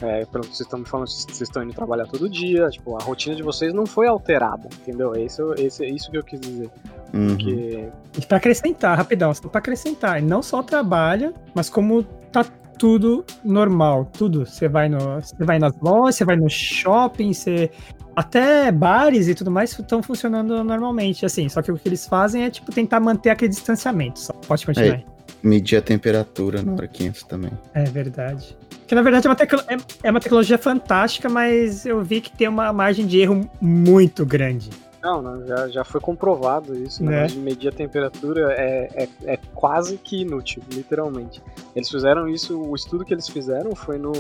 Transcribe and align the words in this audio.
É, 0.01 0.25
vocês 0.27 0.61
estão 0.61 0.79
me 0.79 0.87
falando 0.87 1.09
vocês 1.09 1.41
estão 1.41 1.61
indo 1.65 1.73
trabalhar 1.73 2.07
todo 2.07 2.29
dia, 2.29 2.69
tipo, 2.69 2.97
a 2.97 3.03
rotina 3.03 3.35
de 3.35 3.43
vocês 3.43 3.75
não 3.75 3.85
foi 3.85 4.07
alterada, 4.07 4.69
entendeu? 4.81 5.17
Esse, 5.17 5.43
esse, 5.57 5.85
é 5.85 5.89
isso 5.89 6.09
que 6.09 6.19
eu 6.19 6.23
quis 6.23 6.39
dizer. 6.39 6.71
Uhum. 7.13 7.29
Porque... 7.29 7.89
E 8.17 8.27
pra 8.27 8.37
acrescentar, 8.37 8.97
rapidão, 8.97 9.33
pra 9.33 9.59
acrescentar, 9.59 10.23
não 10.23 10.41
só 10.41 10.63
trabalha, 10.63 11.35
mas 11.53 11.69
como 11.69 12.05
tá 12.31 12.45
tudo 12.79 13.25
normal, 13.45 14.11
tudo. 14.17 14.47
Você 14.47 14.69
vai 14.69 14.89
no, 14.89 14.99
você 15.21 15.45
vai 15.45 15.59
nas 15.59 15.73
lojas, 15.81 16.17
você 16.17 16.25
vai 16.25 16.37
no 16.37 16.49
shopping, 16.49 17.33
você 17.33 17.71
até 18.15 18.73
bares 18.73 19.29
e 19.29 19.35
tudo 19.35 19.51
mais 19.51 19.79
estão 19.79 20.03
funcionando 20.03 20.65
normalmente, 20.65 21.25
assim. 21.25 21.49
Só 21.49 21.63
que 21.63 21.71
o 21.71 21.77
que 21.77 21.89
eles 21.89 22.07
fazem 22.07 22.45
é, 22.45 22.51
tipo, 22.51 22.73
tentar 22.73 23.01
manter 23.01 23.31
aquele 23.31 23.51
distanciamento. 23.51 24.19
Só. 24.19 24.33
Pode 24.33 24.67
continuar. 24.67 24.97
É, 24.97 25.05
medir 25.43 25.77
a 25.77 25.83
temperatura 25.83 26.63
no 26.63 26.75
hora 26.75 26.89
500 26.89 27.23
também. 27.25 27.53
É 27.75 27.85
verdade. 27.85 28.57
Que 28.87 28.95
na 28.95 29.03
verdade 29.03 29.27
é 29.27 29.31
uma, 29.31 29.37
é, 29.69 29.77
é 30.05 30.11
uma 30.11 30.21
tecnologia 30.21 30.59
fantástica, 30.59 31.29
mas 31.29 31.85
eu 31.85 32.03
vi 32.03 32.21
que 32.21 32.37
tem 32.37 32.49
uma 32.49 32.73
margem 32.73 33.07
de 33.07 33.21
erro 33.21 33.49
muito 33.61 34.25
grande. 34.25 34.71
Não, 35.03 35.23
não 35.23 35.47
já, 35.47 35.69
já 35.69 35.85
foi 35.85 36.01
comprovado 36.01 36.75
isso. 36.75 37.05
Né? 37.05 37.27
De 37.27 37.39
medir 37.39 37.69
a 37.69 37.73
temperatura 37.73 38.53
é, 38.53 38.89
é, 38.95 39.09
é, 39.25 39.37
quase 39.55 39.97
que 39.97 40.23
inútil, 40.23 40.63
literalmente. 40.73 41.43
Eles 41.75 41.89
fizeram 41.89 42.29
isso, 42.29 42.61
o 42.61 42.75
estudo 42.75 43.05
que 43.05 43.15
eles 43.15 43.29
fizeram 43.29 43.75
foi 43.75 43.99
no, 43.99 44.13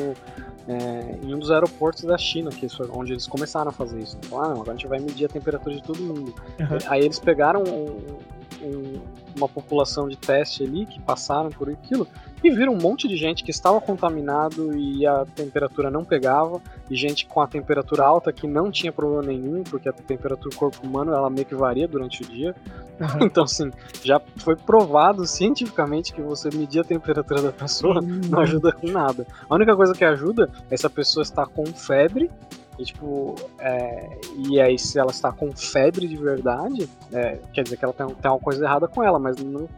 é, 0.68 1.18
em 1.22 1.34
um 1.34 1.38
dos 1.38 1.50
aeroportos 1.50 2.04
da 2.04 2.16
China, 2.16 2.50
que 2.50 2.68
foi 2.68 2.88
onde 2.92 3.12
eles 3.12 3.26
começaram 3.26 3.70
a 3.70 3.72
fazer 3.72 3.98
isso. 3.98 4.16
Então, 4.24 4.40
ah, 4.40 4.48
não, 4.48 4.54
agora 4.54 4.70
a 4.70 4.74
gente 4.74 4.86
vai 4.86 5.00
medir 5.00 5.26
a 5.26 5.28
temperatura 5.28 5.74
de 5.74 5.82
todo 5.82 6.00
mundo. 6.00 6.34
Uhum. 6.60 6.78
Aí 6.86 7.04
eles 7.04 7.18
pegaram 7.18 7.62
um, 7.64 8.18
um, 8.64 9.00
uma 9.36 9.48
população 9.48 10.08
de 10.08 10.16
teste 10.16 10.62
ali 10.62 10.86
que 10.86 11.00
passaram 11.00 11.50
por 11.50 11.68
aquilo 11.68 12.06
e 12.42 12.50
viram 12.50 12.74
um 12.74 12.78
monte 12.78 13.08
de 13.08 13.16
gente 13.16 13.42
que 13.42 13.50
estava 13.50 13.80
contaminado 13.80 14.76
e 14.76 15.06
a 15.06 15.24
temperatura 15.34 15.90
não 15.90 16.04
pegava, 16.04 16.60
e 16.90 16.96
gente 16.96 17.26
com 17.26 17.40
a 17.40 17.46
temperatura 17.46 18.04
alta 18.04 18.32
que 18.32 18.46
não 18.46 18.70
tinha 18.70 18.92
problema 18.92 19.22
nenhum, 19.22 19.62
porque 19.62 19.88
a 19.88 19.92
temperatura 19.92 20.50
do 20.50 20.56
corpo 20.56 20.86
humano 20.86 21.12
ela 21.12 21.28
meio 21.28 21.46
que 21.46 21.54
varia 21.54 21.88
durante 21.88 22.22
o 22.22 22.26
dia. 22.26 22.54
Uhum. 23.00 23.26
Então, 23.26 23.44
assim, 23.44 23.70
já 24.02 24.20
foi 24.36 24.56
provado 24.56 25.26
cientificamente 25.26 26.12
que 26.12 26.20
você 26.20 26.48
medir 26.52 26.80
a 26.80 26.84
temperatura 26.84 27.42
da 27.42 27.52
pessoa 27.52 28.00
uhum. 28.00 28.20
não 28.28 28.40
ajuda 28.40 28.72
com 28.72 28.88
nada. 28.88 29.26
A 29.48 29.54
única 29.54 29.74
coisa 29.76 29.94
que 29.94 30.04
ajuda 30.04 30.50
é 30.70 30.76
se 30.76 30.86
a 30.86 30.90
pessoa 30.90 31.22
está 31.22 31.46
com 31.46 31.64
febre 31.66 32.30
e, 32.78 32.84
tipo, 32.84 33.34
é, 33.58 34.18
e 34.36 34.60
aí 34.60 34.78
se 34.78 34.98
ela 34.98 35.10
está 35.10 35.32
com 35.32 35.50
febre 35.54 36.06
de 36.06 36.16
verdade, 36.16 36.88
é, 37.12 37.38
quer 37.52 37.64
dizer 37.64 37.76
que 37.76 37.84
ela 37.84 37.92
tem, 37.92 38.06
tem 38.06 38.30
alguma 38.30 38.44
coisa 38.44 38.64
errada 38.64 38.86
com 38.86 39.02
ela, 39.02 39.18
mas 39.18 39.36
não, 39.42 39.68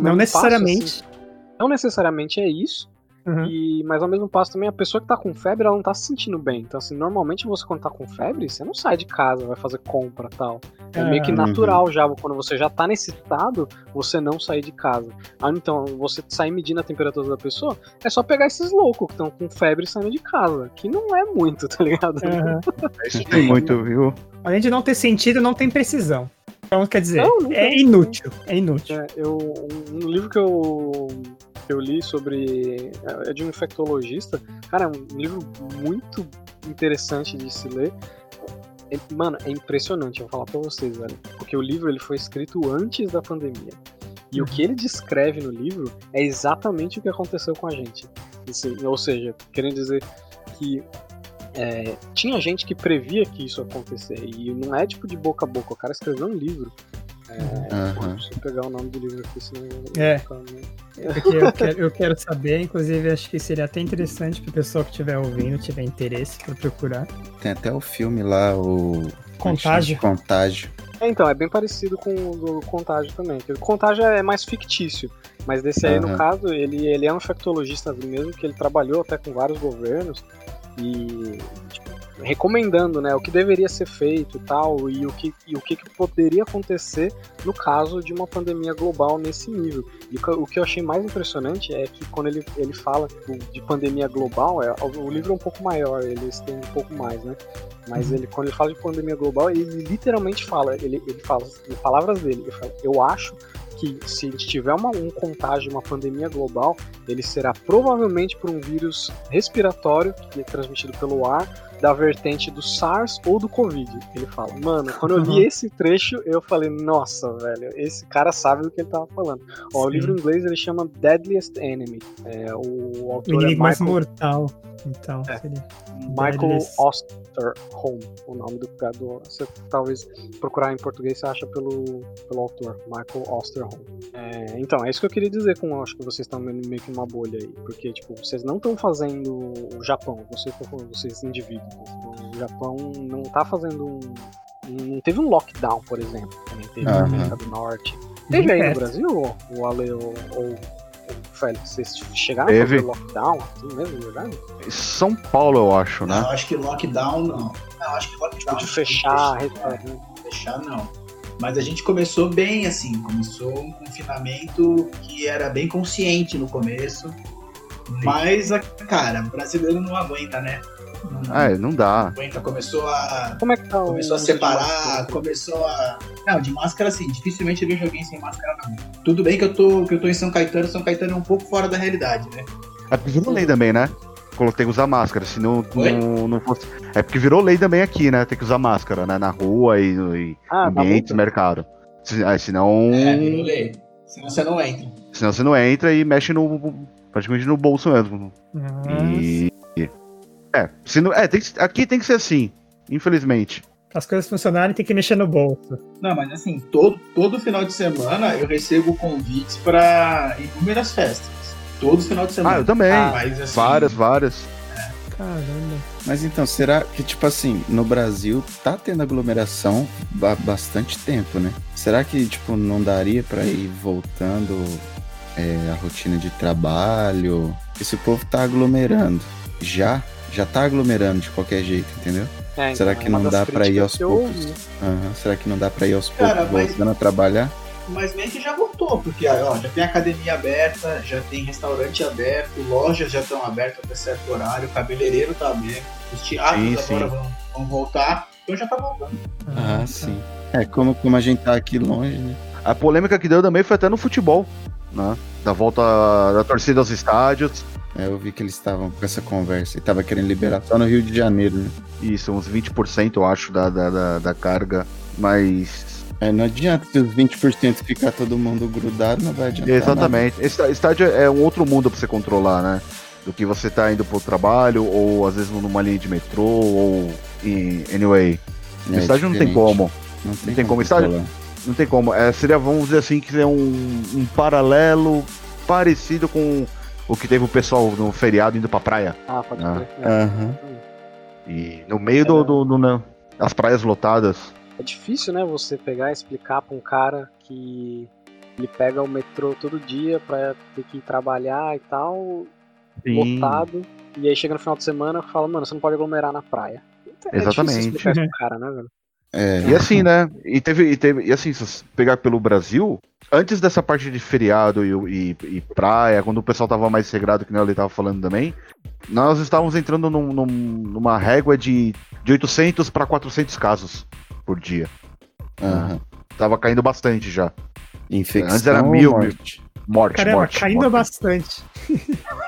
não 0.00 0.16
necessariamente. 0.16 1.02
Passo, 1.02 1.04
assim, 1.10 1.19
não 1.60 1.68
necessariamente 1.68 2.40
é 2.40 2.48
isso, 2.48 2.88
Uhum. 3.26 3.46
E, 3.46 3.84
mas 3.84 4.02
ao 4.02 4.08
mesmo 4.08 4.28
passo 4.28 4.52
também, 4.52 4.68
a 4.68 4.72
pessoa 4.72 5.00
que 5.00 5.06
tá 5.06 5.16
com 5.16 5.34
febre, 5.34 5.66
ela 5.66 5.76
não 5.76 5.82
tá 5.82 5.92
se 5.92 6.06
sentindo 6.06 6.38
bem. 6.38 6.60
Então, 6.60 6.78
assim, 6.78 6.96
normalmente 6.96 7.46
você 7.46 7.64
quando 7.66 7.80
tá 7.80 7.90
com 7.90 8.06
febre, 8.08 8.48
você 8.48 8.64
não 8.64 8.74
sai 8.74 8.96
de 8.96 9.06
casa, 9.06 9.46
vai 9.46 9.56
fazer 9.56 9.78
compra 9.78 10.28
tal. 10.28 10.60
É 10.92 11.04
meio 11.04 11.22
que 11.22 11.32
natural 11.32 11.86
uhum. 11.86 11.92
já, 11.92 12.08
quando 12.08 12.34
você 12.34 12.56
já 12.56 12.68
tá 12.68 12.86
nesse 12.86 13.10
estado, 13.10 13.68
você 13.94 14.20
não 14.20 14.38
sair 14.40 14.62
de 14.62 14.72
casa. 14.72 15.10
Ah, 15.40 15.50
então, 15.50 15.84
você 15.84 16.22
sair 16.28 16.50
medindo 16.50 16.80
a 16.80 16.82
temperatura 16.82 17.28
da 17.28 17.36
pessoa, 17.36 17.76
é 18.02 18.10
só 18.10 18.22
pegar 18.22 18.46
esses 18.46 18.72
loucos 18.72 19.06
que 19.08 19.14
estão 19.14 19.30
com 19.30 19.48
febre 19.48 19.86
saindo 19.86 20.10
de 20.10 20.18
casa. 20.18 20.70
Que 20.74 20.88
não 20.88 21.14
é 21.16 21.24
muito, 21.24 21.68
tá 21.68 21.84
ligado? 21.84 22.16
Uhum. 22.24 22.60
Isso 23.06 23.24
tem 23.24 23.46
muito, 23.46 23.82
viu? 23.82 24.14
Além 24.42 24.60
de 24.60 24.70
não 24.70 24.82
ter 24.82 24.94
sentido, 24.94 25.40
não 25.40 25.54
tem 25.54 25.70
precisão. 25.70 26.30
Então, 26.66 26.86
quer 26.86 27.00
dizer, 27.00 27.22
não, 27.22 27.40
não 27.40 27.52
é, 27.52 27.76
inútil, 27.76 28.30
é 28.46 28.56
inútil. 28.56 29.00
É 29.00 29.06
eu, 29.16 29.38
um 29.92 30.08
livro 30.08 30.30
que 30.30 30.38
eu 30.38 31.08
que 31.70 31.72
eu 31.72 31.80
li 31.80 32.02
sobre. 32.02 32.90
É, 33.04 33.30
é 33.30 33.32
de 33.32 33.44
um 33.44 33.48
infectologista. 33.48 34.40
Cara, 34.68 34.84
é 34.84 34.88
um 34.88 35.16
livro 35.16 35.40
muito 35.76 36.26
interessante 36.68 37.36
de 37.36 37.48
se 37.48 37.68
ler. 37.68 37.92
É, 38.90 38.98
mano, 39.14 39.38
é 39.44 39.50
impressionante, 39.50 40.20
eu 40.20 40.26
vou 40.26 40.30
falar 40.30 40.44
pra 40.46 40.60
vocês, 40.60 40.96
velho. 40.96 41.16
Porque 41.38 41.56
o 41.56 41.62
livro 41.62 41.88
ele 41.88 42.00
foi 42.00 42.16
escrito 42.16 42.72
antes 42.72 43.12
da 43.12 43.22
pandemia. 43.22 43.72
E 44.32 44.42
o 44.42 44.44
que 44.44 44.62
ele 44.62 44.74
descreve 44.74 45.40
no 45.40 45.50
livro 45.50 45.92
é 46.12 46.22
exatamente 46.22 46.98
o 46.98 47.02
que 47.02 47.08
aconteceu 47.08 47.54
com 47.54 47.68
a 47.68 47.70
gente. 47.70 48.08
Assim, 48.48 48.74
ou 48.84 48.98
seja, 48.98 49.34
querendo 49.52 49.74
dizer 49.74 50.02
que 50.58 50.82
é, 51.54 51.96
tinha 52.14 52.40
gente 52.40 52.66
que 52.66 52.74
previa 52.74 53.24
que 53.24 53.44
isso 53.44 53.60
ia 53.60 53.66
acontecer. 53.66 54.18
E 54.24 54.52
não 54.52 54.74
é 54.74 54.86
tipo 54.86 55.06
de 55.06 55.16
boca 55.16 55.46
a 55.46 55.48
boca. 55.48 55.72
O 55.72 55.76
cara 55.76 55.92
escreveu 55.92 56.26
um 56.26 56.34
livro 56.34 56.72
é, 57.30 58.00
uhum. 58.00 58.14
Deixa 58.14 58.30
eu 58.32 58.38
pegar 58.40 58.66
o 58.66 58.70
nome 58.70 58.88
do 58.90 58.98
livro 58.98 59.20
aqui, 59.20 59.40
senão 59.40 59.68
é. 59.96 60.18
Porque 60.18 61.36
eu 61.36 61.52
quero, 61.52 61.80
eu 61.80 61.90
quero 61.90 62.18
saber, 62.18 62.60
inclusive 62.60 63.10
acho 63.10 63.30
que 63.30 63.38
seria 63.38 63.64
até 63.64 63.80
interessante 63.80 64.40
para 64.40 64.50
o 64.50 64.52
pessoal 64.52 64.84
que 64.84 64.90
estiver 64.90 65.16
ouvindo, 65.16 65.58
tiver 65.58 65.82
interesse 65.82 66.38
para 66.44 66.54
procurar. 66.54 67.06
Tem 67.40 67.52
até 67.52 67.72
o 67.72 67.80
filme 67.80 68.22
lá, 68.22 68.54
o 68.54 69.08
Contágio. 69.38 69.98
Contágio. 69.98 70.70
É, 71.00 71.08
então, 71.08 71.26
é 71.28 71.34
bem 71.34 71.48
parecido 71.48 71.96
com 71.96 72.10
o 72.10 72.36
do 72.36 72.66
Contágio 72.66 73.12
também. 73.12 73.38
O 73.48 73.58
Contágio 73.58 74.04
é 74.04 74.22
mais 74.22 74.44
fictício, 74.44 75.10
mas 75.46 75.62
desse 75.62 75.86
aí, 75.86 75.98
uhum. 75.98 76.08
no 76.08 76.16
caso, 76.18 76.48
ele, 76.48 76.86
ele 76.86 77.06
é 77.06 77.12
um 77.12 77.16
infectologista 77.16 77.92
mesmo, 77.94 78.32
que 78.32 78.44
ele 78.44 78.54
trabalhou 78.54 79.00
até 79.00 79.16
com 79.16 79.32
vários 79.32 79.58
governos 79.58 80.22
e 80.78 81.38
tipo, 81.70 81.90
recomendando 82.22 83.00
né, 83.00 83.14
o 83.14 83.20
que 83.20 83.30
deveria 83.30 83.68
ser 83.68 83.86
feito 83.86 84.36
e 84.36 84.40
tal, 84.40 84.88
e 84.90 85.06
o 85.06 85.12
que, 85.12 85.34
e 85.46 85.56
o 85.56 85.60
que, 85.60 85.76
poderia 85.96 86.42
acontecer 86.42 87.12
no 87.44 87.52
caso 87.52 88.00
de 88.00 88.12
uma 88.12 88.26
pandemia 88.26 88.72
global 88.74 89.18
nesse 89.18 89.50
nível. 89.50 89.84
E 90.10 90.16
o 90.16 90.46
que 90.46 90.58
eu 90.58 90.62
achei 90.62 90.82
mais 90.82 91.04
impressionante 91.04 91.74
é 91.74 91.86
que 91.86 92.04
quando 92.06 92.28
ele, 92.28 92.44
ele 92.56 92.72
fala 92.72 93.08
de 93.52 93.60
pandemia 93.62 94.08
global, 94.08 94.62
é, 94.62 94.74
o 94.82 95.10
livro 95.10 95.32
é 95.32 95.34
um 95.34 95.38
pouco 95.38 95.62
maior, 95.62 96.02
eles 96.02 96.40
têm 96.40 96.56
um 96.56 96.72
pouco 96.72 96.92
mais, 96.94 97.22
né? 97.24 97.36
Mas 97.88 98.08
uhum. 98.08 98.16
ele, 98.16 98.26
quando 98.26 98.48
ele 98.48 98.56
fala 98.56 98.72
de 98.72 98.80
pandemia 98.80 99.16
global, 99.16 99.50
ele 99.50 99.64
literalmente 99.84 100.44
fala, 100.44 100.76
ele, 100.76 101.02
ele 101.06 101.20
fala, 101.20 101.46
em 101.68 101.74
palavras 101.76 102.20
dele, 102.20 102.42
ele 102.42 102.52
fala, 102.52 102.72
eu 102.82 103.02
acho 103.02 103.34
que 103.78 103.98
se 104.06 104.28
a 104.28 104.30
gente 104.30 104.46
tiver 104.46 104.74
uma, 104.74 104.90
um 104.90 105.10
contágio, 105.10 105.70
uma 105.70 105.80
pandemia 105.80 106.28
global, 106.28 106.76
ele 107.08 107.22
será 107.22 107.52
provavelmente 107.52 108.36
por 108.36 108.50
um 108.50 108.60
vírus 108.60 109.10
respiratório 109.30 110.14
que 110.30 110.40
é 110.40 110.44
transmitido 110.44 110.96
pelo 110.98 111.26
ar 111.26 111.69
da 111.80 111.92
vertente 111.92 112.50
do 112.50 112.62
SARS 112.62 113.20
ou 113.26 113.38
do 113.38 113.48
Covid. 113.48 113.90
Ele 114.14 114.26
fala, 114.26 114.52
mano, 114.62 114.92
quando 114.94 115.16
eu 115.16 115.18
li 115.18 115.30
uhum. 115.30 115.42
esse 115.42 115.70
trecho, 115.70 116.20
eu 116.24 116.40
falei, 116.42 116.68
nossa, 116.68 117.32
velho, 117.38 117.70
esse 117.76 118.04
cara 118.06 118.32
sabe 118.32 118.62
do 118.62 118.70
que 118.70 118.80
ele 118.80 118.88
tava 118.88 119.06
falando. 119.08 119.42
Ó, 119.74 119.86
o 119.86 119.88
livro 119.88 120.12
em 120.12 120.18
inglês 120.18 120.44
ele 120.44 120.56
chama 120.56 120.88
Deadliest 120.98 121.56
Enemy. 121.58 121.98
É, 122.24 122.54
o 122.54 123.12
autor 123.12 123.34
o 123.34 123.40
é 123.40 123.46
Michael... 123.46 123.58
mais 123.58 123.80
mortal. 123.80 124.46
Então, 124.86 125.22
é. 125.28 125.40
Michael 126.08 126.58
Osterholm, 127.36 128.00
o 128.26 128.34
nome 128.34 128.58
do 128.58 128.68
criador. 128.68 129.22
Você 129.24 129.46
talvez 129.68 130.08
procurar 130.40 130.72
em 130.72 130.76
português 130.76 131.18
você 131.18 131.26
acha 131.26 131.46
pelo, 131.46 132.02
pelo 132.28 132.40
autor, 132.40 132.80
Michael 132.86 133.24
Osterholm. 133.32 133.80
É, 134.12 134.58
então, 134.58 134.84
é 134.84 134.90
isso 134.90 135.00
que 135.00 135.06
eu 135.06 135.10
queria 135.10 135.30
dizer 135.30 135.58
com 135.58 135.80
acho 135.82 135.96
que 135.96 136.04
vocês 136.04 136.26
estão 136.26 136.40
meio 136.40 136.80
que 136.80 136.90
uma 136.90 137.06
bolha 137.06 137.38
aí. 137.38 137.48
Porque, 137.64 137.92
tipo, 137.92 138.14
vocês 138.16 138.42
não 138.42 138.56
estão 138.56 138.76
fazendo 138.76 139.52
o 139.76 139.84
Japão, 139.84 140.24
vocês, 140.30 140.54
vocês 140.92 141.22
indivíduos. 141.22 141.74
O 142.34 142.38
Japão 142.38 142.76
não 142.98 143.22
tá 143.22 143.44
fazendo 143.44 143.86
um. 143.86 144.00
Não 144.68 145.00
teve 145.00 145.18
um 145.18 145.28
lockdown, 145.28 145.80
por 145.80 145.98
exemplo, 145.98 146.38
também 146.48 146.68
teve 146.68 146.86
uhum. 146.86 146.92
na 146.92 147.04
América 147.04 147.36
do 147.36 147.46
Norte. 147.46 147.98
Teve 148.30 148.52
aí 148.52 148.68
no 148.68 148.74
Brasil, 148.74 149.08
o 149.08 149.66
Ale 149.66 149.90
ou, 149.90 150.14
ou 150.36 150.54
Félix? 151.32 151.70
Vocês 151.70 151.94
chegaram 152.14 152.48
Teve. 152.48 152.62
a 152.62 152.66
fazer 152.78 152.86
lockdown 152.86 153.38
assim 153.56 153.74
mesmo? 153.76 154.70
São 154.70 155.14
Paulo, 155.14 155.58
eu 155.58 155.76
acho, 155.76 156.06
Não, 156.06 156.20
né? 156.22 156.28
acho 156.30 156.46
que 156.46 156.56
lockdown 156.56 157.22
não. 157.24 157.52
Não, 157.78 157.88
acho 157.94 158.10
que 158.10 158.16
lockdown. 158.16 158.56
De 158.58 158.66
fechar, 158.66 159.36
é, 159.38 159.40
restaurante. 159.48 159.98
fechar 160.22 160.58
não. 160.60 160.90
Mas 161.40 161.56
a 161.56 161.62
gente 161.62 161.82
começou 161.82 162.28
bem 162.28 162.66
assim, 162.66 163.00
começou 163.02 163.58
um 163.60 163.72
confinamento 163.72 164.90
que 165.02 165.26
era 165.26 165.48
bem 165.48 165.66
consciente 165.68 166.36
no 166.36 166.46
começo. 166.48 167.12
Mas, 168.04 168.52
a- 168.52 168.60
cara, 168.60 169.22
o 169.24 169.30
brasileiro 169.30 169.80
não 169.80 169.96
aguenta, 169.96 170.40
né? 170.40 170.60
Não, 171.28 171.36
É, 171.36 171.56
não 171.58 171.70
dá. 171.70 172.12
começou 172.42 172.86
a. 172.88 173.36
Como 173.38 173.52
é 173.52 173.56
que 173.56 173.68
tá 173.68 173.82
o 173.82 173.86
Começou 173.86 174.16
a 174.16 174.18
separar, 174.18 175.06
começou 175.06 175.66
a. 175.66 175.98
Não, 176.26 176.40
de 176.40 176.52
máscara 176.52 176.88
assim, 176.88 177.06
dificilmente 177.08 177.62
eu 177.62 177.68
vejo 177.68 177.84
alguém 177.84 178.04
sem 178.04 178.18
máscara 178.20 178.56
não. 178.68 178.76
Tudo 179.04 179.22
bem 179.22 179.38
que 179.38 179.44
eu 179.44 179.54
tô, 179.54 179.84
que 179.84 179.94
eu 179.94 180.00
tô 180.00 180.08
em 180.08 180.14
São 180.14 180.30
Caetano, 180.30 180.66
São 180.68 180.82
Caetano 180.82 181.12
é 181.12 181.16
um 181.16 181.22
pouco 181.22 181.44
fora 181.44 181.68
da 181.68 181.76
realidade, 181.76 182.28
né? 182.36 182.44
É 182.90 182.96
porque 182.96 183.10
virou 183.18 183.32
lei 183.32 183.46
também, 183.46 183.72
né? 183.72 183.88
Tem 184.56 184.64
que 184.64 184.70
usar 184.70 184.86
máscara, 184.86 185.26
se 185.26 185.38
não, 185.38 185.62
não, 185.74 186.26
não 186.26 186.40
fosse. 186.40 186.66
É 186.94 187.02
porque 187.02 187.18
virou 187.18 187.42
lei 187.42 187.58
também 187.58 187.82
aqui, 187.82 188.10
né? 188.10 188.24
Tem 188.24 188.38
que 188.38 188.44
usar 188.44 188.56
máscara, 188.56 189.06
né? 189.06 189.18
Na 189.18 189.28
rua 189.30 189.78
e, 189.78 189.92
e 189.94 190.36
Ah, 190.50 190.70
tá 190.74 190.80
ambientes, 190.82 191.10
bom. 191.10 191.16
mercado. 191.18 191.64
Se, 192.02 192.24
é, 192.24 192.38
senão, 192.38 192.90
É, 192.94 193.16
virou 193.18 193.42
lei. 193.42 193.72
Senão 194.06 194.30
você 194.30 194.42
não 194.42 194.58
entra. 194.60 194.88
senão 195.12 195.32
você 195.32 195.42
não 195.42 195.54
entra 195.56 195.92
e 195.92 196.04
mexe 196.06 196.32
no. 196.32 196.74
praticamente 197.12 197.46
no 197.46 197.56
bolso 197.56 197.90
mesmo. 197.90 198.32
Ah, 198.56 199.12
E. 199.20 199.52
É, 200.54 200.68
se 200.84 201.00
não, 201.00 201.12
é 201.12 201.26
tem 201.28 201.40
que- 201.40 201.58
aqui 201.58 201.86
tem 201.86 201.98
que 201.98 202.04
ser 202.06 202.14
assim, 202.14 202.50
infelizmente. 202.90 203.62
Para 203.90 203.98
as 203.98 204.06
coisas 204.06 204.28
funcionarem, 204.28 204.74
tem 204.74 204.84
que 204.86 204.94
mexer 204.94 205.16
no 205.16 205.26
bolso. 205.26 205.78
Não, 206.00 206.14
mas 206.14 206.30
assim, 206.32 206.60
todo, 206.60 206.98
todo 207.14 207.40
final 207.40 207.64
de 207.64 207.72
semana 207.72 208.34
eu 208.36 208.46
recebo 208.46 208.94
convites 208.96 209.56
pra 209.58 210.36
inúmeras 210.38 210.92
festas. 210.92 211.28
Todo 211.80 212.00
final 212.02 212.26
de 212.26 212.32
semana. 212.32 212.56
Ah, 212.56 212.58
eu 212.60 212.64
também. 212.64 212.90
Mas, 212.92 213.40
assim, 213.40 213.54
várias, 213.56 213.92
várias. 213.92 214.44
Caramba. 215.16 215.76
Mas 216.06 216.24
então, 216.24 216.46
será 216.46 216.82
que, 216.82 217.02
tipo 217.02 217.26
assim, 217.26 217.62
no 217.68 217.84
Brasil 217.84 218.44
tá 218.62 218.76
tendo 218.76 219.02
aglomeração 219.02 219.86
há 220.22 220.34
bastante 220.34 220.98
tempo, 220.98 221.38
né? 221.38 221.52
Será 221.74 222.04
que, 222.04 222.26
tipo, 222.26 222.56
não 222.56 222.82
daria 222.82 223.22
pra 223.22 223.42
ir 223.44 223.66
voltando 223.82 224.62
é, 225.36 225.70
a 225.70 225.74
rotina 225.74 226.16
de 226.16 226.30
trabalho? 226.30 227.54
Esse 227.80 227.96
povo 227.98 228.24
tá 228.26 228.42
aglomerando. 228.42 229.20
Já? 229.60 230.02
Já 230.32 230.46
tá 230.46 230.62
aglomerando 230.62 231.20
de 231.20 231.30
qualquer 231.30 231.62
jeito, 231.64 231.88
entendeu? 231.98 232.26
É, 232.56 232.74
Será 232.74 232.92
então, 232.92 233.02
que 233.02 233.08
é 233.08 233.10
não 233.10 233.22
dá 233.24 233.44
pra 233.46 233.66
ir 233.66 233.78
aos 233.80 233.96
poucos? 233.96 234.46
Aham. 234.82 235.14
Será 235.20 235.36
que 235.36 235.48
não 235.48 235.58
dá 235.58 235.70
pra 235.70 235.86
ir 235.86 235.94
aos 235.94 236.08
Cara, 236.10 236.36
poucos 236.36 236.52
mas- 236.52 236.68
voltando 236.68 236.90
a 236.90 236.94
trabalhar? 236.94 237.50
Mas 237.88 238.14
meio 238.14 238.30
que 238.30 238.40
já 238.40 238.54
voltou, 238.54 239.00
porque 239.02 239.26
ó, 239.26 239.56
já 239.56 239.68
tem 239.70 239.82
academia 239.82 240.34
aberta, 240.34 241.02
já 241.04 241.20
tem 241.22 241.42
restaurante 241.44 242.04
aberto, 242.04 242.50
lojas 242.68 243.10
já 243.10 243.18
estão 243.18 243.44
abertas 243.44 243.80
até 243.84 243.94
certo 243.96 244.30
horário, 244.30 244.68
o 244.68 244.70
cabeleireiro 244.70 245.34
tá 245.34 245.48
aberto, 245.48 245.82
os 246.12 246.20
teatros 246.20 246.60
Sim, 246.62 246.94
agora 246.94 247.10
sim. 247.10 247.16
vão, 247.16 247.26
vão 247.54 247.66
voltar, 247.66 248.28
então 248.44 248.56
já 248.56 248.66
tá 248.68 248.76
voltando. 248.76 249.18
Ah, 249.56 249.78
tá. 249.80 249.86
sim. 249.88 250.16
É, 250.52 250.64
como, 250.64 250.94
como 250.94 251.16
a 251.16 251.20
gente 251.20 251.40
tá 251.42 251.54
aqui 251.56 251.80
longe, 251.80 252.16
né? 252.16 252.36
A 252.64 252.76
polêmica 252.76 253.18
que 253.18 253.28
deu 253.28 253.42
também 253.42 253.64
foi 253.64 253.74
até 253.74 253.88
no 253.88 253.96
futebol, 253.96 254.46
né? 254.92 255.16
Da 255.42 255.52
volta 255.52 255.82
da 256.32 256.44
torcida 256.44 256.78
aos 256.78 256.90
estádios. 256.90 257.64
É, 257.96 258.06
eu 258.06 258.18
vi 258.18 258.30
que 258.30 258.42
eles 258.42 258.54
estavam 258.54 258.90
com 258.90 259.04
essa 259.04 259.20
conversa 259.20 259.78
e 259.78 259.80
tava 259.80 260.02
querendo 260.02 260.26
liberar 260.26 260.62
só 260.62 260.78
no 260.78 260.86
Rio 260.86 261.02
de 261.02 261.14
Janeiro, 261.14 261.56
né? 261.56 261.68
Isso, 262.00 262.32
uns 262.32 262.48
20%, 262.48 263.16
eu 263.16 263.24
acho, 263.24 263.52
da, 263.52 263.68
da, 263.68 263.90
da, 263.90 264.18
da 264.18 264.34
carga. 264.34 264.86
Mas. 265.18 266.04
É, 266.20 266.30
não 266.30 266.44
adianta 266.44 266.86
se 266.90 266.98
os 266.98 267.14
20% 267.14 267.76
ficar 267.82 268.12
todo 268.12 268.38
mundo 268.38 268.68
grudado, 268.68 269.24
não 269.24 269.32
vai 269.32 269.48
adiantar. 269.48 269.74
Exatamente. 269.74 270.36
Esse 270.40 270.62
estádio 270.70 271.06
é 271.06 271.28
um 271.30 271.42
outro 271.42 271.66
mundo 271.66 271.90
pra 271.90 271.98
você 271.98 272.06
controlar, 272.06 272.62
né? 272.62 272.82
Do 273.24 273.32
que 273.32 273.44
você 273.44 273.68
tá 273.68 273.92
indo 273.92 274.04
pro 274.04 274.20
trabalho, 274.20 274.84
ou 274.84 275.26
às 275.26 275.34
vezes 275.34 275.50
numa 275.50 275.82
linha 275.82 275.98
de 275.98 276.08
metrô, 276.08 276.42
ou 276.42 277.14
em. 277.42 277.84
Anyway. 277.92 278.38
nada. 278.86 278.98
É 278.98 279.02
estádio 279.02 279.28
não 279.28 279.38
tem 279.38 279.52
como. 279.52 279.90
Não 280.24 280.34
tem, 280.36 280.54
tem 280.54 280.66
como 280.66 280.82
estádio? 280.82 281.08
controlar. 281.08 281.28
Não 281.66 281.74
tem 281.74 281.86
como. 281.86 282.14
É, 282.14 282.32
seria, 282.32 282.58
vamos 282.58 282.84
dizer 282.84 282.98
assim, 282.98 283.18
que 283.18 283.38
é 283.38 283.46
um, 283.46 284.02
um 284.14 284.26
paralelo 284.36 285.24
parecido 285.66 286.28
com 286.28 286.66
o 287.10 287.16
que 287.16 287.26
teve 287.26 287.44
o 287.44 287.48
pessoal 287.48 287.90
no 287.90 288.12
feriado 288.12 288.56
indo 288.56 288.68
pra 288.68 288.78
praia. 288.78 289.16
Ah, 289.26 289.42
pode 289.42 289.64
Ah. 289.64 289.74
crer. 289.74 289.88
É. 290.00 290.22
Aham. 290.22 290.54
E 291.48 291.84
no 291.88 291.98
meio 291.98 292.24
do, 292.24 292.44
do, 292.44 292.64
do, 292.64 292.78
né, 292.78 293.02
as 293.38 293.52
praias 293.52 293.82
lotadas. 293.82 294.54
É 294.78 294.82
difícil, 294.82 295.32
né, 295.32 295.44
você 295.44 295.76
pegar 295.76 296.10
e 296.10 296.12
explicar 296.12 296.62
pra 296.62 296.76
um 296.76 296.80
cara 296.80 297.28
que 297.40 298.08
ele 298.56 298.68
pega 298.68 299.02
o 299.02 299.08
metrô 299.08 299.56
todo 299.60 299.80
dia 299.80 300.20
pra 300.20 300.54
ter 300.76 300.84
que 300.84 300.98
ir 300.98 301.00
trabalhar 301.00 301.74
e 301.74 301.80
tal, 301.80 302.46
lotado, 303.04 303.82
e 304.16 304.28
aí 304.28 304.36
chega 304.36 304.54
no 304.54 304.60
final 304.60 304.76
de 304.76 304.84
semana 304.84 305.24
e 305.26 305.32
fala, 305.32 305.48
mano, 305.48 305.66
você 305.66 305.74
não 305.74 305.80
pode 305.80 305.94
aglomerar 305.94 306.32
na 306.32 306.42
praia. 306.42 306.80
É 307.32 307.38
Exatamente. 307.38 307.72
difícil 307.72 307.80
explicar 307.90 308.10
isso 308.12 308.20
pro 308.20 308.38
cara, 308.38 308.58
né, 308.58 308.70
velho? 308.70 308.88
É. 309.32 309.70
E 309.70 309.74
assim, 309.74 310.02
né? 310.02 310.28
E 310.44 310.60
teve, 310.60 310.90
e 310.90 310.96
teve. 310.96 311.22
E 311.24 311.32
assim, 311.32 311.52
se 311.52 311.64
você 311.66 311.84
pegar 311.94 312.16
pelo 312.16 312.40
Brasil, 312.40 312.98
antes 313.32 313.60
dessa 313.60 313.82
parte 313.82 314.10
de 314.10 314.18
feriado 314.18 314.84
e, 314.84 315.34
e- 315.42 315.56
e 315.56 315.60
praia, 315.74 316.22
quando 316.22 316.38
o 316.38 316.42
pessoal 316.42 316.68
tava 316.68 316.88
mais 316.90 317.10
regrado, 317.10 317.44
que 317.44 317.52
nem 317.52 317.62
ele 317.62 317.74
tava 317.74 317.88
falando 317.88 318.20
também, 318.20 318.54
nós 319.08 319.38
estávamos 319.38 319.74
entrando 319.74 320.10
num- 320.10 320.32
num- 320.32 320.46
numa 320.46 321.16
régua 321.18 321.56
de, 321.56 321.94
de 322.24 322.32
800 322.32 322.90
para 322.90 323.06
400 323.06 323.56
casos 323.56 324.06
por 324.44 324.58
dia. 324.58 324.88
Aham. 325.62 326.00
Tava 326.36 326.56
caindo 326.58 326.82
bastante 326.82 327.30
já. 327.30 327.52
Infecção 328.10 328.54
Antes 328.54 328.66
era 328.66 328.82
mil, 328.82 329.12
morte? 329.12 329.62
Morte, 329.86 330.16
Caramba, 330.16 330.36
morte. 330.38 330.60
caindo 330.60 330.76
morte. 330.82 330.92
bastante. 330.92 331.62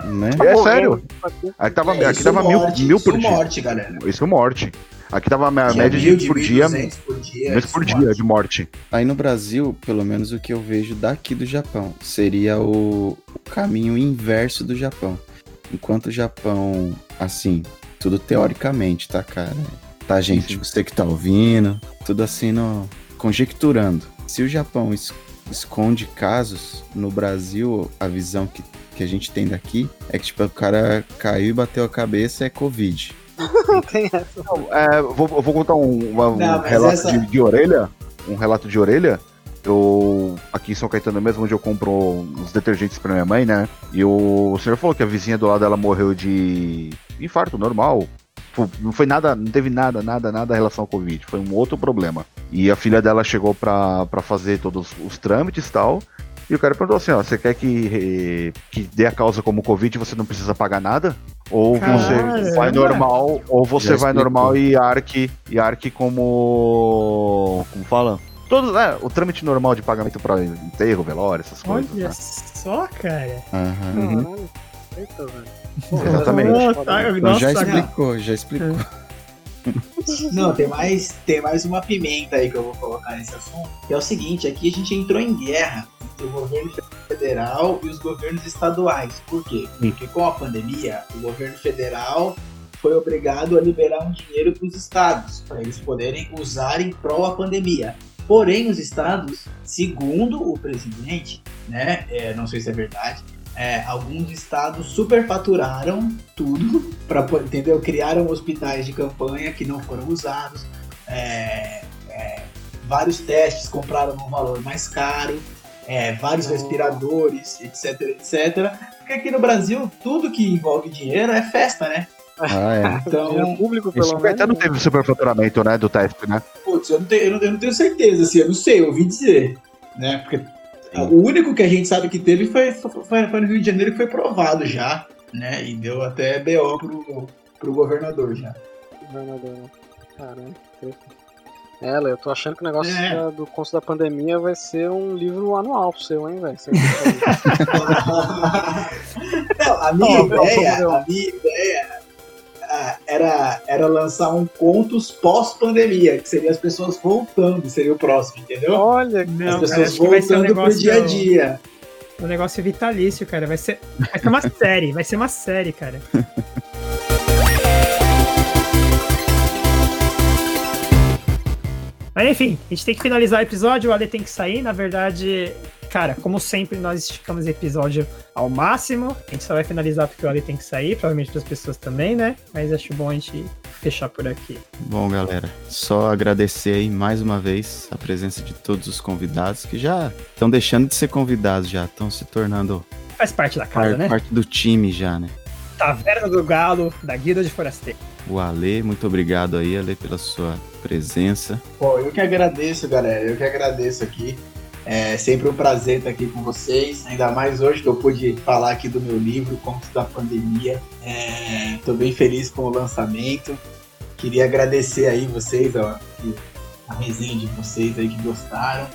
Né? 0.04 0.30
É 0.32 0.36
Morreu, 0.36 0.62
sério. 0.62 1.02
aqui. 1.22 1.74
Tava, 1.74 1.96
É, 1.96 2.04
aqui 2.06 2.12
isso 2.20 2.24
tava 2.24 2.42
mil, 2.48 2.58
morte, 2.60 2.82
mil 2.84 2.96
isso 2.96 3.10
por 3.10 3.18
dia. 3.18 3.30
morte, 3.30 3.60
galera. 3.60 3.98
Isso 4.06 4.26
morte. 4.26 4.72
Aqui 5.12 5.28
tava 5.28 5.46
a 5.48 5.50
média 5.50 6.00
mil, 6.00 6.16
de 6.16 6.26
por 6.26 6.40
dia, 6.40 6.66
1.200 6.66 6.94
por 7.06 7.20
dia. 7.20 7.50
mês 7.50 7.66
por 7.66 7.84
dia 7.84 8.14
de 8.14 8.22
morte. 8.22 8.68
Aí 8.90 9.04
no 9.04 9.14
Brasil, 9.14 9.76
pelo 9.84 10.04
menos 10.04 10.32
o 10.32 10.40
que 10.40 10.52
eu 10.52 10.60
vejo 10.60 10.94
daqui 10.94 11.34
do 11.34 11.44
Japão, 11.44 11.94
seria 12.00 12.58
o, 12.58 13.18
o 13.34 13.38
caminho 13.50 13.98
inverso 13.98 14.64
do 14.64 14.74
Japão. 14.74 15.18
Enquanto 15.72 16.06
o 16.06 16.10
Japão, 16.10 16.96
assim, 17.20 17.62
tudo 18.00 18.18
teoricamente, 18.18 19.06
tá, 19.06 19.22
cara? 19.22 19.54
Tá, 20.08 20.20
gente, 20.20 20.56
você 20.56 20.82
que 20.82 20.92
tá 20.92 21.04
ouvindo, 21.04 21.78
tudo 22.06 22.22
assim, 22.22 22.50
no, 22.50 22.88
conjecturando. 23.18 24.04
Se 24.26 24.42
o 24.42 24.48
Japão 24.48 24.92
es- 24.94 25.12
esconde 25.50 26.06
casos, 26.06 26.82
no 26.94 27.10
Brasil, 27.10 27.90
a 28.00 28.08
visão 28.08 28.46
que, 28.46 28.62
que 28.96 29.02
a 29.02 29.06
gente 29.06 29.30
tem 29.30 29.46
daqui 29.46 29.88
é 30.08 30.18
que, 30.18 30.26
tipo, 30.26 30.42
o 30.42 30.50
cara 30.50 31.04
caiu 31.18 31.50
e 31.50 31.52
bateu 31.52 31.84
a 31.84 31.88
cabeça, 31.88 32.44
é 32.44 32.50
Covid. 32.50 33.14
Tem 33.90 34.06
essa. 34.12 34.26
É, 34.70 34.98
eu 34.98 35.14
vou, 35.14 35.26
vou 35.28 35.54
contar 35.54 35.74
um, 35.74 36.10
uma- 36.10 36.28
um 36.28 36.36
Não, 36.36 36.58
mas 36.58 36.70
relato 36.70 36.94
essa- 36.94 37.10
de, 37.12 37.26
de 37.26 37.40
orelha. 37.40 37.88
Um 38.28 38.34
relato 38.36 38.68
de 38.68 38.78
orelha. 38.78 39.18
Eu, 39.64 40.34
aqui 40.52 40.72
em 40.72 40.74
São 40.74 40.88
Caetano 40.88 41.20
mesmo, 41.20 41.44
onde 41.44 41.54
eu 41.54 41.58
compro 41.58 41.90
uns 41.92 42.52
detergentes 42.52 42.98
pra 42.98 43.12
minha 43.12 43.24
mãe, 43.24 43.44
né? 43.46 43.68
E 43.92 44.04
o, 44.04 44.58
senhor 44.58 44.76
falou 44.76 44.94
que 44.94 45.02
a 45.02 45.06
vizinha 45.06 45.38
do 45.38 45.46
lado 45.46 45.60
dela 45.60 45.76
morreu 45.76 46.14
de 46.14 46.90
infarto 47.20 47.56
normal. 47.56 48.04
Não 48.80 48.92
foi 48.92 49.06
nada, 49.06 49.34
não 49.36 49.46
teve 49.50 49.70
nada, 49.70 50.02
nada, 50.02 50.30
nada 50.32 50.52
em 50.52 50.56
relação 50.56 50.82
ao 50.82 50.86
Covid. 50.88 51.24
Foi 51.26 51.38
um 51.40 51.54
outro 51.54 51.78
problema. 51.78 52.26
E 52.50 52.70
a 52.70 52.76
filha 52.76 53.00
dela 53.00 53.22
chegou 53.24 53.54
pra, 53.54 54.04
pra 54.06 54.20
fazer 54.20 54.58
todos 54.58 54.90
os 55.06 55.16
trâmites 55.16 55.68
e 55.68 55.72
tal. 55.72 56.02
E 56.50 56.54
o 56.54 56.58
cara 56.58 56.74
perguntou 56.74 56.96
assim, 56.96 57.12
ó, 57.12 57.22
você 57.22 57.38
quer 57.38 57.54
que, 57.54 58.52
que 58.70 58.82
dê 58.92 59.06
a 59.06 59.12
causa 59.12 59.42
como 59.42 59.62
Covid 59.62 59.96
e 59.96 59.98
você 59.98 60.14
não 60.14 60.26
precisa 60.26 60.54
pagar 60.54 60.80
nada? 60.80 61.16
Ou 61.52 61.74
você 61.74 61.80
Caramba. 61.80 62.54
vai 62.54 62.72
normal, 62.72 63.40
ou 63.46 63.64
você 63.64 63.88
Já 63.88 63.96
vai 63.96 64.10
explicou. 64.10 64.24
normal 64.24 64.56
e 64.56 64.74
arque, 64.74 65.30
e 65.50 65.60
arque 65.60 65.90
como. 65.90 67.66
Como 67.70 67.84
fala? 67.84 68.18
Todo, 68.48 68.76
é, 68.78 68.96
o 69.00 69.10
trâmite 69.10 69.44
normal 69.44 69.74
de 69.74 69.82
pagamento 69.82 70.18
para 70.18 70.42
enterro, 70.42 71.02
velório, 71.02 71.42
essas 71.42 71.62
coisas. 71.62 71.90
Olha 71.92 72.08
né? 72.08 72.14
só, 72.14 72.88
cara. 72.88 73.42
Aham. 73.52 74.24
Caralho. 74.24 74.50
Eita, 74.96 75.26
velho. 75.26 76.06
Exatamente. 76.06 76.50
Oh, 76.50 76.84
tá, 76.84 77.02
né? 77.02 77.18
Então 77.18 77.38
já 77.38 77.52
nossa, 77.52 77.64
explicou, 77.64 78.18
já 78.18 78.34
explicou. 78.34 78.76
Não, 80.32 80.52
tem 80.52 80.66
mais, 80.66 81.14
tem 81.24 81.40
mais 81.40 81.64
uma 81.64 81.80
pimenta 81.80 82.36
aí 82.36 82.50
que 82.50 82.56
eu 82.56 82.62
vou 82.64 82.74
colocar 82.74 83.16
nesse 83.16 83.34
assunto. 83.34 83.70
Que 83.86 83.94
é 83.94 83.96
o 83.96 84.00
seguinte, 84.00 84.46
aqui 84.46 84.68
a 84.68 84.72
gente 84.72 84.94
entrou 84.94 85.20
em 85.20 85.34
guerra 85.34 85.86
entre 86.02 86.26
o 86.26 86.30
governo 86.30 86.72
federal 87.12 87.78
e 87.82 87.88
os 87.88 87.98
governos 87.98 88.46
estaduais. 88.46 89.22
Por 89.26 89.44
quê? 89.44 89.68
Porque 89.78 90.06
com 90.06 90.26
a 90.26 90.32
pandemia, 90.32 91.02
o 91.14 91.20
governo 91.20 91.56
federal 91.58 92.36
foi 92.80 92.94
obrigado 92.94 93.56
a 93.56 93.60
liberar 93.60 94.04
um 94.04 94.12
dinheiro 94.12 94.52
para 94.52 94.66
os 94.66 94.74
estados, 94.74 95.44
para 95.46 95.60
eles 95.60 95.78
poderem 95.78 96.28
usar 96.38 96.80
em 96.80 96.90
prol 96.90 97.26
a 97.26 97.36
pandemia. 97.36 97.94
Porém, 98.26 98.70
os 98.70 98.78
estados, 98.78 99.46
segundo 99.62 100.42
o 100.42 100.58
presidente, 100.58 101.42
né, 101.68 102.06
é, 102.08 102.34
não 102.34 102.46
sei 102.46 102.60
se 102.60 102.70
é 102.70 102.72
verdade, 102.72 103.22
é, 103.54 103.82
alguns 103.82 104.30
estados 104.30 104.86
superfaturaram 104.86 106.10
tudo 106.34 106.80
para 107.06 107.26
entendeu? 107.40 107.78
Criaram 107.80 108.26
hospitais 108.28 108.86
de 108.86 108.92
campanha 108.92 109.52
que 109.52 109.64
não 109.64 109.80
foram 109.80 110.08
usados, 110.08 110.64
é, 111.06 111.84
é, 112.08 112.42
vários 112.88 113.18
testes 113.18 113.68
compraram 113.68 114.16
num 114.16 114.30
valor 114.30 114.60
mais 114.62 114.88
caro 114.88 115.38
é, 115.86 116.12
vários 116.12 116.46
respiradores, 116.46 117.60
etc, 117.60 118.00
etc. 118.02 118.72
Porque 118.98 119.12
aqui 119.12 119.30
no 119.30 119.38
Brasil, 119.38 119.90
tudo 120.02 120.30
que 120.30 120.52
envolve 120.52 120.88
dinheiro 120.88 121.32
é 121.32 121.42
festa, 121.42 121.88
né? 121.88 122.06
Ah, 122.38 122.74
é. 122.74 123.02
Então, 123.06 123.28
Dinheiro 123.30 123.56
público, 123.56 123.92
pelo 123.92 124.18
menos. 124.18 124.24
até 124.24 124.46
não 124.46 124.54
teve 124.54 124.78
superfaturamento, 124.80 125.62
né, 125.62 125.76
do 125.78 125.88
teste, 125.88 126.28
né? 126.28 126.42
Putz, 126.64 126.90
eu 126.90 126.98
não, 126.98 127.06
tenho, 127.06 127.22
eu, 127.22 127.30
não, 127.32 127.38
eu 127.38 127.52
não 127.52 127.58
tenho 127.58 127.72
certeza, 127.72 128.22
assim, 128.22 128.38
eu 128.40 128.46
não 128.46 128.54
sei, 128.54 128.80
eu 128.80 128.86
ouvi 128.86 129.04
dizer. 129.04 129.58
Né? 129.96 130.18
Porque 130.18 130.40
o 130.96 131.22
único 131.22 131.54
que 131.54 131.62
a 131.62 131.68
gente 131.68 131.86
sabe 131.86 132.08
que 132.08 132.18
teve 132.18 132.46
foi, 132.46 132.72
foi, 132.72 133.02
foi 133.04 133.40
no 133.40 133.46
Rio 133.46 133.60
de 133.60 133.66
Janeiro 133.66 133.92
que 133.92 133.96
foi 133.98 134.06
provado 134.06 134.66
já, 134.66 135.06
né? 135.32 135.64
E 135.64 135.74
deu 135.74 136.02
até 136.02 136.38
BO 136.38 136.78
pro, 136.78 137.26
pro 137.58 137.72
governador 137.72 138.34
já. 138.34 138.54
Governador, 139.06 139.50
né? 139.50 139.70
Caramba, 140.16 140.52
Léo, 141.90 142.08
eu 142.08 142.16
tô 142.16 142.30
achando 142.30 142.56
que 142.56 142.62
o 142.62 142.66
negócio 142.66 142.94
É. 142.96 143.14
da- 143.14 143.30
do 143.30 143.46
curso 143.46 143.72
da 143.72 143.80
pandemia 143.80 144.38
vai 144.38 144.54
ser 144.54 144.90
um 144.90 145.14
livro 145.14 145.56
anual 145.56 145.92
pro 145.92 146.02
seu, 146.02 146.28
hein, 146.28 146.40
velho? 146.40 146.56
A 149.80 149.92
minha 149.92 150.20
ideia, 150.20 150.86
a 150.86 151.04
minha 151.08 151.28
ideia 151.28 151.86
ah, 152.62 152.96
era, 153.06 153.60
era 153.66 153.86
lançar 153.86 154.30
um 154.34 154.46
contos 154.46 155.10
pós-pandemia, 155.10 156.18
que 156.18 156.28
seria 156.28 156.50
as 156.50 156.56
pessoas 156.56 156.98
voltando, 157.02 157.68
seria 157.68 157.92
o 157.92 157.98
próximo, 157.98 158.42
entendeu? 158.42 158.72
Olha, 158.74 159.22
As 159.22 159.28
Não, 159.28 159.46
cara, 159.46 159.58
pessoas 159.60 159.98
vai 160.10 160.22
ser 160.22 160.34
um 160.36 160.38
voltando 160.38 160.54
pro 160.54 160.74
dia 160.78 160.94
a 160.94 161.00
dia. 161.00 161.60
um 162.20 162.26
negócio 162.26 162.62
vitalício, 162.62 163.26
cara. 163.26 163.46
Vai 163.46 163.58
ser, 163.58 163.78
vai 163.98 164.18
ser 164.18 164.28
uma 164.28 164.40
série, 164.48 164.92
vai 164.92 165.04
ser 165.04 165.16
uma 165.16 165.28
série, 165.28 165.72
cara. 165.72 166.00
Mas 172.14 172.28
enfim, 172.28 172.58
a 172.70 172.74
gente 172.74 172.84
tem 172.84 172.94
que 172.94 173.02
finalizar 173.02 173.40
o 173.40 173.42
episódio, 173.42 173.90
o 173.90 173.92
Ale 173.92 174.06
tem 174.06 174.22
que 174.22 174.28
sair. 174.30 174.60
Na 174.60 174.72
verdade, 174.72 175.50
cara, 175.90 176.14
como 176.20 176.38
sempre, 176.38 176.78
nós 176.78 177.04
esticamos 177.04 177.46
o 177.46 177.48
episódio 177.48 178.06
ao 178.34 178.50
máximo. 178.50 179.16
A 179.26 179.30
gente 179.30 179.44
só 179.44 179.54
vai 179.54 179.64
finalizar 179.64 180.06
porque 180.08 180.26
o 180.26 180.28
Ale 180.28 180.42
tem 180.42 180.56
que 180.56 180.64
sair, 180.64 180.94
provavelmente 180.96 181.30
para 181.30 181.38
as 181.40 181.48
pessoas 181.48 181.76
também, 181.78 182.14
né? 182.14 182.36
Mas 182.52 182.70
acho 182.72 182.92
bom 182.94 183.08
a 183.08 183.14
gente 183.14 183.44
fechar 183.80 184.08
por 184.10 184.28
aqui. 184.28 184.58
Bom, 184.80 185.08
galera, 185.08 185.48
só 185.68 186.10
agradecer 186.12 186.74
aí 186.74 186.90
mais 186.90 187.22
uma 187.22 187.38
vez 187.40 187.88
a 187.90 187.96
presença 187.96 188.42
de 188.42 188.52
todos 188.52 188.86
os 188.88 189.00
convidados 189.00 189.64
que 189.64 189.78
já 189.78 190.12
estão 190.34 190.50
deixando 190.50 190.88
de 190.88 190.94
ser 190.94 191.08
convidados, 191.08 191.68
já 191.68 191.86
estão 191.86 192.10
se 192.10 192.24
tornando 192.26 192.84
Faz 193.16 193.32
parte 193.32 193.58
da 193.58 193.66
casa, 193.66 193.90
par- 193.90 193.98
né? 193.98 194.08
parte 194.08 194.32
do 194.34 194.44
time 194.44 194.92
já, 194.92 195.18
né? 195.18 195.28
Taverna 195.78 196.28
do 196.28 196.44
Galo, 196.44 196.92
da 197.02 197.16
Guilda 197.16 197.42
de 197.42 197.50
Forasteiro. 197.50 197.98
O 198.28 198.38
Ale, 198.38 198.82
muito 198.82 199.06
obrigado 199.06 199.56
aí, 199.56 199.76
Ale, 199.76 199.94
pela 199.96 200.16
sua 200.18 200.56
presença. 200.82 201.60
Pô, 201.78 201.98
eu 201.98 202.10
que 202.12 202.20
agradeço, 202.20 202.88
galera. 202.88 203.24
Eu 203.28 203.36
que 203.36 203.44
agradeço 203.44 204.02
aqui. 204.04 204.38
É 204.84 205.16
sempre 205.16 205.48
um 205.48 205.54
prazer 205.54 205.98
estar 205.98 206.10
aqui 206.10 206.26
com 206.26 206.42
vocês. 206.42 207.06
Ainda 207.06 207.30
mais 207.30 207.60
hoje 207.60 207.82
que 207.82 207.88
eu 207.88 207.94
pude 207.96 208.34
falar 208.44 208.72
aqui 208.72 208.88
do 208.88 209.00
meu 209.00 209.16
livro, 209.18 209.56
Contos 209.58 209.88
da 209.90 210.04
Pandemia. 210.04 210.80
Estou 211.76 211.94
bem 211.94 212.12
feliz 212.12 212.50
com 212.50 212.62
o 212.62 212.70
lançamento. 212.70 213.56
Queria 214.16 214.44
agradecer 214.44 215.06
aí 215.06 215.26
vocês, 215.26 215.74
ó, 215.76 215.98
a 216.88 216.94
resenha 216.94 217.36
de 217.36 217.46
vocês 217.48 217.96
aí 217.98 218.08
que 218.08 218.22
gostaram. 218.22 218.86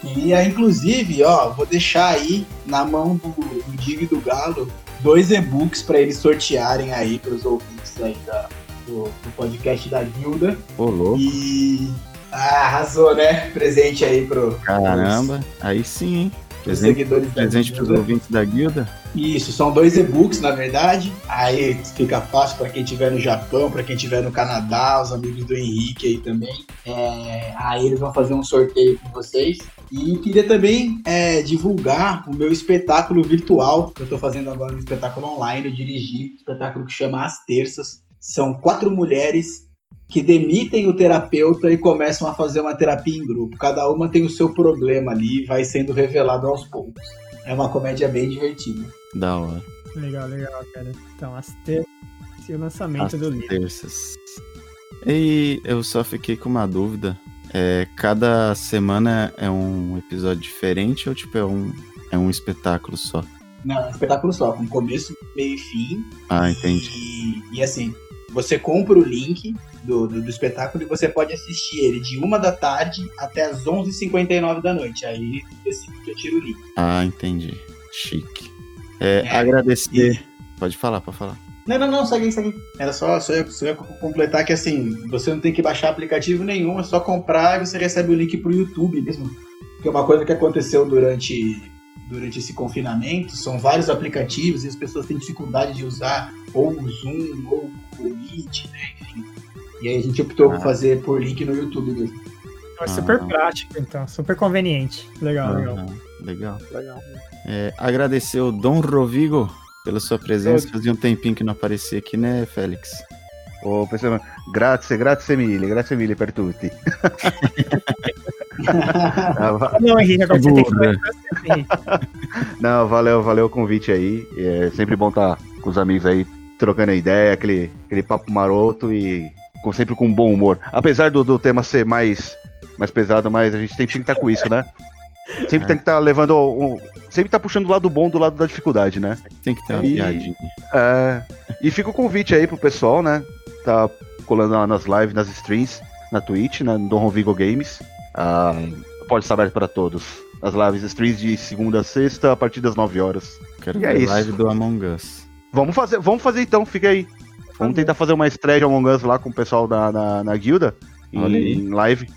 Queria, 0.00 0.44
inclusive, 0.44 1.22
ó, 1.22 1.50
vou 1.50 1.64
deixar 1.64 2.08
aí 2.08 2.46
na 2.66 2.84
mão 2.84 3.16
do, 3.16 3.28
do 3.28 3.76
Digo 3.76 4.02
e 4.02 4.06
do 4.06 4.20
Galo 4.20 4.70
dois 5.00 5.30
e-books 5.30 5.82
para 5.82 5.98
eles 6.00 6.16
sortearem 6.16 6.92
aí 6.92 7.18
para 7.18 7.32
os 7.34 7.44
ouvintes 7.44 8.00
aí 8.00 8.16
da- 8.26 8.48
do, 8.86 9.10
podcast 9.36 9.88
da 9.88 10.02
Guilda. 10.02 10.56
Ô, 10.76 10.84
louco, 10.84 11.18
E. 11.20 11.88
Ah, 12.30 12.66
arrasou, 12.66 13.14
né? 13.14 13.50
Presente 13.50 14.04
aí 14.04 14.26
pro, 14.26 14.54
caramba, 14.64 15.40
aí 15.60 15.84
sim, 15.84 16.16
hein? 16.16 16.32
pros 16.62 16.78
Presente, 16.78 16.96
seguidores 16.98 17.32
presente 17.32 17.72
pros 17.72 17.88
Guilda. 17.88 18.00
ouvintes 18.00 18.30
da 18.30 18.44
guilda. 18.44 19.02
Isso, 19.14 19.52
são 19.52 19.70
dois 19.72 19.96
e-books, 19.96 20.40
na 20.40 20.52
verdade. 20.52 21.12
Aí 21.28 21.74
fica 21.96 22.20
fácil 22.20 22.56
para 22.56 22.70
quem 22.70 22.82
estiver 22.82 23.10
no 23.10 23.20
Japão, 23.20 23.70
para 23.70 23.82
quem 23.82 23.96
estiver 23.96 24.22
no 24.22 24.32
Canadá, 24.32 25.02
os 25.02 25.12
amigos 25.12 25.44
do 25.44 25.54
Henrique 25.54 26.06
aí 26.06 26.18
também. 26.18 26.64
É, 26.86 27.52
aí 27.58 27.86
eles 27.86 28.00
vão 28.00 28.14
fazer 28.14 28.32
um 28.32 28.42
sorteio 28.42 28.98
com 28.98 29.10
vocês. 29.10 29.58
E 29.90 30.16
queria 30.18 30.46
também 30.46 31.02
é, 31.04 31.42
divulgar 31.42 32.26
o 32.30 32.34
meu 32.34 32.50
espetáculo 32.50 33.22
virtual, 33.22 33.90
que 33.90 34.00
eu 34.00 34.04
estou 34.04 34.18
fazendo 34.18 34.50
agora 34.50 34.74
um 34.74 34.78
espetáculo 34.78 35.26
online, 35.26 35.66
eu 35.66 35.74
dirigi, 35.74 36.32
um 36.32 36.36
espetáculo 36.36 36.86
que 36.86 36.92
chama 36.92 37.26
As 37.26 37.44
Terças. 37.44 38.00
São 38.22 38.54
quatro 38.54 38.88
mulheres 38.88 39.68
que 40.08 40.22
demitem 40.22 40.86
o 40.86 40.94
terapeuta 40.94 41.68
e 41.72 41.76
começam 41.76 42.28
a 42.28 42.34
fazer 42.34 42.60
uma 42.60 42.72
terapia 42.72 43.16
em 43.16 43.26
grupo. 43.26 43.56
Cada 43.56 43.90
uma 43.90 44.08
tem 44.08 44.22
o 44.24 44.30
seu 44.30 44.54
problema 44.54 45.10
ali 45.10 45.42
e 45.42 45.44
vai 45.44 45.64
sendo 45.64 45.92
revelado 45.92 46.46
aos 46.46 46.64
poucos. 46.66 47.02
É 47.44 47.52
uma 47.52 47.68
comédia 47.68 48.06
bem 48.06 48.28
divertida. 48.28 48.86
Da 49.12 49.36
hora. 49.36 49.60
Legal, 49.96 50.28
legal, 50.28 50.64
cara. 50.72 50.92
Então, 51.16 51.34
as 51.34 51.48
terças 51.64 51.90
e 52.48 52.52
o 52.52 52.58
lançamento 52.58 53.16
Às 53.16 53.20
do 53.20 53.28
livro. 53.28 53.48
terças. 53.48 54.14
E 55.04 55.60
eu 55.64 55.82
só 55.82 56.04
fiquei 56.04 56.36
com 56.36 56.48
uma 56.48 56.66
dúvida. 56.66 57.18
É, 57.52 57.88
cada 57.96 58.54
semana 58.54 59.34
é 59.36 59.50
um 59.50 59.98
episódio 59.98 60.40
diferente 60.40 61.08
ou 61.08 61.14
tipo 61.14 61.36
é 61.36 61.44
um, 61.44 61.72
é 62.12 62.16
um 62.16 62.30
espetáculo 62.30 62.96
só? 62.96 63.24
Não, 63.64 63.80
é 63.80 63.86
um 63.86 63.90
espetáculo 63.90 64.32
só, 64.32 64.52
com 64.52 64.66
começo, 64.66 65.16
meio 65.36 65.54
e 65.54 65.58
fim. 65.58 66.04
Ah, 66.28 66.50
entendi. 66.50 66.90
E, 67.52 67.58
e 67.58 67.62
assim, 67.62 67.94
você 68.32 68.58
compra 68.58 68.98
o 68.98 69.02
link 69.02 69.54
do, 69.84 70.06
do, 70.06 70.22
do 70.22 70.30
espetáculo 70.30 70.82
e 70.82 70.86
você 70.86 71.08
pode 71.08 71.32
assistir 71.32 71.84
ele 71.84 72.00
de 72.00 72.18
uma 72.18 72.38
da 72.38 72.50
tarde 72.50 73.02
até 73.18 73.42
as 73.44 73.64
11h59 73.64 74.62
da 74.62 74.74
noite. 74.74 75.04
Aí 75.04 75.42
decide 75.64 75.92
que 76.04 76.10
eu 76.10 76.16
tiro 76.16 76.36
o 76.38 76.40
link. 76.40 76.58
Ah, 76.76 77.04
entendi. 77.04 77.54
Chique. 77.92 78.50
É, 78.98 79.22
É, 79.24 79.36
agradecer. 79.36 80.22
Pode 80.58 80.76
falar, 80.76 81.00
pode 81.00 81.16
falar. 81.16 81.36
Não, 81.66 81.78
não, 81.78 81.90
não, 81.90 82.06
segue 82.06 82.26
aí, 82.26 82.32
segue. 82.32 82.54
Era 82.78 82.92
só, 82.92 83.20
só, 83.20 83.32
eu, 83.32 83.48
só 83.50 83.66
eu 83.66 83.76
completar 83.76 84.44
que 84.44 84.52
assim, 84.52 85.08
você 85.08 85.30
não 85.32 85.40
tem 85.40 85.52
que 85.52 85.62
baixar 85.62 85.90
aplicativo 85.90 86.42
nenhum, 86.42 86.80
é 86.80 86.82
só 86.82 86.98
comprar 86.98 87.60
e 87.60 87.66
você 87.66 87.78
recebe 87.78 88.12
o 88.12 88.16
link 88.16 88.36
pro 88.38 88.52
YouTube 88.52 89.00
mesmo. 89.00 89.30
Que 89.80 89.88
é 89.88 89.90
uma 89.90 90.04
coisa 90.04 90.24
que 90.24 90.32
aconteceu 90.32 90.84
durante, 90.84 91.60
durante 92.08 92.38
esse 92.38 92.52
confinamento, 92.52 93.34
são 93.36 93.58
vários 93.58 93.88
aplicativos 93.88 94.64
e 94.64 94.68
as 94.68 94.76
pessoas 94.76 95.06
têm 95.06 95.16
dificuldade 95.18 95.74
de 95.74 95.84
usar 95.84 96.32
ou 96.52 96.70
o 96.72 96.88
Zoom 96.90 97.46
ou 97.50 97.70
o 97.98 98.02
Meet, 98.04 98.66
né, 98.70 98.78
enfim. 99.00 99.24
E 99.82 99.88
aí 99.88 99.96
a 99.98 100.02
gente 100.02 100.20
optou 100.22 100.48
por 100.50 100.56
Ah. 100.56 100.60
fazer 100.60 101.02
por 101.02 101.20
link 101.22 101.44
no 101.44 101.54
YouTube 101.54 101.92
mesmo. 101.92 102.20
Então, 102.74 102.84
é 102.84 102.86
super 102.88 103.16
Ah. 103.20 103.24
prático, 103.26 103.74
então. 103.78 104.06
Super 104.08 104.36
conveniente. 104.36 105.08
Legal, 105.20 105.54
legal. 105.54 105.76
Aham, 105.78 105.86
legal. 106.20 106.58
legal. 106.70 106.98
É, 107.46 107.72
agradecer 107.78 108.40
o 108.40 108.52
Dom 108.52 108.80
Rovigo 108.80 109.50
pela 109.84 109.98
sua 110.00 110.18
presença. 110.18 110.68
Fazia 110.68 110.92
um 110.92 110.96
tempinho 110.96 111.34
que 111.34 111.42
não 111.44 111.52
aparecia 111.52 111.98
aqui, 111.98 112.16
né, 112.16 112.46
Félix? 112.46 112.90
Ô, 113.64 113.86
pessoal, 113.86 114.20
grazie, 114.52 114.96
grazie 114.96 115.36
mille, 115.36 115.66
grazie 115.68 115.96
mille 115.96 116.14
per 116.16 116.32
tutti. 116.32 116.70
Ah, 118.68 119.78
Não, 119.80 119.98
Henrique, 119.98 120.22
agora 120.22 120.40
você 120.40 120.52
tem 120.52 120.64
que. 120.64 120.72
Não, 122.60 122.86
valeu, 122.88 123.22
valeu 123.22 123.46
o 123.46 123.50
convite 123.50 123.90
aí. 123.90 124.26
É 124.36 124.70
sempre 124.74 124.96
bom 124.96 125.08
estar 125.08 125.38
com 125.60 125.70
os 125.70 125.78
amigos 125.78 126.06
aí, 126.06 126.26
trocando 126.58 126.92
ideia, 126.92 127.32
aquele, 127.32 127.70
aquele 127.86 128.02
papo 128.02 128.30
maroto 128.32 128.92
e 128.92 129.30
com, 129.62 129.72
sempre 129.72 129.94
com 129.94 130.12
bom 130.12 130.32
humor. 130.32 130.58
Apesar 130.72 131.10
do, 131.10 131.22
do 131.24 131.38
tema 131.38 131.62
ser 131.62 131.84
mais, 131.84 132.36
mais 132.78 132.90
pesado, 132.90 133.30
mas 133.30 133.54
a 133.54 133.58
gente 133.58 133.76
tem, 133.76 133.86
tem 133.86 133.86
que 133.86 133.98
estar 133.98 134.14
com 134.14 134.30
isso, 134.30 134.48
né? 134.50 134.64
Sempre 135.48 135.66
tem 135.66 135.76
que 135.76 135.82
estar 135.82 135.98
levando. 135.98 136.36
Um, 136.36 136.78
sempre 137.08 137.30
tá 137.30 137.38
puxando 137.38 137.66
o 137.66 137.70
lado 137.70 137.88
bom 137.88 138.10
do 138.10 138.18
lado 138.18 138.36
da 138.36 138.46
dificuldade, 138.46 138.98
né? 139.00 139.16
Tem 139.42 139.54
que 139.54 139.64
ter 139.66 139.74
uma 139.74 139.84
E- 139.84 139.94
piadinha. 139.94 140.34
É, 140.74 141.22
e 141.62 141.70
fica 141.70 141.90
o 141.90 141.92
convite 141.94 142.34
aí 142.34 142.46
pro 142.46 142.58
pessoal, 142.58 143.02
né? 143.02 143.22
Tá 143.64 143.88
colando 144.26 144.54
lá 144.54 144.66
nas 144.66 144.84
lives, 144.84 145.14
nas 145.14 145.28
streams, 145.28 145.80
na 146.10 146.20
Twitch, 146.20 146.60
né? 146.62 146.76
no 146.76 146.88
Dom 146.88 147.08
Vigo 147.08 147.32
Games. 147.34 147.80
Ah, 148.14 148.54
pode 149.08 149.24
estar 149.24 149.34
aberto 149.34 149.52
para 149.52 149.68
todos. 149.68 150.21
As 150.42 150.54
lives 150.54 150.82
streams 150.82 151.20
de 151.20 151.36
segunda 151.36 151.80
a 151.80 151.84
sexta, 151.84 152.32
a 152.32 152.36
partir 152.36 152.60
das 152.60 152.74
9 152.74 153.00
horas. 153.00 153.38
Quero 153.62 153.80
E 153.80 153.84
é 153.84 153.92
ver 153.92 154.00
isso. 154.02 154.12
live 154.12 154.32
do 154.32 154.48
Among 154.50 154.84
Us. 154.86 155.26
Vamos 155.52 155.74
fazer, 155.74 156.00
vamos 156.00 156.20
fazer 156.22 156.42
então, 156.42 156.66
fica 156.66 156.88
aí. 156.88 157.06
Vamos 157.58 157.76
tentar 157.76 157.94
fazer 157.94 158.12
uma 158.12 158.26
estreia 158.26 158.58
de 158.58 158.64
Among 158.64 158.88
Us 158.88 159.02
lá 159.02 159.18
com 159.18 159.28
o 159.30 159.32
pessoal 159.34 159.68
da, 159.68 159.92
na, 159.92 160.24
na 160.24 160.36
guilda. 160.36 160.74
Olha 161.14 161.38
aí. 161.38 161.52
Em 161.54 161.68
live, 161.68 162.08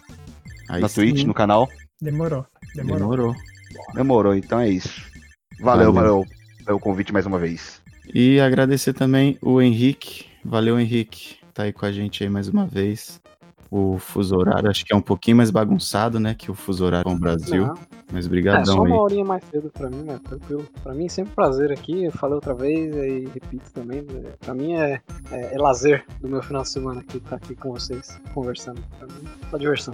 Aí 0.70 0.82
na 0.82 0.90
Twitch, 0.90 1.20
sim, 1.20 1.28
no 1.28 1.34
canal. 1.34 1.70
Demorou. 2.02 2.46
Demorou. 2.74 2.98
Demorou. 2.98 3.36
Demorou, 3.94 4.36
então 4.36 4.60
é 4.60 4.70
isso. 4.70 5.04
Valeu, 5.62 5.94
Valeu. 5.94 6.22
valeu 6.22 6.26
pelo 6.66 6.80
convite 6.80 7.14
mais 7.14 7.26
uma 7.28 7.38
vez. 7.38 7.80
E 8.14 8.40
agradecer 8.40 8.94
também 8.94 9.38
o 9.42 9.62
Henrique. 9.62 10.26
Valeu, 10.44 10.80
Henrique. 10.80 11.36
Tá 11.54 11.64
aí 11.64 11.74
com 11.74 11.86
a 11.86 11.92
gente 11.92 12.24
aí 12.24 12.30
mais 12.30 12.48
uma 12.48 12.66
vez. 12.66 13.22
O 13.72 13.98
fuso 13.98 14.36
horário, 14.38 14.70
acho 14.70 14.86
que 14.86 14.94
é 14.94 14.96
um 14.96 15.02
pouquinho 15.02 15.38
mais 15.38 15.50
bagunçado, 15.52 16.20
né? 16.20 16.34
Que 16.36 16.52
o 16.52 16.54
fuso 16.54 16.86
horário 16.86 17.04
com 17.06 17.16
o 17.16 17.20
Brasil. 17.20 17.66
Não, 17.68 17.74
Mas 18.14 18.20
é 18.20 18.22
só 18.24 18.30
brigadão 18.30 18.86
aí. 18.86 18.92
uma 18.92 19.02
horinha 19.02 19.26
mais 19.26 19.44
cedo 19.46 19.70
pra 19.72 19.90
mim, 19.90 20.04
né? 20.04 20.20
Tranquilo. 20.24 20.66
Pra 20.84 20.94
mim 20.94 21.06
é 21.06 21.10
sempre 21.10 21.32
um 21.32 21.36
prazer 21.36 21.72
aqui. 21.72 22.04
Eu 22.06 22.12
falei 22.12 22.36
outra 22.36 22.54
vez 22.54 22.96
e 22.96 23.28
repito 23.34 23.72
também. 23.74 24.04
né? 24.04 24.32
Pra 24.40 24.54
mim 24.54 24.74
é, 24.76 25.02
é, 25.32 25.56
é 25.56 25.58
lazer 25.58 26.06
do 26.22 26.30
meu 26.30 26.42
final 26.44 26.62
de 26.62 26.70
semana 26.70 27.02
aqui, 27.02 27.18
estar 27.18 27.36
aqui 27.38 27.56
com 27.56 27.72
vocês, 27.74 28.20
conversando. 28.34 28.82
Pra 29.00 29.08
mim, 29.08 29.28
só 29.50 29.58
diversão. 29.58 29.94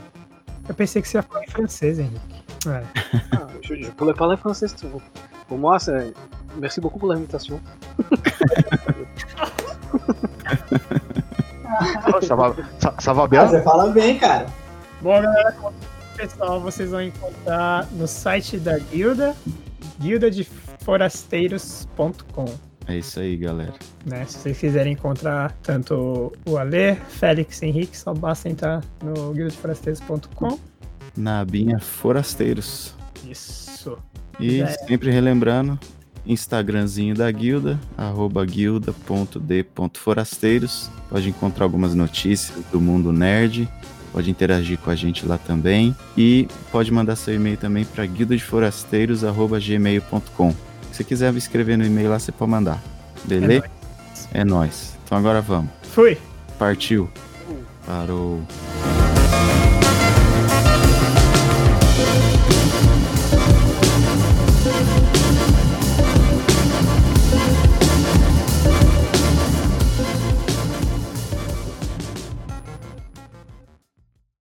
Eu 0.69 0.75
pensei 0.75 1.01
que 1.01 1.07
você 1.07 1.17
ia 1.17 1.23
falar 1.23 1.43
em 1.43 1.47
francês, 1.49 1.97
Henrique. 1.99 2.43
É. 2.67 2.83
Ah, 3.33 3.47
je, 3.61 3.75
je 3.81 3.89
pourrais 3.91 4.13
parler 4.15 4.37
français. 4.37 4.67
tu 4.75 4.87
vois. 4.87 5.01
Pour 5.47 5.57
moi, 5.57 5.79
c'est. 5.79 6.13
Merci 6.59 6.79
beaucoup 6.81 6.99
pour 6.99 7.09
l'invitation. 7.09 7.59
Va 11.71 12.19
Ah, 13.41 13.47
você 13.47 13.61
fala 13.63 13.87
bem, 13.91 14.19
cara. 14.19 14.45
Bom, 15.01 15.19
galera, 15.21 15.55
pessoal, 16.15 16.59
vocês 16.59 16.91
vão 16.91 17.01
encontrar 17.01 17.87
no 17.93 18.07
site 18.07 18.59
da 18.59 18.77
guilda, 18.77 19.35
guildadeforasteiros.com. 19.99 22.45
É 22.87 22.97
isso 22.97 23.19
aí, 23.19 23.37
galera. 23.37 23.73
Né? 24.05 24.25
Se 24.25 24.39
vocês 24.39 24.57
quiserem 24.57 24.93
encontrar 24.93 25.51
tanto 25.63 26.33
o 26.45 26.57
Alê, 26.57 26.95
Félix 26.95 27.61
Henrique, 27.61 27.95
só 27.97 28.13
basta 28.13 28.49
entrar 28.49 28.81
no 29.03 29.33
guildadeforasteiros.com. 29.33 30.57
Na 31.15 31.41
abinha 31.41 31.79
Forasteiros. 31.79 32.95
Isso. 33.25 33.97
E 34.39 34.61
É. 34.61 34.67
sempre 34.67 35.11
relembrando, 35.11 35.77
Instagramzinho 36.25 37.13
da 37.15 37.29
guilda, 37.31 37.79
arroba 37.97 38.45
guilda.d.forasteiros. 38.45 40.89
Pode 41.09 41.29
encontrar 41.29 41.65
algumas 41.65 41.95
notícias 41.95 42.53
do 42.71 42.79
mundo 42.79 43.11
nerd, 43.11 43.67
pode 44.13 44.29
interagir 44.29 44.77
com 44.77 44.89
a 44.89 44.95
gente 44.95 45.25
lá 45.25 45.37
também. 45.37 45.93
E 46.17 46.47
pode 46.71 46.89
mandar 46.91 47.15
seu 47.15 47.35
e-mail 47.35 47.57
também 47.57 47.85
para 47.85 48.05
guildadeforasteiros.gmail.com. 48.05 50.55
Se 50.91 51.03
quiser 51.03 51.33
escrever 51.35 51.77
no 51.77 51.85
e-mail 51.85 52.09
lá, 52.09 52.17
você 52.19 52.31
pode 52.31 52.51
mandar. 52.51 52.81
Beleza? 53.25 53.65
É 54.33 54.43
nóis. 54.43 54.97
Então 55.03 55.15
agora 55.17 55.41
vamos. 55.41 55.71
Fui! 55.83 56.17
Partiu. 56.57 57.09
Parou. 57.85 58.41